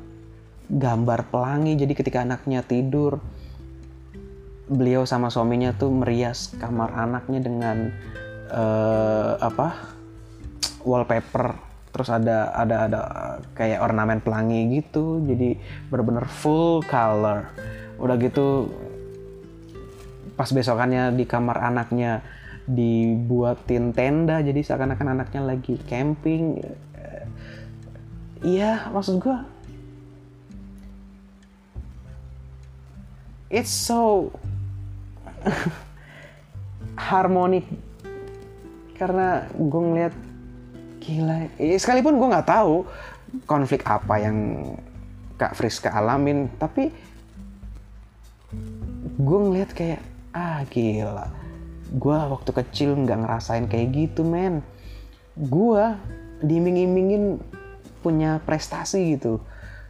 gambar 0.68 1.32
pelangi. 1.32 1.74
Jadi 1.74 1.92
ketika 1.96 2.22
anaknya 2.22 2.60
tidur 2.62 3.18
beliau 4.68 5.08
sama 5.08 5.32
suaminya 5.32 5.72
tuh 5.72 5.88
merias 5.88 6.52
kamar 6.60 6.92
anaknya 6.92 7.40
dengan 7.40 7.76
uh, 8.52 9.40
apa 9.40 9.96
wallpaper. 10.84 11.56
Terus 11.88 12.08
ada 12.12 12.52
ada 12.52 12.76
ada 12.84 13.00
kayak 13.56 13.80
ornamen 13.80 14.20
pelangi 14.20 14.80
gitu. 14.80 15.24
Jadi 15.24 15.56
benar-benar 15.88 16.28
full 16.28 16.84
color. 16.84 17.48
Udah 17.96 18.14
gitu 18.20 18.68
pas 20.38 20.54
besokannya 20.54 21.18
di 21.18 21.26
kamar 21.26 21.58
anaknya 21.58 22.22
dibuatin 22.68 23.90
tenda 23.96 24.38
jadi 24.44 24.60
seakan-akan 24.60 25.18
anaknya 25.18 25.42
lagi 25.42 25.80
camping 25.88 26.62
iya 28.42 28.86
maksud 28.90 29.18
gue 29.22 29.38
it's 33.48 33.72
so 33.72 34.28
harmonik 37.08 37.64
karena 38.98 39.46
gue 39.54 39.82
ngeliat 39.82 40.14
gila. 40.98 41.48
Eh, 41.56 41.78
sekalipun 41.78 42.18
gue 42.18 42.28
nggak 42.28 42.50
tahu 42.50 42.84
konflik 43.46 43.86
apa 43.86 44.14
yang 44.20 44.36
kak 45.38 45.54
Friska 45.54 45.94
alamin 45.94 46.50
tapi 46.58 46.90
gue 49.16 49.38
ngeliat 49.38 49.70
kayak 49.72 50.02
ah 50.34 50.66
gila. 50.68 51.30
Gue 51.94 52.12
waktu 52.12 52.50
kecil 52.52 52.92
nggak 53.06 53.24
ngerasain 53.24 53.70
kayak 53.70 53.94
gitu 53.94 54.26
men. 54.26 54.60
Gue 55.38 55.94
diiming-imingin 56.42 57.38
punya 58.00 58.40
prestasi 58.42 59.18
gitu. 59.18 59.42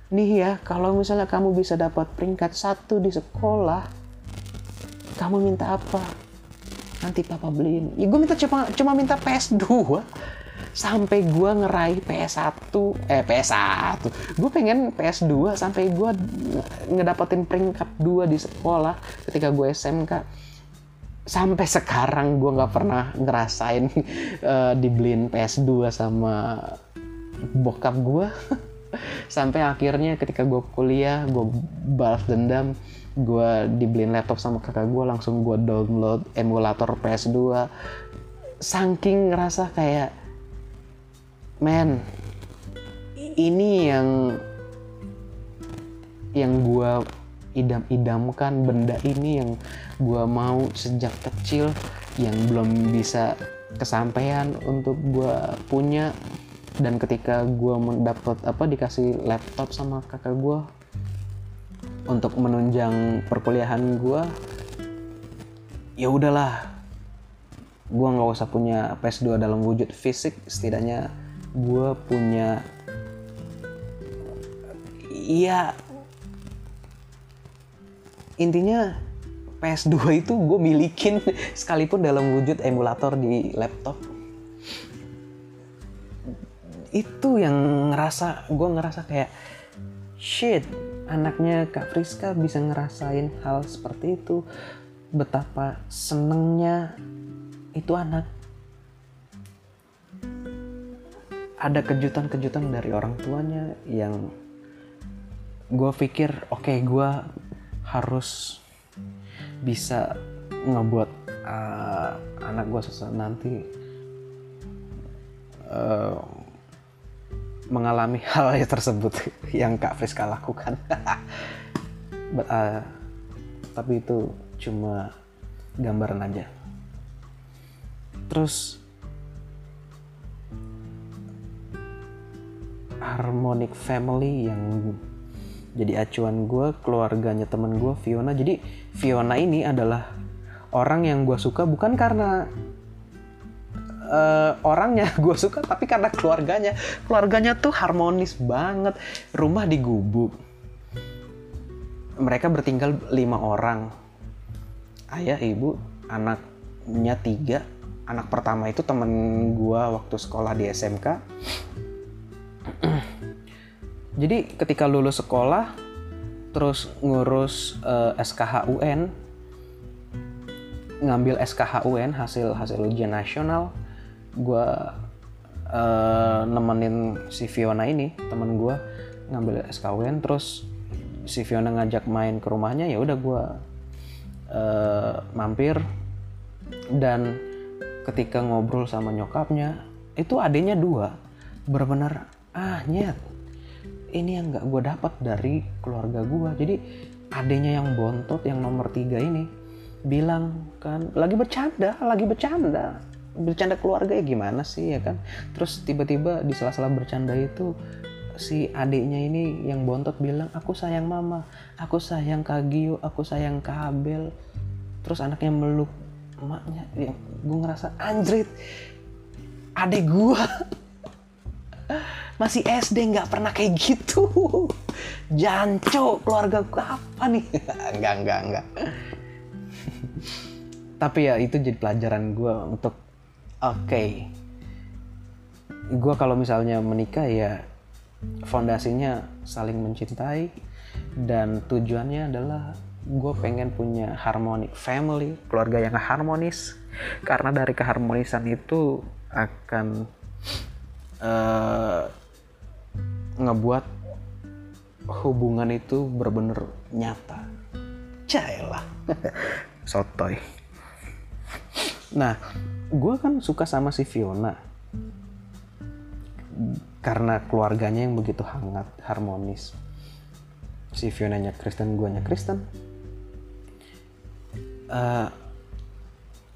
Nih 0.09 0.41
ya 0.41 0.51
kalau 0.65 0.97
misalnya 0.97 1.29
kamu 1.29 1.53
bisa 1.53 1.77
dapat 1.77 2.09
peringkat 2.17 2.57
satu 2.57 2.97
di 3.01 3.13
sekolah 3.13 3.85
kamu 5.21 5.53
minta 5.53 5.77
apa? 5.77 6.01
Nanti 7.05 7.23
papa 7.27 7.53
beliin. 7.53 7.93
Ya 8.01 8.07
gue 8.09 8.19
minta 8.19 8.35
cuma 8.39 8.67
cuma 8.73 8.93
minta 8.97 9.15
PS2 9.21 9.67
sampai 10.79 11.27
gue 11.27 11.51
ngeraih 11.65 11.99
PS1 12.07 12.71
eh 13.11 13.23
PS1 13.27 14.03
gue 14.39 14.51
pengen 14.51 14.95
PS2 14.95 15.59
sampai 15.59 15.91
gue 15.91 16.11
ngedapetin 16.93 17.43
peringkat 17.43 17.99
2 17.99 18.31
di 18.31 18.39
sekolah 18.39 18.95
ketika 19.27 19.51
gue 19.51 19.75
SMK 19.75 20.13
sampai 21.29 21.67
sekarang 21.69 22.41
gue 22.41 22.51
nggak 22.57 22.73
pernah 22.73 23.13
ngerasain 23.13 23.91
uh, 24.41 24.73
dibeliin 24.81 25.29
PS2 25.29 25.93
sama 25.93 26.57
bokap 27.55 27.95
gue 27.99 28.27
sampai 29.37 29.61
akhirnya 29.63 30.17
ketika 30.17 30.43
gue 30.45 30.63
kuliah 30.73 31.25
gue 31.29 31.45
balas 31.99 32.25
dendam 32.25 32.73
gue 33.19 33.51
dibeliin 33.79 34.15
laptop 34.15 34.39
sama 34.39 34.63
kakak 34.63 34.87
gue 34.87 35.05
langsung 35.05 35.43
gue 35.43 35.59
download 35.59 36.23
emulator 36.39 36.95
PS2 37.03 37.67
saking 38.63 39.35
ngerasa 39.35 39.75
kayak 39.75 40.15
men 41.59 41.99
ini 43.19 43.91
yang 43.91 44.39
yang 46.35 46.63
gue 46.63 46.93
idam-idamkan 47.59 48.63
benda 48.63 48.95
ini 49.03 49.43
yang 49.43 49.51
gue 49.99 50.23
mau 50.31 50.71
sejak 50.79 51.11
kecil 51.27 51.75
yang 52.23 52.35
belum 52.47 52.95
bisa 52.95 53.35
kesampaian 53.79 54.55
untuk 54.63 54.95
gue 55.11 55.35
punya 55.67 56.15
dan 56.79 56.97
ketika 57.03 57.43
gue 57.43 57.75
mendapat 57.75 58.39
apa 58.47 58.65
dikasih 58.71 59.27
laptop 59.27 59.75
sama 59.75 59.99
kakak 60.07 60.35
gue 60.39 60.59
untuk 62.07 62.39
menunjang 62.39 63.27
perkuliahan 63.27 63.99
gue 63.99 64.23
ya 65.99 66.09
udahlah. 66.09 66.79
Gue 67.89 68.05
nggak 68.05 68.31
usah 68.37 68.47
punya 68.47 68.95
PS2 69.01 69.41
dalam 69.41 69.65
wujud 69.65 69.91
fisik 69.91 70.37
setidaknya 70.45 71.09
gue 71.57 71.97
punya 72.07 72.61
iya 75.09 75.73
intinya 78.37 78.95
PS2 79.59 80.23
itu 80.23 80.33
gue 80.37 80.59
milikin 80.61 81.19
sekalipun 81.59 82.05
dalam 82.05 82.39
wujud 82.39 82.63
emulator 82.63 83.17
di 83.19 83.51
laptop 83.57 83.97
itu 86.93 87.41
yang 87.41 87.57
ngerasa 87.93 88.49
gue 88.49 88.69
ngerasa 88.73 89.01
kayak 89.05 89.31
shit 90.19 90.65
anaknya 91.09 91.65
Kak 91.73 91.91
Friska 91.91 92.37
bisa 92.37 92.61
ngerasain 92.61 93.33
hal 93.43 93.65
seperti 93.65 94.21
itu. 94.21 94.45
Betapa 95.09 95.81
senengnya 95.89 96.93
itu 97.73 97.97
anak. 97.97 98.29
Ada 101.59 101.81
kejutan-kejutan 101.83 102.71
dari 102.71 102.93
orang 102.93 103.19
tuanya 103.19 103.75
yang 103.89 104.31
gue 105.73 105.93
pikir 105.97 106.31
oke 106.53 106.65
okay, 106.65 106.85
gue 106.85 107.09
harus 107.89 108.61
bisa 109.65 110.15
ngebuat 110.53 111.11
uh, 111.49 112.13
anak 112.45 112.69
gue 112.69 112.83
nanti. 113.17 113.55
Uh, 115.69 116.38
mengalami 117.69 118.21
hal 118.33 118.57
tersebut 118.65 119.33
yang 119.53 119.77
Kak 119.77 119.97
Friska 120.01 120.25
lakukan. 120.29 120.77
But, 122.35 122.49
uh, 122.49 122.85
tapi 123.73 124.03
itu 124.05 124.29
cuma 124.61 125.15
gambaran 125.79 126.21
aja. 126.29 126.45
Terus 128.29 128.77
harmonic 132.99 133.73
family 133.73 134.51
yang 134.51 134.93
jadi 135.79 136.03
acuan 136.03 136.51
gue 136.51 136.75
keluarganya 136.83 137.47
temen 137.47 137.79
gue 137.79 137.95
Fiona 138.03 138.35
jadi 138.35 138.59
Fiona 138.99 139.39
ini 139.39 139.63
adalah 139.63 140.11
orang 140.75 141.07
yang 141.07 141.23
gue 141.23 141.39
suka 141.39 141.65
bukan 141.65 141.95
karena 141.95 142.51
uh, 144.09 144.57
orangnya 144.65 145.13
gue 145.23 145.37
suka 145.37 145.61
tapi 145.61 145.85
karena 145.85 146.09
keluarganya. 146.09 146.75
Keluarganya 147.05 147.55
tuh 147.55 147.71
harmonis 147.71 148.35
banget. 148.41 148.97
Rumah 149.37 149.65
di 149.69 149.79
gubuk 149.79 150.33
mereka 152.19 152.51
bertinggal 152.51 152.99
lima 153.15 153.39
orang. 153.39 153.95
Ayah 155.15 155.39
ibu 155.39 155.79
anaknya 156.11 157.15
tiga. 157.23 157.61
Anak 158.09 158.33
pertama 158.33 158.73
itu 158.73 158.81
temen 158.81 159.09
gue 159.53 159.83
waktu 159.85 160.17
sekolah 160.17 160.57
di 160.57 160.65
SMK 160.73 161.07
jadi 164.21 164.49
ketika 164.57 164.89
lulus 164.89 165.21
sekolah 165.21 165.77
terus 166.57 166.89
ngurus 167.05 167.77
uh, 167.85 168.17
eh, 168.17 168.25
SKHUN 168.25 169.13
ngambil 171.05 171.37
SKHUN 171.37 172.17
hasil 172.17 172.57
hasil 172.57 172.81
ujian 172.83 173.13
nasional 173.13 173.71
gue 174.37 174.67
uh, 175.73 176.41
nemenin 176.45 177.29
si 177.33 177.49
Fiona 177.49 177.89
ini 177.89 178.13
temen 178.29 178.61
gue 178.61 178.75
ngambil 179.29 179.69
SKUN 179.69 180.25
terus 180.25 180.65
si 181.29 181.45
Fiona 181.45 181.69
ngajak 181.73 182.09
main 182.09 182.41
ke 182.41 182.49
rumahnya 182.49 182.89
ya 182.89 182.99
udah 183.01 183.17
gue 183.17 183.43
uh, 184.53 185.15
mampir. 185.33 185.81
Dan 186.93 187.41
ketika 188.05 188.45
ngobrol 188.45 188.85
sama 188.85 189.09
nyokapnya 189.09 189.85
itu 190.21 190.37
adiknya 190.37 190.77
dua. 190.77 191.17
Benar-benar 191.65 192.29
ah 192.53 192.81
nyet 192.89 193.17
ini 194.13 194.41
yang 194.41 194.53
nggak 194.53 194.65
gue 194.65 194.81
dapat 194.85 195.13
dari 195.21 195.55
keluarga 195.85 196.25
gue 196.25 196.51
jadi 196.57 196.75
adiknya 197.29 197.81
yang 197.81 197.89
bontot 197.93 198.41
yang 198.49 198.65
nomor 198.65 198.89
tiga 198.89 199.21
ini 199.21 199.45
bilang 200.01 200.73
kan 200.81 201.13
lagi 201.13 201.37
bercanda 201.37 201.99
lagi 202.01 202.25
bercanda 202.25 202.97
bercanda 203.39 203.79
keluarga 203.79 204.19
ya 204.19 204.25
gimana 204.27 204.67
sih 204.67 204.95
ya 204.95 205.01
kan? 205.01 205.23
Terus 205.55 205.83
tiba-tiba 205.87 206.43
di 206.43 206.53
sela-sela 206.53 206.91
bercanda 206.91 207.33
itu 207.39 207.73
si 208.39 208.71
adiknya 208.71 209.19
ini 209.19 209.67
yang 209.67 209.83
bontot 209.83 210.15
bilang 210.23 210.47
aku 210.55 210.71
sayang 210.71 211.11
mama 211.11 211.43
aku 211.75 211.99
sayang 211.99 212.47
Kagio 212.47 213.03
aku 213.03 213.27
sayang 213.27 213.59
Kabel 213.59 214.31
terus 215.03 215.19
anaknya 215.19 215.51
meluk 215.51 215.91
emaknya 216.39 216.87
ya, 216.95 217.11
gue 217.19 217.59
ngerasa 217.59 217.99
anjrit 217.99 218.47
adik 219.75 220.07
gue 220.07 220.39
masih 222.39 222.63
SD 222.63 223.11
nggak 223.11 223.27
pernah 223.27 223.51
kayak 223.51 223.75
gitu. 223.75 224.31
Janco 225.35 226.23
keluarga 226.23 226.63
gue 226.63 226.79
apa 226.79 227.25
nih? 227.27 227.43
Enggak 227.99 228.15
enggak 228.23 228.39
enggak 228.47 228.67
tapi 230.99 231.31
ya 231.31 231.39
itu 231.39 231.57
jadi 231.63 231.79
pelajaran 231.79 232.35
gue 232.35 232.55
untuk 232.75 232.95
okay, 233.63 234.31
gue 235.89 236.15
kalau 236.15 236.35
misalnya 236.39 236.79
menikah 236.79 237.27
ya 237.27 237.65
fondasinya 238.45 239.23
saling 239.47 239.79
mencintai 239.79 240.51
dan 241.15 241.63
tujuannya 241.71 242.31
adalah 242.35 242.75
gue 243.09 243.33
pengen 243.41 243.71
punya 243.73 244.19
harmoni 244.19 244.69
family 244.75 245.39
keluarga 245.49 245.81
yang 245.81 245.97
harmonis 245.97 246.77
karena 247.23 247.55
dari 247.55 247.73
keharmonisan 247.73 248.45
itu 248.51 249.01
akan 249.31 250.05
uh, 251.23 252.11
ngebuat 253.39 253.85
hubungan 255.09 255.73
itu 255.73 256.05
benar-benar 256.05 256.69
nyata. 256.93 257.41
Caelah. 258.29 258.85
Sotoy. 259.91 260.37
Nah, 262.13 262.37
gue 262.89 263.15
kan 263.21 263.41
suka 263.45 263.69
sama 263.69 263.93
si 263.93 264.09
Fiona. 264.09 264.57
Karena 267.05 267.41
keluarganya 267.47 268.05
yang 268.05 268.19
begitu 268.19 268.43
hangat, 268.43 268.89
harmonis. 269.07 269.77
Si 270.93 271.13
Fionanya 271.13 271.55
Kristen, 271.55 271.95
guanya 271.95 272.25
Kristen. 272.25 272.65
Uh, 274.89 275.29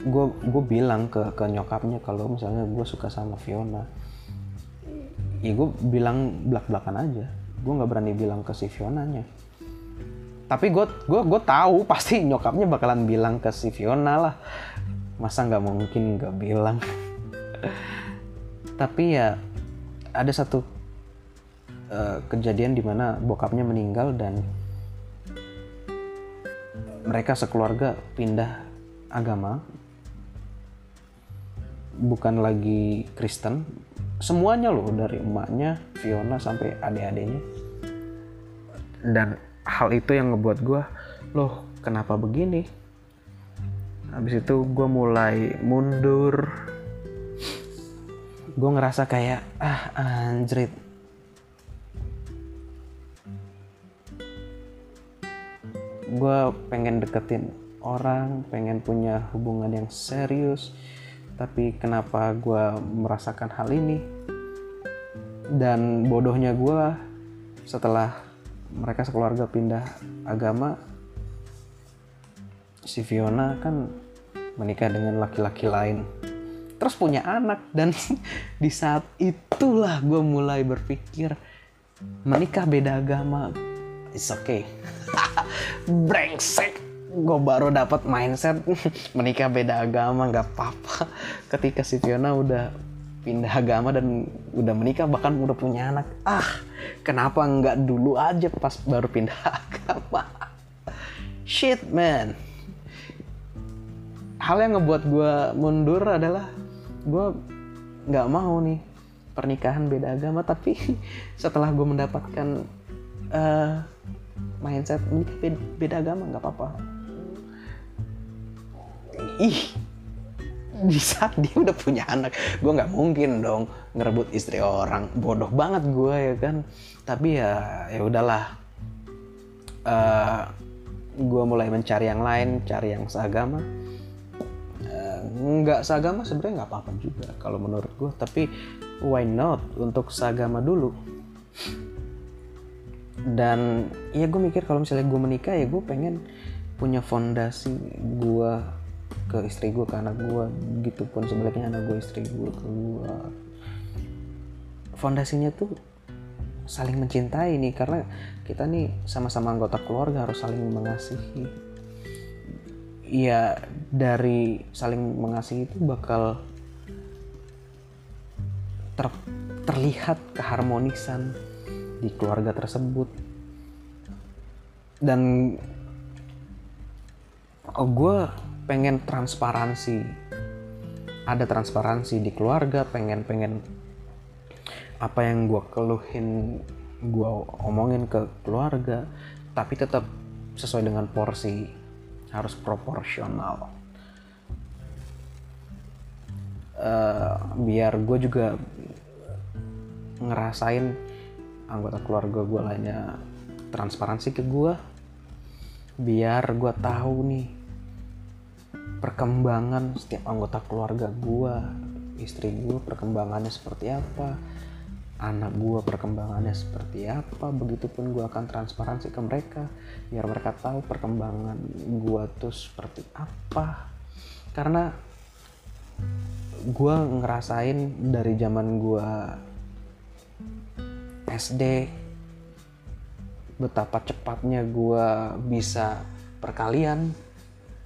gue 0.03 0.25
gue 0.51 0.63
bilang 0.67 1.07
ke 1.07 1.31
ke 1.39 1.45
nyokapnya 1.47 2.03
kalau 2.03 2.35
misalnya 2.35 2.67
gue 2.67 2.83
suka 2.83 3.07
sama 3.07 3.39
Fiona 3.39 3.87
ya 5.43 5.53
gue 5.55 5.69
bilang 5.87 6.43
belak 6.51 6.67
belakan 6.67 6.97
aja 7.07 7.25
gue 7.63 7.73
nggak 7.73 7.91
berani 7.91 8.13
bilang 8.15 8.43
ke 8.43 8.51
si 8.51 8.67
Fiona 8.67 9.07
nya 9.07 9.23
tapi 10.51 10.75
gue 10.75 10.85
gue 11.07 11.21
gue 11.23 11.41
tahu 11.47 11.87
pasti 11.87 12.19
nyokapnya 12.27 12.67
bakalan 12.67 13.07
bilang 13.07 13.39
ke 13.39 13.55
si 13.55 13.71
Fiona 13.71 14.19
lah 14.19 14.35
masa 15.23 15.47
nggak 15.47 15.63
mungkin 15.63 16.19
nggak 16.19 16.35
bilang? 16.35 16.83
Tapi 18.75 19.15
ya 19.15 19.39
ada 20.11 20.33
satu 20.35 20.67
uh, 21.95 22.19
kejadian 22.27 22.75
di 22.75 22.83
mana 22.83 23.15
bokapnya 23.23 23.63
meninggal 23.63 24.11
dan 24.19 24.43
mereka 27.07 27.39
sekeluarga 27.39 27.95
pindah 28.19 28.67
agama. 29.15 29.63
Bukan 32.03 32.43
lagi 32.43 33.07
Kristen. 33.15 33.63
Semuanya 34.19 34.75
loh 34.75 34.91
dari 34.91 35.23
emaknya 35.23 35.79
Fiona 36.03 36.43
sampai 36.43 36.75
adik-adiknya. 36.83 37.43
Dan 39.07 39.39
hal 39.63 39.95
itu 39.95 40.19
yang 40.19 40.35
ngebuat 40.35 40.59
gue 40.67 40.83
loh 41.35 41.63
kenapa 41.83 42.19
begini 42.19 42.82
habis 44.13 44.45
itu 44.45 44.57
gue 44.69 44.89
mulai 44.89 45.57
mundur. 45.65 46.53
Gue 48.53 48.71
ngerasa 48.71 49.09
kayak 49.09 49.41
ah 49.57 49.91
anjrit. 49.97 50.71
Gue 56.13 56.39
pengen 56.69 57.01
deketin 57.01 57.49
orang 57.81 58.45
pengen 58.53 58.85
punya 58.85 59.33
hubungan 59.33 59.73
yang 59.73 59.89
serius. 59.89 60.77
Tapi 61.41 61.81
kenapa 61.81 62.37
gue 62.37 62.77
merasakan 62.79 63.51
hal 63.57 63.73
ini? 63.73 63.99
Dan 65.49 66.07
bodohnya 66.07 66.53
gue 66.53 66.93
setelah 67.65 68.13
mereka 68.73 69.05
sekeluarga 69.05 69.49
pindah 69.49 69.85
agama 70.25 70.77
si 72.83 73.05
Fiona 73.05 73.57
kan 73.63 74.02
menikah 74.57 74.89
dengan 74.93 75.21
laki-laki 75.23 75.67
lain. 75.69 76.05
Terus 76.77 76.99
punya 76.99 77.23
anak 77.23 77.63
dan 77.71 77.95
di 78.63 78.71
saat 78.71 79.07
itulah 79.17 80.03
gue 80.03 80.21
mulai 80.21 80.67
berpikir 80.67 81.35
menikah 82.27 82.67
beda 82.67 82.99
agama 82.99 83.55
it's 84.13 84.29
okay. 84.29 84.67
Brengsek. 86.09 86.79
Gue 87.13 87.39
baru 87.39 87.69
dapat 87.69 88.09
mindset 88.09 88.65
menikah 89.19 89.53
beda 89.53 89.85
agama 89.85 90.29
nggak 90.33 90.47
apa-apa. 90.57 91.09
Ketika 91.53 91.85
si 91.85 92.01
Fiona 92.01 92.33
udah 92.33 92.73
pindah 93.23 93.53
agama 93.53 93.95
dan 93.95 94.27
udah 94.51 94.75
menikah 94.75 95.07
bahkan 95.07 95.39
udah 95.39 95.55
punya 95.55 95.95
anak 95.95 96.11
ah 96.27 96.59
kenapa 97.07 97.39
nggak 97.47 97.87
dulu 97.87 98.19
aja 98.19 98.51
pas 98.51 98.75
baru 98.83 99.07
pindah 99.07 99.39
agama? 99.47 100.27
Shit 101.47 101.87
man 101.87 102.35
hal 104.43 104.59
yang 104.59 104.75
ngebuat 104.75 105.03
gue 105.07 105.33
mundur 105.55 106.03
adalah 106.03 106.51
gue 107.07 107.27
nggak 108.11 108.27
mau 108.27 108.59
nih 108.59 108.83
pernikahan 109.39 109.87
beda 109.87 110.19
agama 110.19 110.43
tapi 110.43 110.75
setelah 111.43 111.71
gue 111.71 111.87
mendapatkan 111.87 112.67
uh, 113.31 113.73
mindset 114.59 114.99
menikah 115.15 115.39
beda, 115.39 115.59
beda 115.79 115.97
agama 116.03 116.23
nggak 116.27 116.43
apa-apa. 116.43 116.69
Ih 119.39 119.79
di 120.83 120.99
saat 120.99 121.39
dia 121.43 121.55
udah 121.55 121.75
punya 121.79 122.03
anak. 122.11 122.35
Gue 122.59 122.75
nggak 122.75 122.91
mungkin 122.91 123.47
dong 123.47 123.71
ngerebut 123.95 124.35
istri 124.35 124.59
orang. 124.59 125.07
Bodoh 125.15 125.55
banget 125.55 125.87
gue 125.87 126.15
ya 126.19 126.35
kan? 126.35 126.67
Tapi 127.07 127.39
ya 127.39 127.87
ya 127.95 128.03
udahlah. 128.03 128.59
Uh, 129.83 130.47
gue 131.19 131.43
mulai 131.45 131.67
mencari 131.69 132.07
yang 132.07 132.23
lain 132.23 132.63
cari 132.65 132.95
yang 132.95 133.05
seagama 133.11 133.82
nggak 135.23 135.87
seagama 135.87 136.27
sebenarnya 136.27 136.63
nggak 136.63 136.71
apa-apa 136.71 136.91
juga 136.99 137.29
kalau 137.39 137.63
menurut 137.63 137.93
gue 137.99 138.11
tapi 138.19 138.51
why 139.03 139.23
not 139.23 139.63
untuk 139.79 140.11
seagama 140.11 140.59
dulu? 140.59 140.91
Dan 143.23 143.87
ya 144.11 144.27
gue 144.27 144.41
mikir 144.41 144.67
kalau 144.67 144.83
misalnya 144.83 145.07
gue 145.07 145.21
menikah 145.21 145.55
ya 145.55 145.67
gue 145.71 145.83
pengen 145.85 146.27
punya 146.81 146.99
fondasi 146.99 147.71
gue 148.19 148.53
ke 149.31 149.39
istri 149.47 149.71
gue 149.71 149.87
ke 149.87 149.95
anak 149.95 150.19
gue 150.19 150.45
gitu 150.83 151.07
pun 151.07 151.23
sebaliknya 151.31 151.71
anak 151.71 151.87
gue 151.87 151.97
istri 152.03 152.27
gue 152.27 152.51
ke 152.51 152.67
gue 152.67 153.13
fondasinya 154.99 155.55
tuh 155.55 155.71
saling 156.67 156.99
mencintai 156.99 157.59
nih 157.59 157.75
karena 157.75 158.07
kita 158.47 158.67
nih 158.67 158.91
sama-sama 159.07 159.55
anggota 159.55 159.79
keluarga 159.83 160.27
harus 160.27 160.43
saling 160.43 160.63
mengasihi 160.71 161.72
ya 163.13 163.61
dari 163.93 164.65
saling 164.73 165.21
mengasihi 165.21 165.69
itu 165.69 165.77
bakal 165.85 166.41
ter, 168.97 169.13
terlihat 169.69 170.17
keharmonisan 170.33 171.37
di 172.01 172.09
keluarga 172.17 172.57
tersebut. 172.57 173.13
Dan 174.97 175.53
oh, 177.77 177.89
gue 177.93 178.17
pengen 178.65 179.05
transparansi. 179.05 180.01
Ada 181.29 181.45
transparansi 181.45 182.19
di 182.19 182.33
keluarga 182.33 182.89
pengen 182.89 183.23
pengen 183.29 183.63
apa 184.99 185.27
yang 185.27 185.51
gue 185.51 185.63
keluhin 185.71 186.59
gue 187.03 187.31
omongin 187.67 188.07
ke 188.07 188.27
keluarga 188.47 189.07
tapi 189.55 189.75
tetap 189.75 190.07
sesuai 190.55 190.87
dengan 190.87 191.11
porsi 191.11 191.82
harus 192.33 192.57
proporsional. 192.57 193.69
Uh, 196.83 197.37
biar 197.63 197.95
gue 197.95 198.19
juga 198.27 198.59
ngerasain 200.19 200.97
anggota 201.71 201.99
keluarga 202.03 202.41
gue 202.43 202.61
lainnya 202.61 203.01
transparansi 203.71 204.35
ke 204.35 204.43
gue 204.43 204.75
biar 206.01 206.45
gue 206.57 206.73
tahu 206.83 207.17
nih 207.29 207.49
perkembangan 208.99 209.95
setiap 209.95 210.27
anggota 210.27 210.59
keluarga 210.65 211.09
gue 211.13 211.55
istri 212.19 212.51
gue 212.51 212.79
perkembangannya 212.83 213.51
seperti 213.51 213.93
apa 213.93 214.39
anak 215.23 215.55
gue 215.55 215.81
perkembangannya 215.87 216.51
seperti 216.51 217.07
apa 217.07 217.55
begitupun 217.55 218.11
gue 218.11 218.27
akan 218.27 218.51
transparansi 218.51 219.15
ke 219.15 219.21
mereka 219.23 219.71
biar 220.11 220.27
mereka 220.27 220.51
tahu 220.59 220.83
perkembangan 220.83 221.55
gue 222.03 222.23
tuh 222.43 222.51
seperti 222.51 223.07
apa. 223.15 223.87
Karena 224.51 224.91
gue 226.67 226.95
ngerasain 227.23 227.79
dari 228.11 228.35
zaman 228.35 228.67
gue 228.83 229.09
SD 231.31 231.63
betapa 233.63 234.03
cepatnya 234.03 234.67
gue 234.67 235.07
bisa 235.47 236.03
perkalian. 236.43 237.15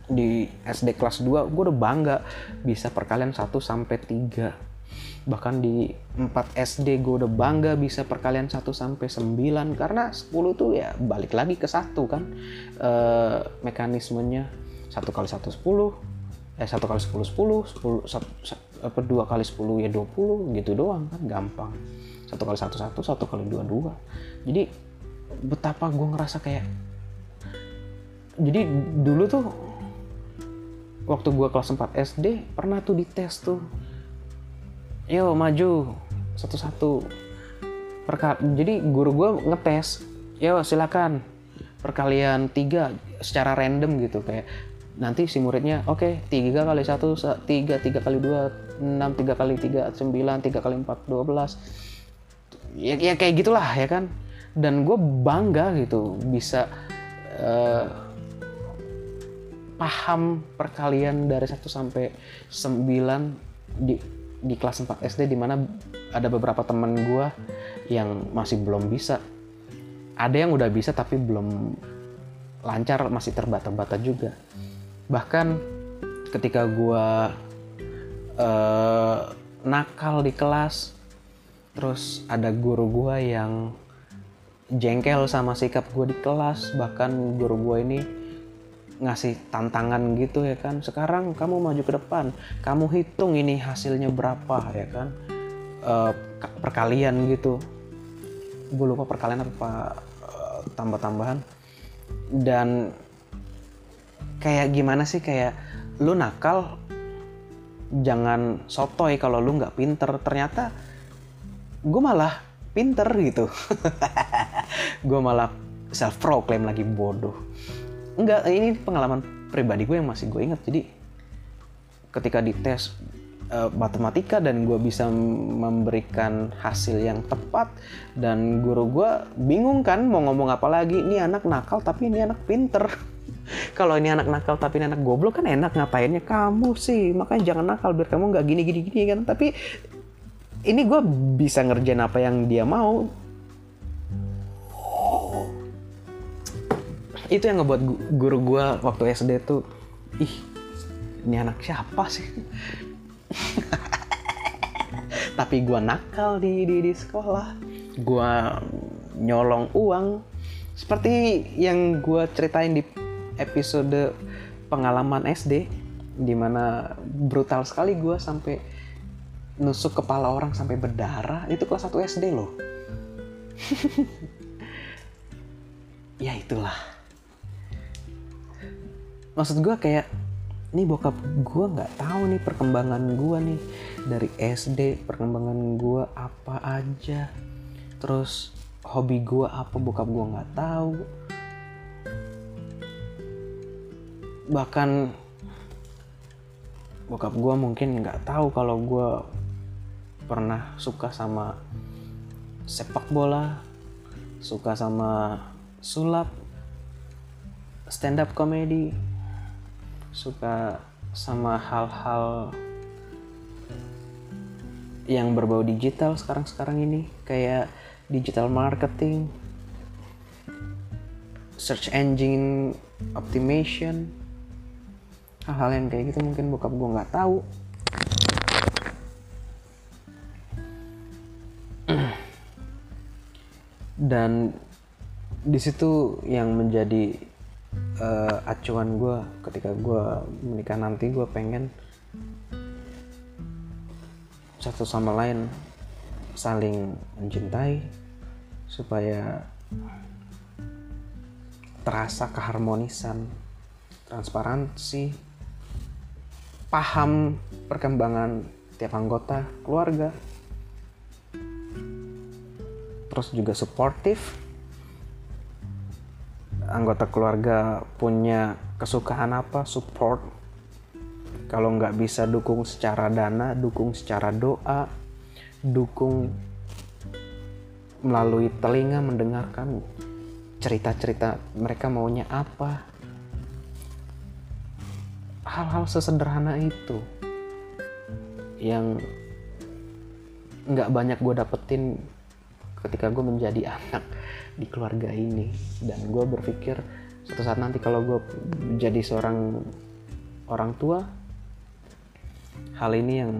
Di 0.06 0.46
SD 0.62 0.94
kelas 0.94 1.18
2 1.18 1.50
gue 1.50 1.62
udah 1.66 1.74
bangga 1.74 2.22
bisa 2.62 2.94
perkalian 2.94 3.34
1 3.34 3.50
sampai 3.58 3.98
3 3.98 4.65
bahkan 5.26 5.58
di 5.58 5.90
4 6.14 6.30
SD 6.54 7.02
gue 7.02 7.26
udah 7.26 7.30
bangga 7.30 7.74
bisa 7.74 8.06
perkalian 8.06 8.46
1 8.46 8.62
sampai 8.62 9.10
9 9.10 9.74
karena 9.74 10.14
10 10.14 10.30
tuh 10.54 10.70
ya 10.78 10.94
balik 10.94 11.34
lagi 11.34 11.58
ke 11.58 11.66
satu 11.66 12.06
kan 12.06 12.22
e, 12.78 12.90
mekanismenya. 13.66 14.46
1 14.94 15.02
kali 15.02 15.26
1 15.26 15.42
10 15.42 16.62
eh 16.62 16.68
1 16.70 16.78
kali 16.78 17.00
10 17.02 17.10
10 17.10 17.82
10 17.82 18.06
1, 18.06 18.86
apa 18.86 19.00
2 19.02 19.26
kali 19.26 19.44
10 19.44 19.82
ya 19.82 19.90
20 19.90 20.56
gitu 20.62 20.70
doang 20.78 21.10
kan 21.10 21.20
gampang. 21.26 21.74
1 22.30 22.38
kali 22.38 22.58
1 22.58 22.70
1 22.70 22.94
1 22.94 23.30
kali 23.30 23.44
2 23.50 23.66
2 23.66 24.46
jadi 24.46 24.62
betapa 25.42 25.90
gue 25.90 26.06
ngerasa 26.14 26.38
kayak 26.38 26.66
jadi 28.38 28.62
dulu 29.02 29.24
tuh 29.26 29.44
waktu 31.06 31.28
gue 31.34 31.48
kelas 31.50 31.74
4 31.74 31.98
SD 31.98 32.26
pernah 32.54 32.78
tuh 32.82 32.94
dites 32.98 33.42
tuh 33.42 33.58
yo 35.06 35.32
maju. 35.34 35.94
Satu-satu. 36.36 37.02
Perka 38.06 38.38
jadi 38.38 38.82
guru 38.82 39.10
gue 39.14 39.30
ngetes. 39.50 40.04
Yo 40.38 40.62
silakan. 40.62 41.22
Perkalian 41.80 42.50
tiga 42.50 42.92
secara 43.22 43.54
random 43.54 44.02
gitu 44.02 44.20
kayak 44.20 44.44
nanti 44.96 45.28
si 45.28 45.36
muridnya 45.44 45.84
oke 45.84 46.00
okay, 46.00 46.12
tiga 46.32 46.64
kali 46.64 46.80
satu 46.80 47.12
tiga 47.44 47.76
tiga 47.76 48.00
kali 48.00 48.16
dua 48.16 48.48
enam 48.80 49.12
tiga 49.12 49.36
kali 49.36 49.60
tiga 49.60 49.92
sembilan 49.92 50.40
tiga 50.40 50.64
kali 50.64 50.82
empat 50.82 51.06
dua 51.06 51.22
belas. 51.22 51.56
Ya, 52.76 52.96
ya 52.96 53.16
kayak 53.16 53.44
gitulah 53.44 53.64
ya 53.76 53.86
kan? 53.88 54.10
Dan 54.56 54.88
gue 54.88 54.96
bangga 54.98 55.76
gitu 55.76 56.16
bisa 56.32 56.68
uh, 57.40 58.06
paham 59.76 60.40
perkalian 60.56 61.28
dari 61.28 61.44
1 61.44 61.60
sampai 61.68 62.08
9 62.48 63.84
di 63.84 64.15
di 64.46 64.54
kelas 64.54 64.86
4 64.86 65.02
SD 65.02 65.26
di 65.26 65.36
mana 65.36 65.58
ada 66.14 66.30
beberapa 66.30 66.62
teman 66.62 66.94
gue 66.94 67.26
yang 67.90 68.30
masih 68.30 68.62
belum 68.62 68.86
bisa. 68.86 69.18
Ada 70.16 70.46
yang 70.46 70.54
udah 70.54 70.70
bisa 70.70 70.94
tapi 70.94 71.18
belum 71.18 71.76
lancar 72.62 73.10
masih 73.10 73.34
terbata-bata 73.34 73.98
juga. 74.00 74.32
Bahkan 75.10 75.46
ketika 76.30 76.64
gue 76.66 77.06
uh, 78.38 79.18
nakal 79.66 80.22
di 80.22 80.32
kelas 80.32 80.94
terus 81.76 82.24
ada 82.30 82.48
guru 82.54 82.88
gue 82.88 83.36
yang 83.36 83.74
jengkel 84.72 85.28
sama 85.30 85.54
sikap 85.54 85.86
gue 85.92 86.10
di 86.10 86.16
kelas 86.24 86.74
bahkan 86.74 87.12
guru 87.38 87.54
gue 87.60 87.76
ini 87.84 88.00
ngasih 88.96 89.52
tantangan 89.52 90.16
gitu 90.16 90.44
ya 90.44 90.56
kan? 90.56 90.80
Sekarang 90.80 91.36
kamu 91.36 91.60
maju 91.60 91.82
ke 91.84 91.92
depan. 91.96 92.32
Kamu 92.64 92.88
hitung 92.88 93.36
ini 93.36 93.60
hasilnya 93.60 94.08
berapa 94.08 94.72
ya 94.72 94.86
kan? 94.88 95.08
E, 95.84 95.94
perkalian 96.64 97.28
gitu. 97.28 97.60
Gue 98.72 98.86
lupa 98.88 99.04
perkalian 99.04 99.44
apa 99.44 100.00
e, 100.24 100.32
tambah-tambahan. 100.72 101.38
Dan 102.32 102.90
kayak 104.40 104.72
gimana 104.72 105.04
sih? 105.04 105.20
Kayak 105.20 105.56
lu 106.00 106.16
nakal 106.16 106.80
jangan 107.92 108.64
sotoy 108.66 109.20
kalau 109.20 109.44
lu 109.44 109.60
nggak 109.60 109.76
pinter. 109.76 110.08
Ternyata 110.24 110.72
gue 111.84 112.00
malah 112.00 112.40
pinter 112.72 113.08
gitu. 113.20 113.48
Gue 115.08 115.20
malah 115.22 115.48
self 115.94 116.20
proclaim 116.20 116.66
lagi 116.66 116.84
bodoh 116.84 117.46
enggak 118.16 118.48
ini 118.48 118.76
pengalaman 118.76 119.20
pribadi 119.52 119.84
gue 119.86 119.96
yang 120.00 120.08
masih 120.08 120.26
gue 120.28 120.40
inget 120.42 120.60
jadi 120.64 120.80
ketika 122.16 122.40
dites 122.40 122.96
uh, 123.52 123.70
matematika 123.74 124.42
dan 124.42 124.66
gue 124.66 124.78
bisa 124.80 125.06
memberikan 125.10 126.50
hasil 126.62 126.98
yang 126.98 127.22
tepat 127.26 127.70
dan 128.16 128.64
guru 128.64 128.88
gue 128.90 129.10
bingung 129.38 129.84
kan 129.86 130.02
mau 130.06 130.22
ngomong 130.24 130.50
apa 130.50 130.66
lagi. 130.66 130.98
Ini 130.98 131.26
anak 131.26 131.46
nakal 131.46 131.82
tapi 131.82 132.10
ini 132.10 132.24
anak 132.24 132.40
pinter. 132.48 132.88
Kalau 133.78 133.94
ini 133.98 134.10
anak 134.10 134.26
nakal 134.26 134.58
tapi 134.58 134.82
ini 134.82 134.90
anak 134.90 135.02
goblok 135.04 135.38
kan 135.42 135.46
enak 135.46 135.76
ngapainnya? 135.76 136.22
Kamu 136.24 136.74
sih 136.74 137.14
makanya 137.14 137.54
jangan 137.54 137.66
nakal 137.76 137.90
biar 137.94 138.08
kamu 138.10 138.24
nggak 138.34 138.44
gini 138.46 138.62
gini 138.64 138.80
gini 138.88 139.02
kan? 139.06 139.20
Tapi 139.28 139.46
ini 140.66 140.82
gue 140.82 141.00
bisa 141.38 141.62
ngerjain 141.62 142.02
apa 142.02 142.18
yang 142.18 142.50
dia 142.50 142.66
mau 142.66 143.06
itu 147.26 147.44
yang 147.50 147.62
ngebuat 147.62 147.82
guru 148.14 148.38
gue 148.42 148.64
waktu 148.82 149.02
SD 149.14 149.42
tuh 149.42 149.66
ih 150.22 150.34
ini 151.26 151.36
anak 151.42 151.58
siapa 151.58 152.06
sih? 152.06 152.22
Tapi 155.38 155.56
gue 155.66 155.80
nakal 155.82 156.38
di, 156.38 156.62
di 156.64 156.86
di 156.86 156.92
sekolah. 156.94 157.58
Gue 157.98 158.30
nyolong 159.18 159.74
uang. 159.74 160.22
Seperti 160.78 161.44
yang 161.58 161.98
gue 161.98 162.30
ceritain 162.36 162.72
di 162.78 162.82
episode 163.36 164.14
pengalaman 164.70 165.26
SD 165.26 165.66
di 166.16 166.34
mana 166.36 166.96
brutal 167.04 167.66
sekali 167.68 167.92
gue 167.98 168.16
sampai 168.16 168.56
nusuk 169.60 169.98
kepala 169.98 170.30
orang 170.30 170.54
sampai 170.54 170.78
berdarah. 170.78 171.50
Itu 171.50 171.66
kelas 171.66 171.90
1 171.90 172.06
SD 172.06 172.24
loh. 172.30 172.50
Ya 176.16 176.32
itulah 176.32 176.95
maksud 179.36 179.60
gue 179.60 179.76
kayak 179.76 180.08
ini 180.74 180.82
bokap 180.88 181.14
gue 181.44 181.66
nggak 181.72 181.92
tahu 182.00 182.20
nih 182.32 182.40
perkembangan 182.42 183.04
gue 183.14 183.38
nih. 183.52 183.60
Dari 184.08 184.28
SD 184.36 185.08
perkembangan 185.08 185.78
gue 185.78 186.02
apa 186.16 186.56
aja. 186.60 187.30
Terus 188.00 188.50
hobi 188.82 189.22
gue 189.22 189.46
apa 189.46 189.76
bokap 189.76 190.08
gue 190.08 190.24
nggak 190.36 190.50
tahu. 190.56 190.92
Bahkan 194.52 194.90
bokap 197.06 197.34
gue 197.36 197.54
mungkin 197.54 197.88
nggak 198.02 198.26
tahu 198.26 198.50
kalau 198.50 198.76
gue 198.82 199.08
pernah 200.26 200.74
suka 200.74 201.14
sama 201.14 201.54
sepak 202.66 203.06
bola, 203.14 203.62
suka 204.42 204.74
sama 204.74 205.38
sulap, 205.78 206.26
stand 207.86 208.18
up 208.18 208.34
comedy, 208.34 208.90
suka 210.16 210.80
sama 211.12 211.60
hal-hal 211.60 212.48
yang 215.04 215.36
berbau 215.36 215.60
digital 215.60 216.16
sekarang-sekarang 216.16 216.80
ini 216.88 217.04
kayak 217.28 217.68
digital 218.08 218.48
marketing, 218.48 219.28
search 221.60 221.92
engine 221.92 222.72
optimization, 223.12 224.08
hal-hal 225.44 225.76
yang 225.76 225.92
kayak 225.92 226.16
gitu 226.16 226.24
mungkin 226.24 226.48
bokap 226.48 226.72
gue 226.72 226.88
nggak 226.96 227.12
tahu. 227.12 227.44
Dan 234.16 234.56
di 235.44 235.60
situ 235.60 236.24
yang 236.24 236.56
menjadi 236.56 237.35
uh, 238.00 238.42
acuan 238.44 239.00
gue 239.00 239.18
ketika 239.48 239.72
gue 239.72 240.04
menikah 240.44 240.76
nanti 240.76 241.08
gue 241.10 241.26
pengen 241.30 241.68
satu 244.60 244.82
sama 244.82 245.14
lain 245.14 245.46
saling 246.36 246.92
mencintai 247.16 247.80
supaya 248.66 249.46
terasa 251.86 252.28
keharmonisan 252.34 253.24
transparansi 254.10 255.14
paham 256.68 257.38
perkembangan 257.70 258.42
tiap 258.76 258.92
anggota 258.92 259.46
keluarga 259.62 260.10
terus 263.08 263.32
juga 263.32 263.56
suportif 263.56 264.45
anggota 266.70 267.06
keluarga 267.10 267.82
punya 267.98 268.58
kesukaan 268.78 269.32
apa 269.34 269.62
support? 269.66 270.22
Kalau 271.46 271.70
nggak 271.78 271.94
bisa 271.94 272.26
dukung 272.26 272.66
secara 272.66 273.06
dana 273.06 273.54
dukung 273.54 273.94
secara 273.94 274.34
doa 274.34 274.90
dukung 275.62 276.30
melalui 278.02 278.50
telinga 278.62 278.98
mendengarkan 279.02 279.82
cerita-cerita 280.62 281.38
mereka 281.54 281.86
maunya 281.86 282.26
apa. 282.26 282.82
Hal-hal 285.46 285.86
sesederhana 285.86 286.58
itu 286.58 286.98
yang 288.58 288.98
nggak 290.66 290.90
banyak 290.90 291.18
gue 291.22 291.34
dapetin 291.38 291.82
ketika 292.82 293.06
gue 293.14 293.22
menjadi 293.22 293.60
anak 293.78 294.02
di 294.56 294.66
keluarga 294.66 295.12
ini. 295.12 295.52
Dan 295.84 296.08
gue 296.08 296.24
berpikir 296.24 296.80
suatu 297.28 297.42
saat 297.44 297.60
nanti 297.60 297.78
kalau 297.78 298.02
gue 298.02 298.18
jadi 298.80 299.00
seorang 299.04 299.60
orang 300.48 300.72
tua 300.78 301.04
hal 302.76 302.92
ini 302.92 303.14
yang 303.20 303.32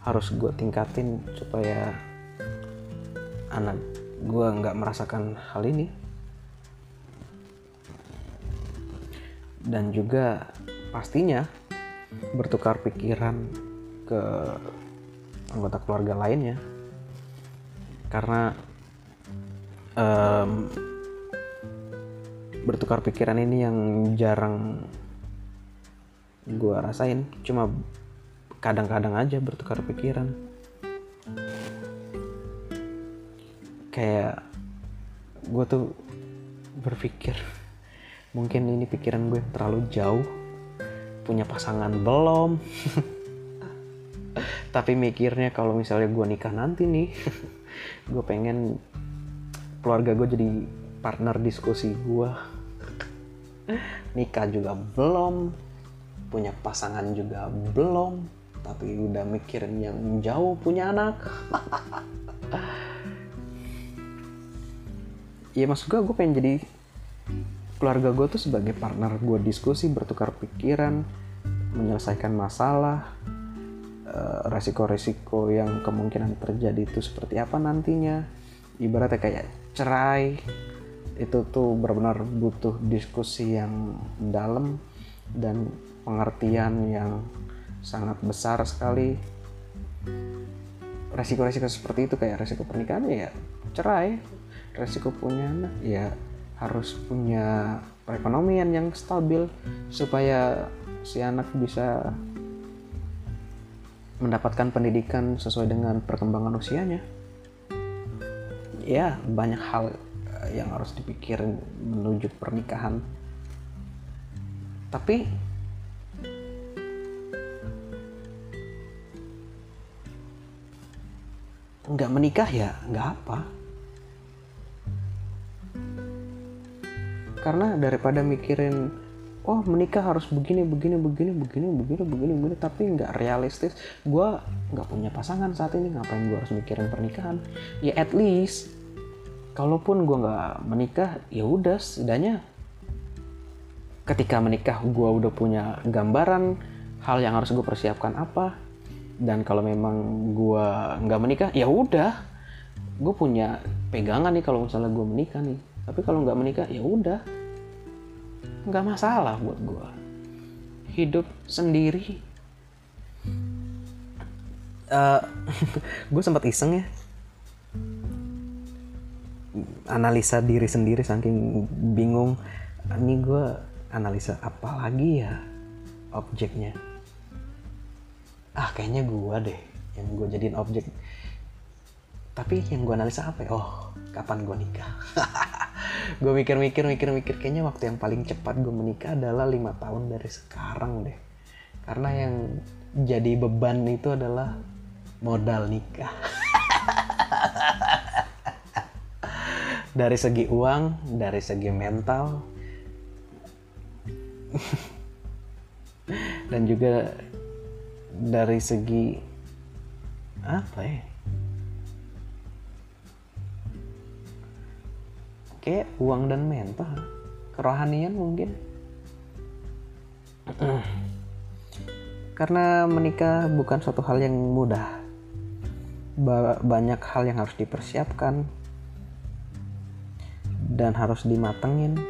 harus 0.00 0.32
gue 0.32 0.48
tingkatin 0.56 1.20
supaya 1.36 1.92
anak 3.52 3.76
gue 4.20 4.46
nggak 4.60 4.76
merasakan 4.76 5.36
hal 5.36 5.62
ini. 5.64 5.86
Dan 9.60 9.92
juga 9.92 10.50
pastinya 10.90 11.44
bertukar 12.34 12.82
pikiran 12.82 13.36
ke 14.08 14.22
anggota 15.54 15.78
keluarga 15.84 16.14
lainnya. 16.16 16.56
Karena 18.10 18.69
um, 19.96 20.70
bertukar 22.62 23.00
pikiran 23.00 23.40
ini 23.40 23.56
yang 23.64 23.76
jarang 24.14 24.84
gue 26.46 26.76
rasain. 26.76 27.26
Cuma 27.42 27.70
kadang-kadang 28.60 29.16
aja 29.16 29.40
bertukar 29.40 29.80
pikiran. 29.82 30.28
Kayak 33.90 34.44
gue 35.50 35.64
tuh 35.66 35.84
berpikir 36.80 37.34
mungkin 38.36 38.70
ini 38.70 38.86
pikiran 38.86 39.32
gue 39.32 39.42
terlalu 39.50 39.88
jauh 39.90 40.24
punya 41.26 41.46
pasangan 41.48 41.90
belum. 41.90 42.60
Tapi 44.74 44.94
mikirnya 44.94 45.50
kalau 45.50 45.74
misalnya 45.74 46.06
gue 46.06 46.26
nikah 46.30 46.54
nanti 46.54 46.86
nih 46.86 47.10
gue 48.12 48.22
pengen 48.22 48.78
keluarga 49.80 50.12
gue 50.14 50.28
jadi 50.28 50.48
partner 51.00 51.36
diskusi 51.40 51.92
gue 51.92 52.30
nikah 54.16 54.46
juga 54.48 54.76
belum 54.76 55.50
punya 56.30 56.52
pasangan 56.62 57.04
juga 57.16 57.48
belum 57.48 58.24
tapi 58.60 58.92
udah 58.92 59.24
mikirin 59.24 59.80
yang 59.80 59.98
jauh 60.20 60.54
punya 60.60 60.92
anak. 60.92 61.16
Ya 65.50 65.66
maksud 65.66 65.90
gue 65.90 65.98
gue 66.06 66.14
pengen 66.14 66.38
jadi 66.38 66.52
keluarga 67.82 68.14
gue 68.14 68.26
tuh 68.30 68.38
sebagai 68.38 68.70
partner 68.70 69.18
gue 69.18 69.42
diskusi 69.42 69.90
bertukar 69.90 70.30
pikiran 70.38 71.02
menyelesaikan 71.74 72.30
masalah 72.30 73.18
Eh, 74.10 74.42
resiko-resiko 74.50 75.54
yang 75.54 75.86
kemungkinan 75.86 76.34
terjadi 76.42 76.82
itu 76.82 76.98
seperti 76.98 77.38
apa 77.38 77.62
nantinya. 77.62 78.26
Ibaratnya 78.82 79.22
kayak 79.22 79.46
cerai 79.74 80.36
itu 81.20 81.38
tuh 81.52 81.76
benar-benar 81.76 82.24
butuh 82.24 82.80
diskusi 82.80 83.52
yang 83.52 84.00
dalam 84.18 84.80
dan 85.36 85.68
pengertian 86.02 86.88
yang 86.88 87.20
sangat 87.84 88.16
besar 88.24 88.64
sekali. 88.64 89.20
Resiko-resiko 91.10 91.68
seperti 91.68 92.08
itu 92.08 92.14
kayak 92.16 92.40
resiko 92.40 92.64
pernikahan 92.64 93.04
ya 93.10 93.30
cerai. 93.76 94.16
Resiko 94.72 95.12
punya 95.12 95.44
anak 95.50 95.74
ya 95.84 96.06
harus 96.56 96.96
punya 97.04 97.78
perekonomian 98.08 98.72
yang 98.72 98.88
stabil 98.96 99.44
supaya 99.92 100.68
si 101.04 101.20
anak 101.20 101.48
bisa 101.56 102.12
mendapatkan 104.20 104.68
pendidikan 104.68 105.40
sesuai 105.40 105.68
dengan 105.68 106.04
perkembangan 106.04 106.56
usianya 106.60 107.00
ya 108.84 109.20
banyak 109.24 109.60
hal 109.60 109.92
eh, 110.44 110.60
yang 110.60 110.72
harus 110.72 110.92
dipikirin 110.96 111.60
menuju 111.82 112.32
pernikahan. 112.40 113.00
Tapi 114.90 115.26
nggak 121.90 122.10
menikah 122.10 122.48
ya 122.50 122.70
nggak 122.86 123.06
apa. 123.18 123.38
Karena 127.40 127.72
daripada 127.80 128.20
mikirin 128.20 128.92
oh 129.48 129.64
menikah 129.64 130.04
harus 130.04 130.28
begini 130.28 130.66
begini 130.68 131.00
begini 131.00 131.32
begini 131.32 131.68
begini 131.72 132.02
begini 132.04 132.32
begini. 132.36 132.54
Tapi 132.60 132.80
nggak 132.96 133.16
realistis. 133.16 133.72
Gue 134.04 134.36
nggak 134.72 134.86
punya 134.88 135.08
pasangan 135.08 135.52
saat 135.56 135.72
ini. 135.76 135.92
Ngapain 135.92 136.28
gue 136.28 136.36
harus 136.36 136.52
mikirin 136.52 136.92
pernikahan? 136.92 137.40
Ya 137.80 137.96
at 137.96 138.12
least 138.12 138.72
kalaupun 139.56 140.04
gue 140.04 140.16
nggak 140.20 140.64
menikah 140.68 141.10
ya 141.32 141.44
udah 141.44 141.76
setidaknya 141.80 142.40
ketika 144.06 144.40
menikah 144.40 144.78
gue 144.82 145.08
udah 145.20 145.32
punya 145.32 145.78
gambaran 145.86 146.56
hal 147.04 147.18
yang 147.22 147.36
harus 147.36 147.52
gue 147.52 147.64
persiapkan 147.64 148.16
apa. 148.16 148.56
Dan 149.20 149.44
kalau 149.44 149.60
memang 149.60 150.32
gue 150.36 150.66
nggak 151.06 151.20
menikah 151.20 151.50
ya 151.56 151.68
udah. 151.68 152.28
Gue 153.00 153.16
punya 153.16 153.64
pegangan 153.88 154.28
nih 154.28 154.44
kalau 154.44 154.68
misalnya 154.68 154.92
gue 154.92 155.06
menikah 155.08 155.40
nih. 155.40 155.56
Tapi 155.88 156.00
kalau 156.04 156.20
nggak 156.20 156.36
menikah 156.36 156.66
ya 156.68 156.84
udah 156.84 157.39
nggak 158.68 158.84
masalah 158.84 159.40
buat 159.40 159.60
gue 159.60 159.86
hidup 160.94 161.26
sendiri. 161.46 162.18
Uh, 164.90 165.22
eh, 165.22 165.22
gue 166.12 166.22
sempat 166.22 166.42
iseng 166.44 166.82
ya. 166.82 166.84
Analisa 169.86 170.42
diri 170.42 170.66
sendiri 170.66 171.00
saking 171.06 171.66
bingung. 171.94 172.36
Ini 172.90 173.14
gue 173.22 173.44
analisa 173.94 174.38
apa 174.42 174.86
lagi 174.86 175.22
ya 175.22 175.38
objeknya? 176.10 176.74
Ah 178.52 178.74
kayaknya 178.74 179.06
gue 179.06 179.36
deh 179.46 179.60
yang 179.94 180.06
gue 180.18 180.26
jadiin 180.26 180.58
objek. 180.58 180.84
Tapi 182.34 182.62
yang 182.70 182.82
gue 182.82 182.94
analisa 182.94 183.30
apa 183.30 183.46
ya? 183.46 183.50
Oh 183.54 183.94
kapan 184.10 184.42
gue 184.42 184.56
nikah 184.58 184.90
gue 186.18 186.32
mikir-mikir 186.32 186.84
mikir-mikir. 186.86 187.34
Kayaknya 187.40 187.62
waktu 187.66 187.90
yang 187.92 187.98
paling 187.98 188.22
cepat 188.26 188.58
gue 188.60 188.72
menikah 188.74 189.16
adalah 189.16 189.46
lima 189.48 189.74
tahun 189.78 190.10
dari 190.12 190.28
sekarang 190.30 191.04
deh. 191.06 191.18
Karena 191.86 192.08
yang 192.14 192.34
jadi 193.06 193.38
beban 193.38 193.86
itu 193.88 194.12
adalah 194.12 194.58
modal 195.24 195.68
nikah. 195.68 196.10
Dari 199.90 200.14
segi 200.14 200.46
uang 200.46 201.18
dari 201.18 201.42
segi 201.42 201.66
mental. 201.74 202.38
Dan 206.50 206.62
juga 206.66 207.10
dari 208.10 208.58
segi 208.62 209.18
apa 210.40 210.80
ya 210.82 211.09
kayak 215.60 215.86
uang 216.00 216.32
dan 216.32 216.48
mental 216.48 216.88
kerohanian 217.56 218.16
mungkin. 218.16 218.56
Karena 222.34 222.88
menikah 222.88 223.46
bukan 223.52 223.84
suatu 223.84 224.00
hal 224.00 224.24
yang 224.24 224.32
mudah. 224.32 225.00
Banyak 226.64 227.00
hal 227.04 227.28
yang 227.28 227.44
harus 227.44 227.52
dipersiapkan. 227.60 228.48
Dan 230.72 230.96
harus 230.96 231.28
dimatengin. 231.28 232.00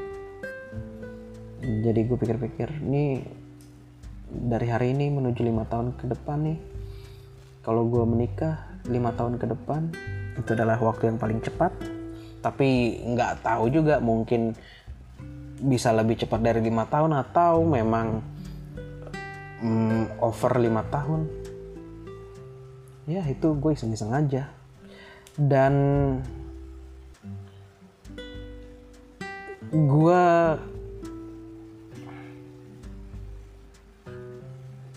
Jadi 1.61 2.01
gue 2.07 2.17
pikir-pikir 2.17 2.81
ini 2.87 3.21
dari 4.31 4.71
hari 4.71 4.95
ini 4.95 5.11
menuju 5.11 5.43
lima 5.43 5.67
tahun 5.67 5.99
ke 5.99 6.07
depan 6.07 6.39
nih 6.47 6.59
kalau 7.67 7.83
gue 7.91 8.05
menikah 8.07 8.63
lima 8.87 9.11
tahun 9.13 9.37
ke 9.43 9.47
depan 9.51 9.91
itu 10.39 10.55
adalah 10.55 10.79
waktu 10.79 11.11
yang 11.11 11.19
paling 11.19 11.43
cepat 11.43 11.75
tapi 12.41 13.01
nggak 13.05 13.45
tahu 13.45 13.69
juga 13.69 14.01
mungkin 14.01 14.57
bisa 15.61 15.93
lebih 15.93 16.17
cepat 16.17 16.41
dari 16.41 16.65
lima 16.65 16.89
tahun 16.89 17.13
atau 17.21 17.69
memang 17.69 18.25
mm, 19.61 20.25
over 20.25 20.53
lima 20.57 20.81
tahun. 20.89 21.29
Ya 23.05 23.21
itu 23.29 23.53
gue 23.57 23.73
iseng-iseng 23.77 24.13
aja. 24.17 24.49
Dan 25.37 25.75
gue 29.71 30.25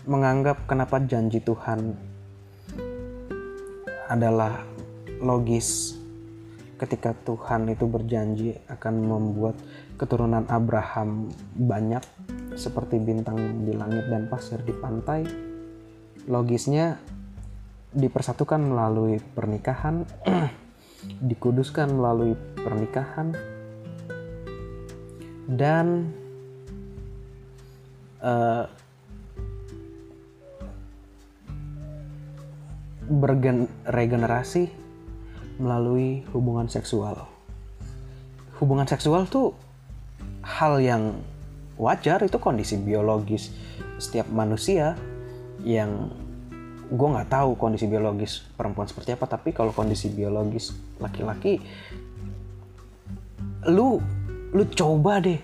menganggap 0.04 0.68
kenapa 0.68 1.00
janji 1.00 1.40
Tuhan 1.40 1.96
adalah 4.08 4.60
logis 5.20 5.96
ketika 6.84 7.16
Tuhan 7.24 7.72
itu 7.72 7.88
berjanji 7.88 8.52
akan 8.68 8.94
membuat 9.08 9.56
keturunan 9.96 10.44
Abraham 10.52 11.32
banyak 11.56 12.04
seperti 12.60 13.00
bintang 13.00 13.64
di 13.64 13.72
langit 13.72 14.12
dan 14.12 14.28
pasir 14.28 14.60
di 14.60 14.76
pantai 14.76 15.24
logisnya 16.28 17.00
dipersatukan 17.96 18.60
melalui 18.60 19.16
pernikahan 19.32 20.04
dikuduskan 21.32 21.88
melalui 21.88 22.36
pernikahan 22.60 23.32
dan 25.48 26.12
uh, 28.20 28.68
berregenerasi 33.04 34.83
melalui 35.58 36.26
hubungan 36.34 36.66
seksual. 36.66 37.26
Hubungan 38.58 38.86
seksual 38.86 39.26
tuh 39.26 39.54
hal 40.44 40.78
yang 40.78 41.18
wajar 41.80 42.22
itu 42.22 42.38
kondisi 42.38 42.78
biologis 42.78 43.50
setiap 43.98 44.30
manusia 44.30 44.94
yang 45.64 46.12
gue 46.84 47.08
nggak 47.08 47.32
tahu 47.32 47.56
kondisi 47.56 47.88
biologis 47.88 48.44
perempuan 48.54 48.86
seperti 48.86 49.16
apa 49.16 49.26
tapi 49.26 49.50
kalau 49.56 49.72
kondisi 49.72 50.12
biologis 50.12 50.76
laki-laki 51.00 51.58
lu 53.66 53.98
lu 54.52 54.64
coba 54.76 55.18
deh 55.24 55.40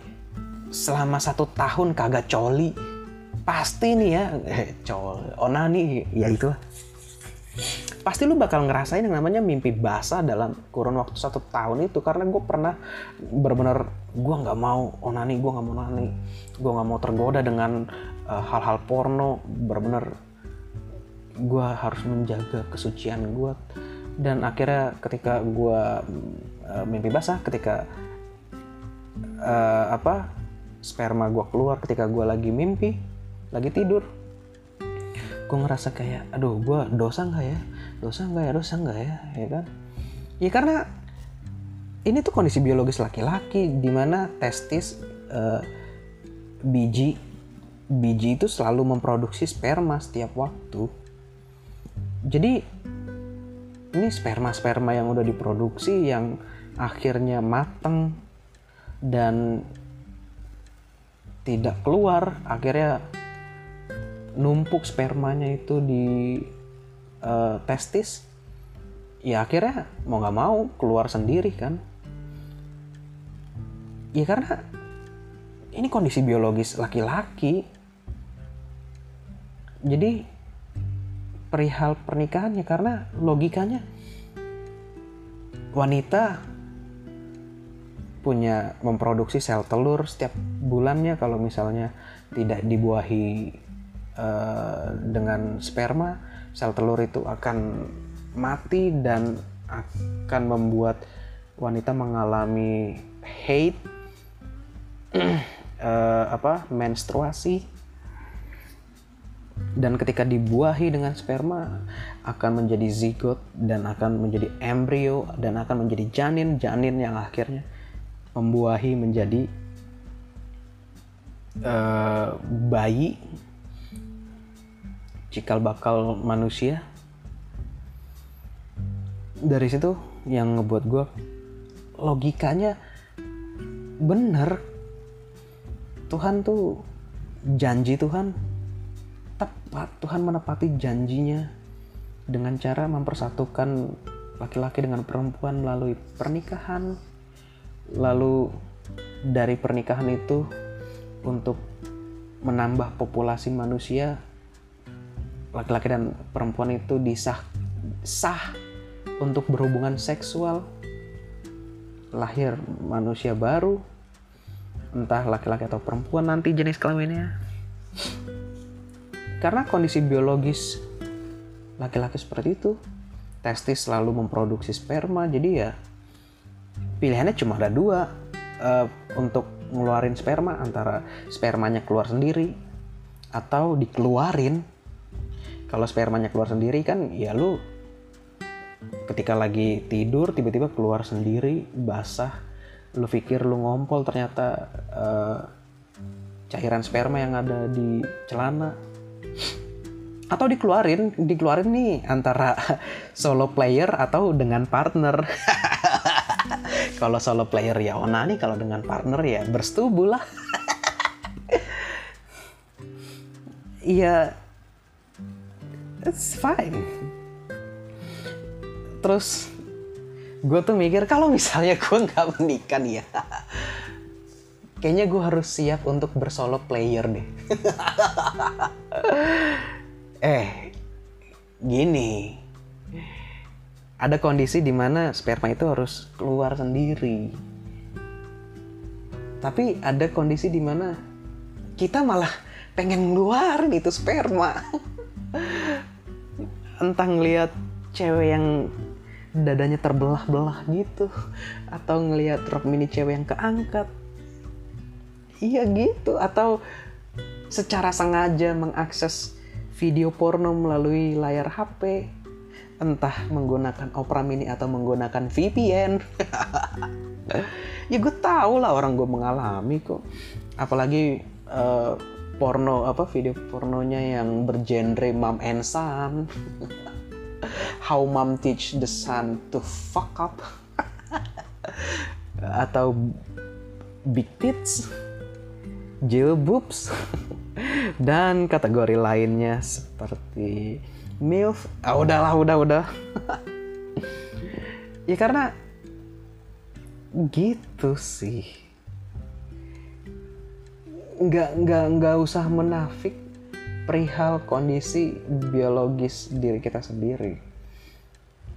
selama 0.70 1.18
satu 1.18 1.48
tahun 1.56 1.96
kagak 1.96 2.30
coli 2.30 2.70
pasti 3.42 3.96
nih 3.96 4.10
ya 4.12 4.24
eh, 4.52 4.68
col 4.84 5.18
onani 5.40 6.04
ya 6.12 6.28
itu 6.30 6.52
pasti 8.00 8.24
lu 8.24 8.36
bakal 8.36 8.64
ngerasain 8.64 9.04
yang 9.04 9.16
namanya 9.16 9.44
mimpi 9.44 9.70
basah 9.70 10.24
dalam 10.24 10.56
kurun 10.72 10.96
waktu 10.96 11.16
satu 11.16 11.40
tahun 11.52 11.88
itu. 11.88 12.00
Karena 12.00 12.24
gue 12.28 12.42
pernah 12.42 12.74
benar-benar 13.18 13.88
gue 14.16 14.36
nggak 14.42 14.58
mau 14.58 14.96
onani 15.04 15.34
gue 15.38 15.50
nggak 15.50 15.64
mau 15.64 15.74
onani 15.76 16.06
gue 16.56 16.70
nggak 16.70 16.88
mau 16.88 16.98
tergoda 16.98 17.40
dengan 17.44 17.84
eh, 18.28 18.42
hal-hal 18.48 18.78
uh, 18.80 18.84
porno. 18.84 19.44
Benar-benar 19.44 20.04
gue 21.40 21.66
harus 21.66 22.02
menjaga 22.04 22.68
kesucian 22.68 23.32
gue 23.32 23.52
dan 24.20 24.44
akhirnya 24.44 24.92
ketika 25.00 25.40
gue 25.40 25.80
uh, 26.68 26.84
mimpi 26.84 27.08
basah 27.08 27.40
ketika 27.40 27.88
uh, 29.40 29.96
apa 29.96 30.28
sperma 30.84 31.32
gue 31.32 31.44
keluar 31.48 31.80
ketika 31.80 32.04
gue 32.04 32.24
lagi 32.24 32.52
mimpi 32.52 32.96
lagi 33.48 33.72
tidur 33.72 34.04
gue 35.50 35.58
ngerasa 35.58 35.90
kayak 35.96 36.30
aduh 36.30 36.60
gue 36.60 36.80
dosa 36.94 37.26
nggak 37.26 37.44
ya 37.44 37.58
dosa 38.00 38.24
nggak 38.24 38.44
ya 38.48 38.52
dosa 38.56 38.74
nggak 38.80 38.98
ya 38.98 39.16
ya 39.36 39.46
kan? 39.48 39.64
Ya 40.40 40.50
karena 40.50 40.76
ini 42.08 42.24
tuh 42.24 42.32
kondisi 42.32 42.64
biologis 42.64 42.96
laki-laki 42.96 43.68
di 43.76 43.90
mana 43.92 44.32
testis 44.40 44.96
uh, 45.28 45.60
biji 46.64 47.20
biji 47.90 48.38
itu 48.40 48.46
selalu 48.48 48.96
memproduksi 48.96 49.44
sperma 49.44 50.00
setiap 50.00 50.32
waktu. 50.32 50.88
Jadi 52.24 52.52
ini 53.90 54.06
sperma-sperma 54.06 54.94
yang 54.94 55.10
udah 55.10 55.26
diproduksi 55.26 56.06
yang 56.06 56.38
akhirnya 56.78 57.42
mateng 57.42 58.14
dan 59.02 59.66
tidak 61.42 61.82
keluar 61.82 62.38
akhirnya 62.46 63.02
numpuk 64.38 64.86
spermanya 64.86 65.50
itu 65.50 65.82
di 65.82 66.06
uh, 67.20 67.60
testis 67.64 68.24
ya 69.20 69.44
akhirnya 69.44 69.84
mau 70.08 70.20
nggak 70.20 70.36
mau 70.36 70.58
keluar 70.80 71.06
sendiri 71.12 71.52
kan. 71.52 71.76
Ya 74.10 74.26
karena 74.26 74.64
ini 75.70 75.86
kondisi 75.86 76.24
biologis 76.24 76.74
laki-laki. 76.80 77.62
Jadi 79.80 80.26
perihal 81.48 81.96
pernikahannya 82.04 82.64
karena 82.68 83.08
logikanya 83.16 83.80
wanita 85.72 86.42
punya 88.20 88.76
memproduksi 88.84 89.40
sel 89.40 89.64
telur 89.64 90.04
setiap 90.04 90.36
bulannya 90.36 91.16
kalau 91.16 91.40
misalnya 91.40 91.96
tidak 92.36 92.60
dibuahi 92.68 93.56
uh, 94.20 94.92
dengan 95.00 95.58
sperma 95.64 96.29
sel 96.52 96.74
telur 96.74 96.98
itu 96.98 97.22
akan 97.22 97.86
mati 98.34 98.90
dan 98.90 99.38
akan 99.70 100.42
membuat 100.46 101.02
wanita 101.60 101.92
mengalami 101.94 102.98
hate 103.22 103.78
uh, 105.14 106.24
apa 106.36 106.66
menstruasi. 106.72 107.80
Dan 109.70 110.00
ketika 110.00 110.24
dibuahi 110.24 110.88
dengan 110.88 111.12
sperma 111.12 111.84
akan 112.24 112.64
menjadi 112.64 112.88
zigot 112.88 113.38
dan 113.52 113.84
akan 113.84 114.16
menjadi 114.18 114.48
embrio 114.58 115.28
dan 115.36 115.60
akan 115.60 115.84
menjadi 115.84 116.08
janin 116.10 116.56
janin 116.56 116.96
yang 116.96 117.12
akhirnya 117.14 117.60
membuahi 118.32 118.96
menjadi 118.96 119.46
uh, 121.60 122.40
bayi 122.72 123.20
cikal 125.30 125.62
bakal 125.62 126.18
manusia. 126.18 126.82
Dari 129.40 129.70
situ 129.70 129.96
yang 130.28 130.58
ngebuat 130.58 130.84
gue 130.84 131.04
logikanya 131.96 132.76
bener. 134.02 134.60
Tuhan 136.10 136.42
tuh 136.42 136.82
janji 137.46 137.94
Tuhan 137.94 138.34
tepat. 139.38 139.88
Tuhan 140.02 140.26
menepati 140.26 140.74
janjinya 140.74 141.46
dengan 142.26 142.58
cara 142.58 142.90
mempersatukan 142.90 143.94
laki-laki 144.42 144.82
dengan 144.82 145.06
perempuan 145.06 145.62
melalui 145.62 145.94
pernikahan 146.18 146.98
lalu 147.94 148.50
dari 149.22 149.54
pernikahan 149.54 150.08
itu 150.10 150.46
untuk 151.22 151.60
menambah 152.40 152.96
populasi 152.96 153.52
manusia 153.52 154.16
laki-laki 155.50 155.90
dan 155.90 156.14
perempuan 156.30 156.74
itu 156.74 156.98
disah 157.02 157.42
sah 158.06 158.54
untuk 159.18 159.46
berhubungan 159.50 159.98
seksual. 159.98 160.64
Lahir 162.10 162.58
manusia 162.82 163.38
baru 163.38 163.78
entah 164.90 165.22
laki-laki 165.22 165.70
atau 165.70 165.78
perempuan 165.78 166.26
nanti 166.26 166.50
jenis 166.50 166.78
kelaminnya. 166.78 167.38
Karena 169.38 169.62
kondisi 169.64 170.02
biologis 170.02 170.90
laki-laki 171.80 172.20
seperti 172.20 172.48
itu 172.60 172.76
testis 173.40 173.88
selalu 173.88 174.20
memproduksi 174.20 174.68
sperma 174.76 175.24
jadi 175.24 175.48
ya 175.48 175.70
pilihannya 177.00 177.32
cuma 177.32 177.56
ada 177.56 177.72
dua 177.72 178.04
uh, 178.60 178.86
untuk 179.16 179.48
ngeluarin 179.72 180.12
sperma 180.12 180.60
antara 180.60 181.00
spermanya 181.32 181.80
keluar 181.80 182.04
sendiri 182.04 182.52
atau 183.32 183.80
dikeluarin 183.80 184.60
kalau 185.70 185.86
spermanya 185.86 186.28
keluar 186.34 186.50
sendiri 186.50 186.82
kan 186.82 187.14
ya 187.14 187.30
lu 187.32 187.56
ketika 189.06 189.38
lagi 189.38 189.86
tidur 189.86 190.34
tiba-tiba 190.34 190.70
keluar 190.74 191.06
sendiri 191.06 191.64
basah 191.70 192.50
lu 192.98 193.06
pikir 193.06 193.46
lu 193.46 193.62
ngompol 193.62 194.02
ternyata 194.02 194.66
uh, 194.90 195.38
cairan 196.50 196.82
sperma 196.82 197.22
yang 197.22 197.38
ada 197.38 197.70
di 197.70 198.02
celana. 198.26 198.74
Atau 200.30 200.46
dikeluarin 200.50 201.14
dikeluarin 201.14 201.70
nih 201.70 201.94
antara 202.06 202.58
solo 203.14 203.54
player 203.54 203.90
atau 203.94 204.34
dengan 204.34 204.66
partner. 204.66 205.22
Kalau 207.00 207.16
solo 207.22 207.48
player 207.48 207.72
ya 207.80 207.96
onani 207.96 208.36
kalau 208.36 208.60
dengan 208.60 208.84
partner 208.84 209.24
ya 209.24 209.40
bersetubuh 209.48 210.06
lah. 210.10 210.22
Iya 213.80 214.36
it's 216.06 216.36
fine. 216.36 216.80
Terus 219.00 219.48
gue 220.40 220.60
tuh 220.64 220.76
mikir 220.76 221.04
kalau 221.04 221.28
misalnya 221.28 221.76
gue 221.76 221.98
nggak 222.08 222.26
menikah 222.40 222.80
ya 222.80 223.04
kayaknya 224.80 225.04
gue 225.12 225.20
harus 225.20 225.44
siap 225.52 225.84
untuk 225.84 226.16
bersolo 226.16 226.58
player 226.64 227.04
deh. 227.06 227.26
Eh 230.20 230.76
gini. 231.64 232.36
Ada 233.96 234.20
kondisi 234.20 234.60
di 234.60 234.68
mana 234.68 235.16
sperma 235.16 235.48
itu 235.48 235.64
harus 235.64 236.12
keluar 236.16 236.56
sendiri. 236.56 237.32
tapi 239.40 239.80
ada 239.80 240.04
kondisi 240.12 240.52
di 240.52 240.60
mana 240.60 240.92
kita 241.80 242.04
malah 242.04 242.28
pengen 242.76 243.16
ngeluarin 243.16 243.72
itu 243.72 243.88
sperma 243.88 244.52
entah 246.80 247.06
ngelihat 247.06 247.52
cewek 247.92 248.34
yang 248.34 248.72
dadanya 249.30 249.78
terbelah-belah 249.78 250.66
gitu 250.66 251.06
atau 251.70 252.02
ngelihat 252.02 252.42
rok 252.50 252.66
mini 252.66 252.90
cewek 252.90 253.14
yang 253.14 253.26
keangkat. 253.28 253.86
Iya 255.40 255.64
gitu 255.70 256.18
atau 256.20 256.60
secara 257.48 257.94
sengaja 257.94 258.52
mengakses 258.52 259.38
video 259.78 260.12
porno 260.12 260.52
melalui 260.52 261.16
layar 261.16 261.48
HP 261.48 262.10
entah 262.80 263.16
menggunakan 263.28 263.92
Opera 263.92 264.24
Mini 264.24 264.48
atau 264.48 264.64
menggunakan 264.64 265.28
VPN 265.28 266.00
ya 267.92 267.98
gue 268.00 268.14
tau 268.24 268.56
lah 268.56 268.72
orang 268.72 268.96
gue 268.96 269.08
mengalami 269.08 269.82
kok. 269.82 270.00
Apalagi 270.56 271.20
uh, 271.50 271.94
porno 272.40 272.88
apa 272.88 273.04
video 273.04 273.36
pornonya 273.52 274.16
yang 274.16 274.48
bergenre 274.48 275.12
mom 275.12 275.36
and 275.44 275.60
son. 275.60 276.24
How 277.84 278.00
mom 278.08 278.40
teach 278.40 278.80
the 278.80 278.88
son 278.88 279.44
to 279.52 279.60
fuck 279.60 280.16
up. 280.16 280.40
Atau 282.64 282.96
big 284.08 284.24
tits. 284.40 284.88
Jail 286.08 286.32
boobs. 286.32 286.88
Dan 288.00 288.48
kategori 288.48 288.96
lainnya 288.96 289.60
seperti 289.60 290.80
milf. 291.20 291.68
Ah 291.84 292.00
udahlah 292.00 292.32
udah 292.32 292.56
udah. 292.56 292.84
Ya 295.04 295.16
karena 295.20 295.52
gitu 297.12 298.00
sih 298.00 298.69
nggak 301.20 301.50
nggak 301.52 301.84
nggak 302.00 302.16
usah 302.16 302.48
menafik 302.48 303.12
perihal 303.84 304.40
kondisi 304.48 305.12
biologis 305.52 306.32
diri 306.32 306.64
kita 306.64 306.80
sendiri. 306.80 307.36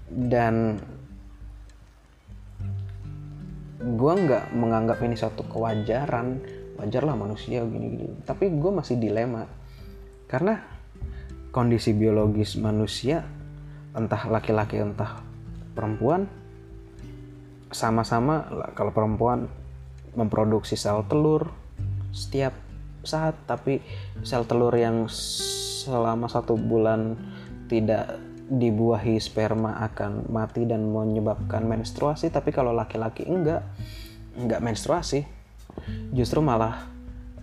Dan 0.07 0.80
gue 3.84 4.14
nggak 4.15 4.56
menganggap 4.56 5.03
ini 5.03 5.19
suatu 5.19 5.44
kewajaran. 5.44 6.40
Wajar 6.80 7.03
lah 7.03 7.19
manusia 7.19 7.68
gini-gini. 7.68 8.23
Tapi 8.23 8.48
gue 8.48 8.72
masih 8.72 8.95
dilema. 8.95 9.44
Karena 10.31 10.57
kondisi 11.52 11.91
biologis 11.91 12.56
manusia 12.56 13.27
entah 13.94 14.26
laki-laki 14.26 14.81
entah 14.81 15.22
perempuan 15.77 16.26
sama-sama 17.69 18.49
kalau 18.73 18.90
perempuan 18.90 19.45
memproduksi 20.18 20.73
sel 20.73 21.06
telur 21.06 21.62
setiap 22.14 22.53
saat 23.03 23.35
tapi 23.44 23.84
sel 24.23 24.48
telur 24.48 24.72
yang 24.72 25.11
selama 25.11 26.31
satu 26.31 26.56
bulan 26.56 27.19
tidak 27.68 28.15
dibuahi 28.48 29.18
sperma 29.18 29.81
akan 29.91 30.30
mati 30.31 30.64
dan 30.64 30.88
menyebabkan 30.88 31.68
menstruasi. 31.68 32.31
Tapi 32.31 32.53
kalau 32.56 32.72
laki-laki 32.72 33.27
enggak 33.27 33.65
enggak 34.40 34.61
menstruasi 34.64 35.26
justru 36.14 36.40
malah 36.40 36.85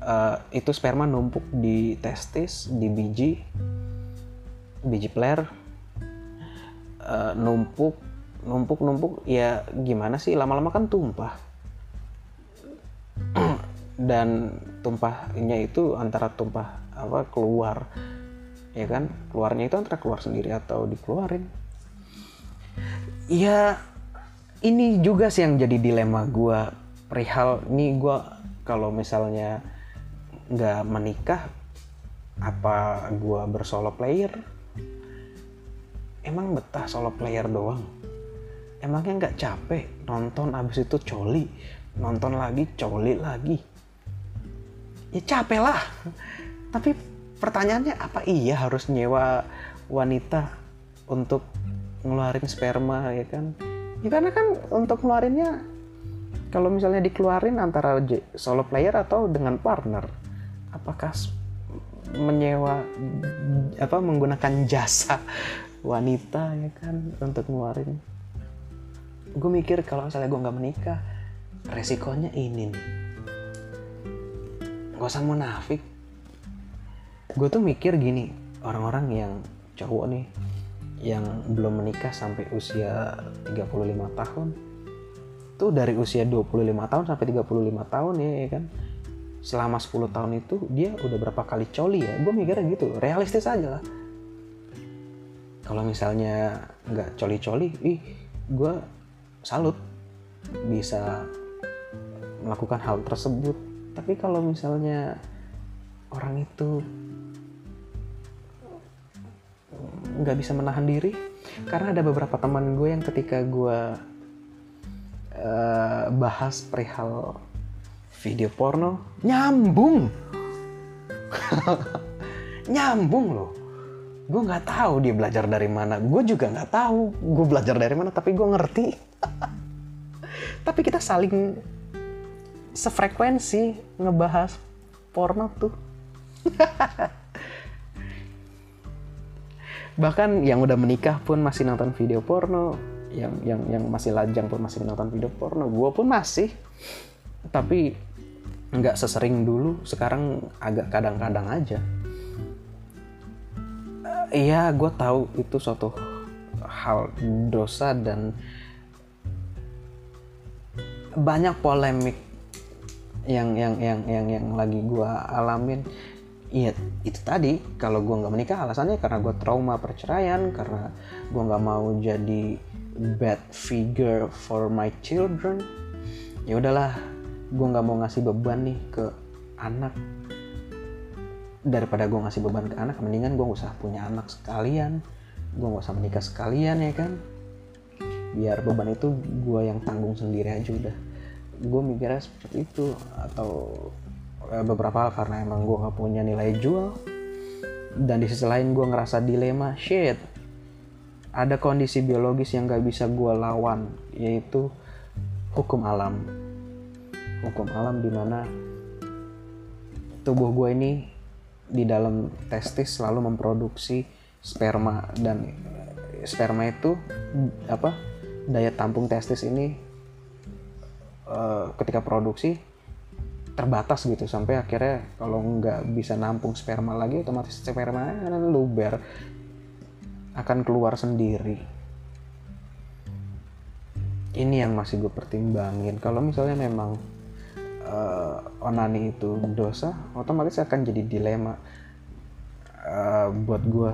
uh, 0.01 0.39
itu 0.55 0.71
sperma 0.71 1.05
numpuk 1.05 1.43
di 1.51 1.99
testis 1.99 2.71
di 2.71 2.87
biji 2.87 3.31
biji 4.81 5.09
player 5.13 5.45
uh, 7.05 7.37
numpuk 7.37 7.99
numpuk 8.47 8.81
numpuk. 8.81 9.13
Ya 9.29 9.69
gimana 9.69 10.17
sih? 10.17 10.33
Lama-lama 10.39 10.73
kan 10.73 10.89
tumpah 10.89 11.51
dan 14.01 14.57
tumpahnya 14.81 15.61
itu 15.61 15.93
antara 15.93 16.33
tumpah 16.33 16.81
apa 16.97 17.29
keluar. 17.29 17.85
Ya 18.73 18.89
kan? 18.89 19.13
Keluarnya 19.29 19.69
itu 19.69 19.77
antara 19.77 20.01
keluar 20.01 20.25
sendiri 20.25 20.57
atau 20.57 20.89
dikeluarin. 20.89 21.45
Ya 23.29 23.77
ini 24.65 25.05
juga 25.05 25.29
sih 25.29 25.45
yang 25.45 25.61
jadi 25.61 25.77
dilema 25.77 26.25
gue 26.25 26.73
perihal 27.13 27.61
ini 27.69 28.01
gue 28.01 28.17
kalau 28.65 28.89
misalnya 28.89 29.61
nggak 30.49 30.81
menikah 30.89 31.43
apa 32.41 33.09
gue 33.13 33.41
bersolo 33.53 33.93
player? 33.93 34.33
Emang 36.25 36.57
betah 36.57 36.89
solo 36.89 37.13
player 37.13 37.45
doang. 37.53 37.85
Emangnya 38.81 39.29
nggak 39.29 39.37
capek 39.37 39.85
nonton 40.09 40.57
abis 40.57 40.89
itu 40.89 40.97
coli? 41.05 41.45
Nonton 42.01 42.33
lagi 42.33 42.65
coli 42.81 43.13
lagi 43.21 43.70
ya 45.11 45.23
capek 45.23 45.61
lah. 45.61 45.81
Tapi 46.71 46.95
pertanyaannya 47.39 47.95
apa 47.99 48.23
iya 48.27 48.63
harus 48.63 48.87
nyewa 48.87 49.43
wanita 49.91 50.55
untuk 51.11 51.43
ngeluarin 52.07 52.47
sperma 52.47 53.11
ya 53.11 53.27
kan? 53.27 53.53
Ya 54.01 54.09
karena 54.09 54.31
kan 54.33 54.57
untuk 54.71 55.03
ngeluarinnya 55.03 55.61
kalau 56.51 56.71
misalnya 56.71 57.03
dikeluarin 57.03 57.59
antara 57.59 57.99
solo 58.35 58.67
player 58.67 58.95
atau 58.95 59.31
dengan 59.31 59.59
partner 59.59 60.03
apakah 60.75 61.15
menyewa 62.11 62.83
apa 63.79 63.97
menggunakan 64.03 64.67
jasa 64.67 65.23
wanita 65.87 66.55
ya 66.59 66.71
kan 66.79 67.15
untuk 67.19 67.47
ngeluarin? 67.51 67.99
Gue 69.31 69.51
mikir 69.51 69.83
kalau 69.87 70.11
misalnya 70.11 70.27
gue 70.27 70.41
nggak 70.43 70.57
menikah 70.59 70.99
resikonya 71.71 72.35
ini 72.35 72.73
nih 72.73 73.00
gak 75.01 75.09
usah 75.17 75.25
munafik. 75.25 75.81
Gue 77.33 77.49
tuh 77.49 77.65
mikir 77.65 77.97
gini 77.97 78.29
orang-orang 78.61 79.07
yang 79.09 79.33
cowok 79.73 80.05
nih 80.13 80.25
yang 81.01 81.25
belum 81.49 81.81
menikah 81.81 82.13
sampai 82.13 82.45
usia 82.53 83.17
35 83.49 83.65
tahun 84.13 84.49
tuh 85.57 85.73
dari 85.73 85.97
usia 85.97 86.29
25 86.29 86.53
tahun 86.93 87.05
sampai 87.09 87.25
35 87.33 87.49
tahun 87.89 88.15
ya, 88.21 88.33
ya 88.45 88.49
kan? 88.53 88.65
Selama 89.41 89.81
10 89.81 90.13
tahun 90.13 90.33
itu 90.37 90.69
dia 90.69 90.93
udah 90.93 91.17
berapa 91.17 91.49
kali 91.49 91.73
coli 91.73 92.05
ya? 92.05 92.21
Gue 92.21 92.37
mikirnya 92.37 92.69
gitu 92.69 92.93
realistis 93.01 93.49
aja 93.49 93.81
lah. 93.81 93.83
Kalau 95.65 95.81
misalnya 95.81 96.61
nggak 96.93 97.17
coli-coli 97.17 97.73
ih 97.89 98.01
gue 98.53 98.73
salut 99.41 99.81
bisa 100.69 101.25
melakukan 102.45 102.85
hal 102.85 103.01
tersebut 103.01 103.70
tapi 104.01 104.17
kalau 104.17 104.41
misalnya 104.41 105.21
orang 106.09 106.41
itu 106.41 106.81
nggak 110.25 110.41
bisa 110.41 110.57
menahan 110.57 110.89
diri 110.89 111.13
karena 111.69 111.93
ada 111.93 112.01
beberapa 112.01 112.41
teman 112.41 112.81
gue 112.81 112.97
yang 112.97 113.05
ketika 113.05 113.45
gue 113.45 113.81
uh, 115.37 116.05
bahas 116.17 116.65
perihal 116.65 117.37
video 118.25 118.49
porno 118.49 119.21
nyambung. 119.21 120.09
Nyambung 122.73 123.27
loh. 123.37 123.51
Gue 124.33 124.41
nggak 124.49 124.65
tahu 124.65 125.05
dia 125.05 125.13
belajar 125.13 125.45
dari 125.45 125.69
mana. 125.69 126.01
Gue 126.01 126.25
juga 126.25 126.49
nggak 126.49 126.73
tahu 126.73 127.13
gue 127.37 127.45
belajar 127.45 127.77
dari 127.77 127.93
mana 127.93 128.09
tapi 128.09 128.33
gue 128.33 128.49
ngerti. 128.49 128.87
Tapi 130.65 130.81
kita 130.85 131.01
saling 131.01 131.57
sefrekuensi 132.81 133.77
ngebahas 134.01 134.57
porno 135.13 135.53
tuh. 135.61 135.73
Bahkan 140.01 140.49
yang 140.49 140.65
udah 140.65 140.81
menikah 140.81 141.21
pun 141.21 141.45
masih 141.45 141.69
nonton 141.69 141.93
video 141.93 142.25
porno, 142.25 142.73
yang 143.13 143.37
yang 143.45 143.61
yang 143.69 143.85
masih 143.93 144.17
lajang 144.17 144.49
pun 144.49 144.65
masih 144.65 144.81
nonton 144.81 145.13
video 145.13 145.29
porno. 145.29 145.69
Gue 145.69 145.93
pun 145.93 146.09
masih, 146.09 146.49
tapi 147.53 147.93
nggak 148.73 148.97
sesering 148.97 149.45
dulu. 149.45 149.85
Sekarang 149.85 150.41
agak 150.57 150.89
kadang-kadang 150.89 151.47
aja. 151.53 151.79
Iya, 154.31 154.71
uh, 154.71 154.79
gue 154.79 154.91
tahu 154.97 155.29
itu 155.37 155.59
suatu 155.61 155.93
hal 156.65 157.13
dosa 157.51 157.93
dan 157.93 158.33
banyak 161.13 161.59
polemik 161.59 162.30
yang 163.29 163.53
yang 163.53 163.77
yang 163.77 164.01
yang 164.09 164.27
yang 164.31 164.47
lagi 164.57 164.81
gue 164.81 165.11
alamin. 165.29 165.85
Iya 166.51 166.75
itu 167.05 167.21
tadi. 167.21 167.61
Kalau 167.77 168.01
gue 168.03 168.17
nggak 168.17 168.33
menikah 168.33 168.59
alasannya 168.65 168.97
karena 168.97 169.19
gue 169.21 169.35
trauma 169.37 169.77
perceraian 169.77 170.51
karena 170.51 170.91
gue 171.29 171.43
nggak 171.43 171.63
mau 171.63 171.95
jadi 172.01 172.57
bad 173.21 173.41
figure 173.53 174.27
for 174.33 174.73
my 174.73 174.89
children. 175.05 175.61
Ya 176.49 176.57
udahlah 176.57 176.97
gue 177.53 177.67
nggak 177.67 177.85
mau 177.85 178.01
ngasih 178.01 178.25
beban 178.25 178.67
nih 178.67 178.79
ke 178.91 179.07
anak. 179.61 179.93
Daripada 181.61 182.09
gue 182.09 182.21
ngasih 182.25 182.41
beban 182.41 182.73
ke 182.73 182.77
anak 182.81 182.97
mendingan 183.05 183.37
gue 183.37 183.47
usah 183.47 183.77
punya 183.79 184.09
anak 184.09 184.33
sekalian. 184.33 185.05
Gue 185.51 185.67
gak 185.67 185.83
usah 185.83 185.99
menikah 185.99 186.23
sekalian 186.23 186.79
ya 186.79 186.95
kan? 186.95 187.19
Biar 188.39 188.63
beban 188.63 188.87
itu 188.95 189.11
gue 189.19 189.61
yang 189.67 189.83
tanggung 189.83 190.15
sendiri 190.15 190.47
aja 190.47 190.71
udah 190.71 191.10
gue 191.61 191.83
mikirnya 191.85 192.25
seperti 192.25 192.65
itu. 192.65 192.97
Atau 193.21 193.93
eh, 194.49 194.65
beberapa 194.65 195.07
hal 195.07 195.11
karena 195.13 195.45
emang 195.45 195.69
gue 195.69 195.77
nggak 195.77 195.97
punya 195.97 196.25
nilai 196.25 196.57
jual. 196.57 196.97
Dan 197.95 198.23
di 198.23 198.27
sisi 198.27 198.49
lain 198.49 198.73
gue 198.73 198.87
ngerasa 198.87 199.21
dilema 199.21 199.75
shit 199.77 200.41
ada 201.31 201.63
kondisi 201.63 202.03
biologis 202.03 202.59
yang 202.59 202.67
gak 202.67 202.83
bisa 202.83 203.07
gue 203.07 203.33
lawan 203.35 203.91
yaitu 204.15 204.71
hukum 205.55 205.87
alam. 205.87 206.27
Hukum 207.47 207.71
alam 207.71 208.03
di 208.03 208.11
mana 208.11 208.45
tubuh 210.27 210.51
gue 210.53 210.69
ini 210.75 210.91
di 211.71 211.87
dalam 211.87 212.29
testis 212.51 212.99
selalu 212.99 213.31
memproduksi 213.31 214.03
sperma. 214.43 215.07
Dan 215.15 215.55
sperma 216.27 216.67
itu 216.67 216.99
apa 217.71 217.95
daya 218.51 218.75
tampung 218.75 219.07
testis 219.07 219.47
ini 219.47 219.79
uh, 221.31 221.73
ketika 221.79 222.03
produksi 222.03 222.59
terbatas 223.55 224.07
gitu 224.07 224.25
sampai 224.25 224.57
akhirnya 224.57 225.05
kalau 225.21 225.39
nggak 225.39 225.85
bisa 225.93 226.15
nampung 226.17 226.57
sperma 226.57 226.97
lagi 226.97 227.21
otomatis 227.21 227.61
sperma 227.61 228.15
luber 228.51 228.99
akan 230.35 230.59
keluar 230.63 230.95
sendiri. 230.95 231.59
Ini 234.31 234.63
yang 234.63 234.79
masih 234.79 235.03
gue 235.03 235.13
pertimbangin. 235.13 235.99
Kalau 235.99 236.23
misalnya 236.23 236.55
memang 236.55 236.95
uh, 237.85 238.39
onani 238.63 239.11
itu 239.11 239.37
dosa 239.53 239.93
otomatis 240.15 240.63
akan 240.63 240.87
jadi 240.87 241.03
dilema 241.03 241.59
uh, 242.87 243.29
buat 243.35 243.63
gue 243.67 243.93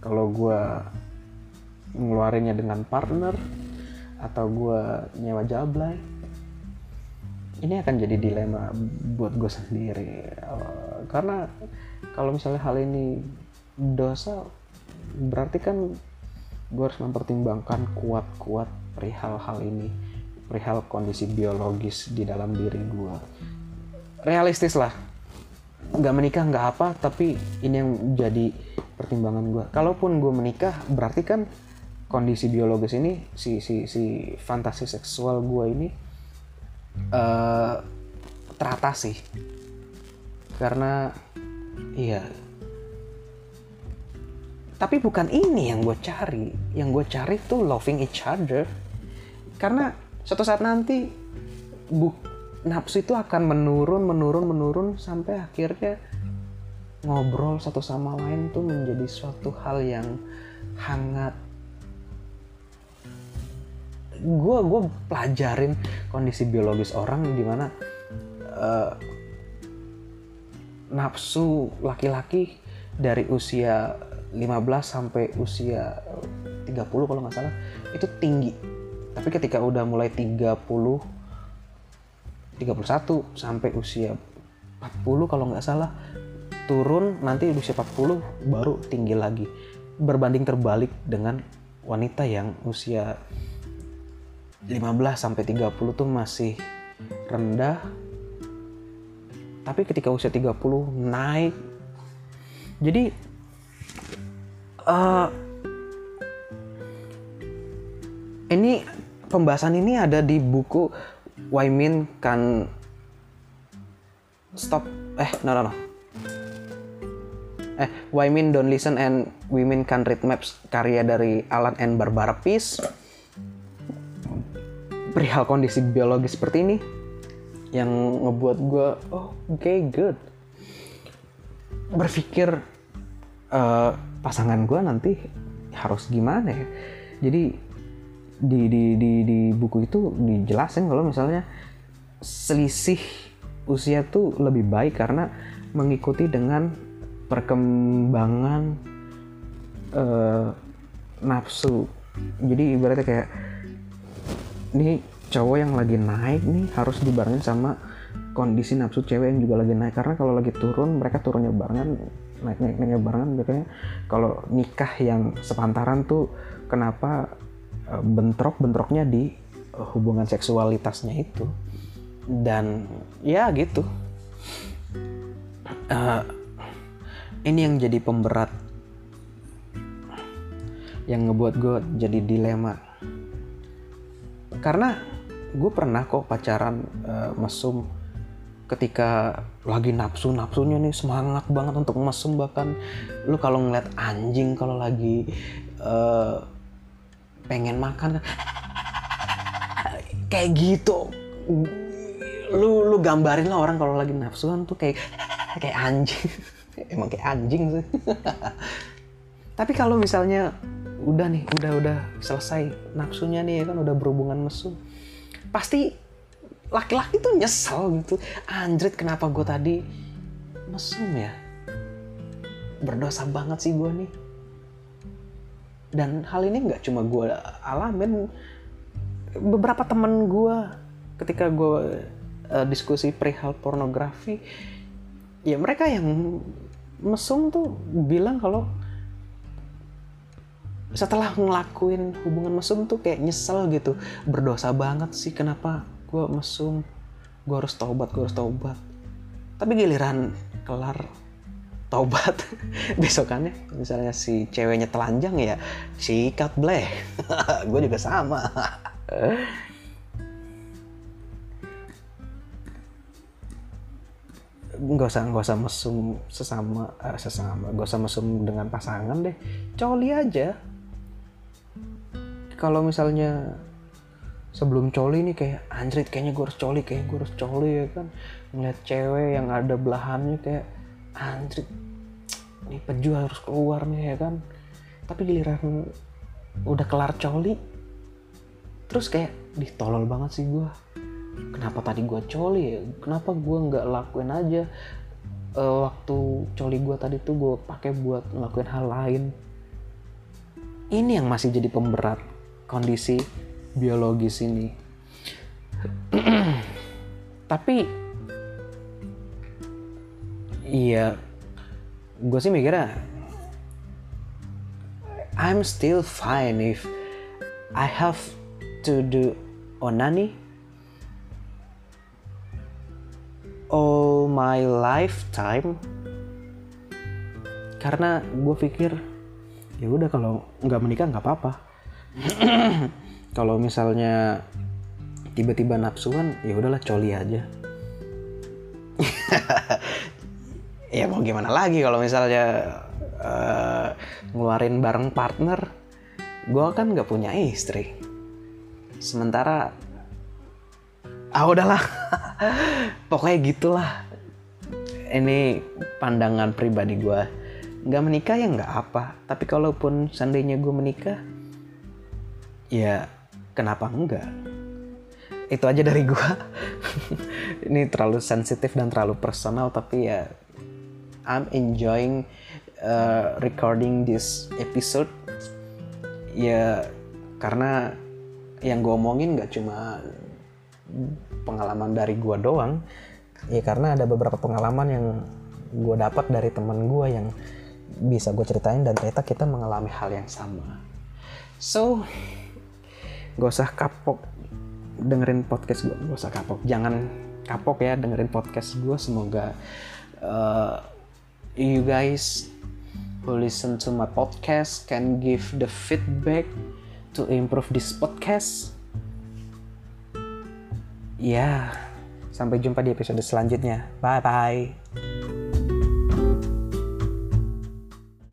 kalau 0.00 0.32
gue 0.32 0.60
ngeluarinnya 1.92 2.56
dengan 2.56 2.82
partner 2.88 3.36
atau 4.18 4.44
gue 4.50 4.82
nyewa 5.22 5.46
jablay 5.46 5.94
ini 7.62 7.74
akan 7.82 7.94
jadi 7.98 8.16
dilema 8.18 8.70
buat 9.18 9.34
gue 9.34 9.50
sendiri 9.50 10.12
uh, 10.42 11.02
karena 11.10 11.50
kalau 12.14 12.34
misalnya 12.34 12.62
hal 12.62 12.78
ini 12.78 13.18
dosa 13.78 14.46
berarti 15.18 15.58
kan 15.58 15.76
gue 16.68 16.84
harus 16.84 17.00
mempertimbangkan 17.00 17.96
kuat-kuat 17.96 18.68
perihal 18.94 19.40
hal 19.40 19.58
ini 19.64 19.88
perihal 20.48 20.84
kondisi 20.88 21.28
biologis 21.28 22.12
di 22.12 22.24
dalam 22.24 22.52
diri 22.56 22.80
gue 22.80 23.14
realistis 24.26 24.74
lah. 24.74 24.90
Nggak 25.88 26.14
menikah 26.14 26.44
nggak 26.44 26.66
apa 26.76 26.86
tapi 26.98 27.38
ini 27.64 27.74
yang 27.80 27.90
jadi 28.12 28.52
pertimbangan 28.98 29.44
gue 29.54 29.64
kalaupun 29.70 30.18
gue 30.18 30.32
menikah 30.34 30.74
berarti 30.90 31.22
kan 31.22 31.46
kondisi 32.10 32.50
biologis 32.50 32.98
ini 32.98 33.24
si 33.32 33.62
si 33.62 33.86
si 33.86 34.34
fantasi 34.36 34.84
seksual 34.84 35.40
gue 35.40 35.64
ini 35.70 35.88
uh, 37.12 37.82
teratasi 38.58 39.14
karena 40.58 41.14
iya. 41.94 42.26
Tapi 44.78 45.02
bukan 45.02 45.26
ini 45.30 45.74
yang 45.74 45.82
gue 45.82 45.98
cari. 45.98 46.50
Yang 46.74 46.88
gue 46.94 47.04
cari 47.10 47.36
tuh 47.50 47.66
loving 47.66 47.98
each 48.02 48.22
other. 48.22 48.62
Karena 49.58 49.90
suatu 50.22 50.46
saat 50.46 50.62
nanti 50.62 51.06
bu 51.88 52.14
nafsu 52.62 53.02
itu 53.02 53.14
akan 53.14 53.42
menurun 53.48 54.02
menurun 54.06 54.44
menurun 54.50 54.88
sampai 54.98 55.40
akhirnya 55.40 55.96
ngobrol 57.06 57.62
satu 57.62 57.78
sama 57.78 58.18
lain 58.18 58.50
tuh 58.50 58.66
menjadi 58.66 59.06
suatu 59.06 59.54
hal 59.62 59.80
yang 59.80 60.06
hangat 60.76 61.32
gue 64.18 64.58
gue 64.66 64.80
pelajarin 65.06 65.72
kondisi 66.10 66.46
biologis 66.46 66.94
orang 66.94 67.22
di 67.34 67.44
mana 67.46 67.66
uh, 68.58 68.92
nafsu 70.92 71.68
laki-laki 71.84 72.56
dari 72.98 73.28
usia 73.30 73.94
15 74.34 74.44
sampai 74.82 75.32
usia 75.40 75.96
30 76.66 76.84
kalau 76.90 77.20
nggak 77.24 77.36
salah 77.36 77.54
itu 77.96 78.06
tinggi. 78.20 78.52
Tapi 79.16 79.28
ketika 79.32 79.58
udah 79.62 79.88
mulai 79.88 80.12
30 80.12 80.66
31 82.58 83.38
sampai 83.38 83.70
usia 83.78 84.18
40 84.82 85.30
kalau 85.30 85.46
nggak 85.54 85.62
salah 85.64 85.94
turun 86.66 87.22
nanti 87.24 87.48
usia 87.54 87.72
40 87.72 88.50
baru 88.50 88.76
tinggi 88.90 89.14
lagi. 89.16 89.46
Berbanding 89.98 90.44
terbalik 90.46 90.92
dengan 91.08 91.40
wanita 91.82 92.28
yang 92.28 92.52
usia 92.68 93.16
15 94.68 95.16
sampai 95.16 95.42
30 95.48 95.72
tuh 95.96 96.04
masih 96.04 96.52
rendah. 97.32 97.80
Tapi 99.64 99.80
ketika 99.88 100.12
usia 100.12 100.28
30 100.28 100.52
naik. 101.08 101.56
Jadi 102.78 103.10
uh, 104.84 105.26
ini 108.52 108.84
pembahasan 109.32 109.76
ini 109.80 109.96
ada 109.96 110.20
di 110.20 110.36
buku 110.36 110.92
Waimin 111.48 112.04
kan 112.20 112.68
stop 114.52 114.84
eh 115.16 115.32
no 115.42 115.56
no 115.56 115.62
no. 115.66 115.72
Eh 117.78 117.88
Waimin 118.12 118.52
don't 118.52 118.68
listen 118.68 119.00
and 119.00 119.32
women 119.48 119.82
can 119.88 120.04
read 120.04 120.20
maps 120.22 120.60
karya 120.68 121.02
dari 121.02 121.42
Alan 121.48 121.74
and 121.80 121.96
Barbara 121.96 122.36
Peace 122.36 122.78
perihal 125.18 125.50
kondisi 125.50 125.82
biologi 125.82 126.30
seperti 126.30 126.62
ini 126.62 126.76
yang 127.74 127.90
ngebuat 128.22 128.58
gue 128.70 128.88
oh 129.10 129.34
oke 129.34 129.58
okay, 129.58 129.82
good 129.90 130.14
berpikir 131.90 132.62
uh, 133.50 133.98
pasangan 134.22 134.62
gue 134.62 134.78
nanti 134.78 135.12
harus 135.74 136.06
gimana 136.06 136.54
ya 136.54 136.66
jadi 137.18 137.50
di 138.38 138.60
di 138.70 138.94
di 138.94 139.12
di 139.26 139.38
buku 139.50 139.90
itu 139.90 140.14
dijelasin 140.14 140.86
kalau 140.86 141.10
misalnya 141.10 141.42
selisih 142.22 143.02
usia 143.66 144.06
tuh 144.06 144.38
lebih 144.38 144.62
baik 144.70 144.94
karena 144.94 145.34
mengikuti 145.74 146.30
dengan 146.30 146.70
perkembangan 147.26 148.62
uh, 149.92 150.54
nafsu. 151.20 151.84
Jadi 152.40 152.78
ibaratnya 152.78 153.04
kayak 153.04 153.28
ini 154.76 155.00
cowok 155.28 155.56
yang 155.60 155.72
lagi 155.76 155.96
naik 156.00 156.42
nih 156.44 156.66
harus 156.76 157.00
dibarengin 157.04 157.44
sama 157.44 157.76
kondisi 158.32 158.78
nafsu 158.78 159.04
cewek 159.04 159.28
yang 159.28 159.40
juga 159.44 159.64
lagi 159.64 159.74
naik. 159.76 159.94
Karena 159.94 160.14
kalau 160.16 160.32
lagi 160.36 160.52
turun 160.56 161.00
mereka 161.00 161.20
turunnya 161.20 161.52
barengan 161.52 161.96
naik 162.42 162.58
naik 162.58 162.76
naiknya 162.80 163.00
barengan. 163.00 163.30
Biasanya 163.36 163.64
kalau 164.08 164.42
nikah 164.48 164.92
yang 165.00 165.36
sepantaran 165.42 166.04
tuh 166.08 166.32
kenapa 166.68 167.28
Eh, 167.88 168.04
bentrok-bentroknya 168.04 169.08
di 169.08 169.32
eh, 169.32 169.86
hubungan 169.96 170.28
seksualitasnya 170.28 171.16
itu. 171.16 171.48
Dan 172.28 172.84
ya 173.24 173.48
gitu. 173.56 173.80
Uh, 175.88 176.20
ini 177.48 177.64
yang 177.64 177.80
jadi 177.80 177.96
pemberat 177.96 178.52
yang 181.08 181.24
ngebuat 181.24 181.54
gue 181.56 181.76
jadi 181.96 182.20
dilema 182.20 182.76
karena 184.60 184.98
gue 185.52 185.70
pernah 185.72 186.04
kok 186.04 186.28
pacaran 186.28 186.84
uh, 187.04 187.32
mesum 187.36 187.88
ketika 188.68 189.40
lagi 189.64 189.96
nafsu 189.96 190.28
nafsunya 190.28 190.76
nih 190.76 190.92
semangat 190.92 191.48
banget 191.48 191.74
untuk 191.76 191.96
mesum 191.96 192.36
bahkan. 192.36 192.76
Lu 193.24 193.40
kalau 193.40 193.64
ngeliat 193.64 193.88
anjing 193.96 194.52
kalau 194.52 194.76
lagi 194.76 195.24
uh, 195.80 196.44
pengen 197.48 197.80
makan 197.80 198.20
kayak 200.28 200.52
gitu. 200.52 201.08
Lu 202.52 202.84
lu 202.84 202.96
gambarin 203.00 203.48
lah 203.48 203.60
orang 203.60 203.80
kalau 203.80 203.96
lagi 203.96 204.12
nafsuan 204.12 204.68
tuh 204.68 204.76
kayak 204.76 205.00
kayak 205.56 205.76
anjing. 205.76 206.28
Emang 206.92 207.08
kayak 207.08 207.24
anjing 207.24 207.62
sih. 207.80 207.84
Tapi 209.58 209.72
kalau 209.74 209.96
misalnya 209.98 210.54
udah 210.98 211.26
nih 211.30 211.44
udah 211.58 211.72
udah 211.78 211.98
selesai 212.18 212.94
nafsunya 212.94 213.42
nih 213.46 213.62
ya 213.62 213.64
kan? 213.70 213.76
Udah 213.78 213.94
berhubungan 213.94 214.38
mesum. 214.38 214.74
Pasti 215.54 215.94
laki-laki 216.68 217.22
tuh 217.22 217.38
nyesel 217.38 218.02
gitu. 218.02 218.18
Anjrit 218.48 218.94
kenapa 218.98 219.30
gue 219.30 219.44
tadi 219.46 219.74
mesum 220.68 221.08
ya? 221.14 221.32
Berdosa 222.82 223.26
banget 223.26 223.58
sih 223.68 223.72
gue 223.74 223.90
nih. 224.04 224.10
Dan 225.88 226.26
hal 226.28 226.44
ini 226.44 226.68
nggak 226.68 226.84
cuma 226.84 227.06
gue 227.06 227.32
alamin. 227.64 228.28
Beberapa 229.38 229.86
temen 229.86 230.26
gue 230.26 230.56
ketika 231.18 231.50
gue 231.50 232.04
uh, 232.50 232.66
diskusi 232.68 233.12
perihal 233.12 233.52
pornografi 233.58 234.40
ya 235.46 235.56
mereka 235.58 235.86
yang 235.86 236.38
mesum 236.98 237.50
tuh 237.54 237.78
bilang 238.06 238.42
kalau 238.42 238.66
setelah 240.96 241.36
ngelakuin 241.36 242.16
hubungan 242.24 242.56
mesum 242.56 242.88
tuh 242.88 243.00
kayak 243.00 243.20
nyesel 243.20 243.68
gitu. 243.68 243.96
Berdosa 244.24 244.72
banget 244.72 245.12
sih 245.12 245.36
kenapa 245.36 245.84
gue 246.08 246.24
mesum? 246.32 246.80
Gue 247.44 247.56
harus 247.60 247.76
taubat 247.76 248.08
gue 248.12 248.24
harus 248.24 248.36
taubat. 248.36 248.78
Tapi 249.60 249.72
giliran 249.76 250.32
kelar 250.64 250.96
taubat 251.88 252.36
besokannya 253.00 253.72
misalnya 253.72 254.12
si 254.12 254.44
ceweknya 254.52 254.88
telanjang 254.88 255.36
ya 255.36 255.56
sikat 255.96 256.52
bleh. 256.56 256.88
Gue 257.68 257.80
juga 257.84 257.96
sama. 257.96 258.44
Nggak 264.78 265.08
usah 265.10 265.22
nggak 265.26 265.42
usah 265.42 265.58
mesum 265.58 265.96
sesama 266.28 266.92
uh, 267.02 267.18
sesama. 267.18 267.72
Nggak 267.72 267.88
usah 267.88 268.00
mesum 268.00 268.26
dengan 268.46 268.68
pasangan 268.68 269.16
deh. 269.24 269.34
Coli 269.74 270.12
aja 270.12 270.54
kalau 272.58 272.82
misalnya 272.82 273.54
sebelum 274.50 274.90
coli 274.90 275.22
nih 275.22 275.36
kayak 275.38 275.60
anjrit 275.70 276.10
kayaknya 276.10 276.34
gue 276.34 276.44
harus 276.50 276.58
coli 276.58 276.82
kayak 276.82 277.06
gue 277.06 277.18
harus 277.22 277.34
coli 277.38 277.70
ya 277.70 277.86
kan. 277.94 278.06
Ngeliat 278.50 278.78
cewek 278.82 279.28
yang 279.38 279.46
ada 279.54 279.74
belahannya 279.78 280.36
kayak 280.42 280.66
anjrit 281.14 281.68
ini 282.66 282.82
peju 282.82 283.14
harus 283.14 283.38
keluar 283.46 283.86
nih 283.86 284.12
ya 284.12 284.16
kan. 284.18 284.34
Tapi 285.06 285.20
giliran 285.22 285.86
udah 286.66 286.86
kelar 286.90 287.14
coli 287.14 287.54
terus 288.90 289.06
kayak 289.06 289.30
ditolol 289.54 290.08
banget 290.08 290.42
sih 290.42 290.46
gue 290.48 290.66
kenapa 291.54 291.78
tadi 291.86 292.02
gue 292.02 292.20
coli 292.26 292.64
ya? 292.74 292.80
Kenapa 292.98 293.30
gue 293.30 293.58
nggak 293.70 293.86
lakuin 293.86 294.30
aja? 294.34 294.62
Uh, 295.54 295.88
waktu 295.88 296.18
coli 296.58 296.78
gue 296.82 296.96
tadi 296.98 297.16
tuh 297.22 297.34
gue 297.38 297.54
pakai 297.62 297.94
buat 297.94 298.26
ngelakuin 298.34 298.68
hal 298.68 298.86
lain. 298.90 299.22
Ini 300.88 301.20
yang 301.22 301.28
masih 301.28 301.52
jadi 301.52 301.68
pemberat 301.68 302.37
kondisi 302.68 303.16
biologis 303.72 304.44
ini. 304.44 304.68
Tapi 307.50 307.76
iya 310.68 311.16
gue 312.20 312.40
sih 312.44 312.52
mikirnya 312.52 312.92
I'm 315.40 315.64
still 315.64 316.04
fine 316.04 316.60
if 316.60 316.84
I 317.72 317.88
have 317.88 318.20
to 318.84 319.00
do 319.00 319.32
onani 319.80 320.36
all 323.72 324.28
my 324.28 324.60
lifetime. 324.60 325.80
Karena 327.80 328.20
gue 328.20 328.56
pikir 328.58 328.92
ya 329.78 329.88
udah 329.88 330.10
kalau 330.10 330.44
nggak 330.60 330.82
menikah 330.82 331.06
nggak 331.06 331.22
apa-apa 331.22 331.67
kalau 333.38 333.60
misalnya 333.60 334.42
tiba-tiba 335.38 335.78
nafsuan 335.78 336.34
ya 336.42 336.54
udahlah 336.58 336.82
coli 336.82 337.14
aja. 337.14 337.42
Ya 340.88 341.04
mau 341.04 341.20
gimana 341.20 341.52
lagi 341.52 341.84
kalau 341.84 342.00
misalnya 342.00 342.64
uh, 343.20 343.92
ngeluarin 344.32 344.80
bareng 344.80 345.12
partner? 345.12 345.68
Gue 346.48 346.64
kan 346.72 346.96
nggak 346.96 347.04
punya 347.04 347.36
istri. 347.36 347.92
Sementara 348.96 349.68
ah 351.28 351.44
udahlah. 351.44 351.84
Pokoknya 353.12 353.36
gitulah. 353.52 353.90
Ini 355.12 355.60
pandangan 356.00 356.56
pribadi 356.56 356.96
gue 356.96 357.20
nggak 357.84 358.04
menikah 358.08 358.36
ya 358.40 358.48
nggak 358.48 358.72
apa. 358.72 359.20
Tapi 359.28 359.44
kalaupun 359.44 360.08
seandainya 360.08 360.56
gue 360.56 360.72
menikah 360.72 361.20
ya 362.68 363.08
kenapa 363.56 363.88
enggak? 363.88 364.28
Itu 365.48 365.64
aja 365.64 365.80
dari 365.80 366.04
gue 366.04 366.26
ini 367.68 367.88
terlalu 367.88 368.20
sensitif 368.20 368.76
dan 368.76 368.92
terlalu 368.92 369.16
personal 369.16 369.72
tapi 369.72 370.08
ya 370.08 370.28
I'm 371.28 371.48
enjoying 371.52 372.24
uh, 372.80 373.36
recording 373.40 374.04
this 374.04 374.48
episode. 374.56 375.08
Ya 376.36 376.88
karena 377.40 377.92
yang 378.64 378.84
gue 378.84 378.94
omongin 378.94 379.38
nggak 379.38 379.52
cuma 379.52 380.00
pengalaman 381.44 381.92
dari 381.96 382.16
gue 382.16 382.36
doang. 382.40 382.80
Ya 383.48 383.64
karena 383.64 383.96
ada 383.96 384.04
beberapa 384.04 384.36
pengalaman 384.36 384.88
yang 384.88 385.06
gue 385.72 385.96
dapat 386.00 386.26
dari 386.32 386.48
teman 386.48 386.88
gue 386.88 387.06
yang 387.12 387.26
bisa 387.98 388.32
gue 388.32 388.44
ceritain 388.44 388.84
dan 388.84 388.96
ternyata 388.96 389.24
kita 389.24 389.44
mengalami 389.44 389.90
hal 389.92 390.12
yang 390.12 390.28
sama. 390.28 390.80
So 391.58 392.04
gak 393.38 393.50
usah 393.54 393.70
kapok 393.72 394.20
dengerin 394.98 395.46
podcast 395.46 395.86
gue 395.86 395.94
gak 395.94 396.18
usah 396.18 396.32
kapok 396.34 396.58
jangan 396.66 397.06
kapok 397.46 397.80
ya 397.80 397.94
dengerin 397.94 398.28
podcast 398.28 398.76
gue 398.82 398.98
semoga 398.98 399.54
uh, 400.20 400.82
you 401.54 401.86
guys 401.86 402.50
who 403.22 403.38
listen 403.38 403.78
to 403.78 403.94
my 403.94 404.10
podcast 404.10 404.90
can 404.90 405.22
give 405.22 405.54
the 405.56 405.70
feedback 405.70 406.44
to 407.14 407.24
improve 407.30 407.70
this 407.70 407.94
podcast 407.94 408.78
Ya, 411.18 411.74
sampai 412.30 412.62
jumpa 412.62 412.78
di 412.78 412.94
episode 412.94 413.18
selanjutnya. 413.18 413.90
Bye 413.98 414.22
bye. 414.22 415.47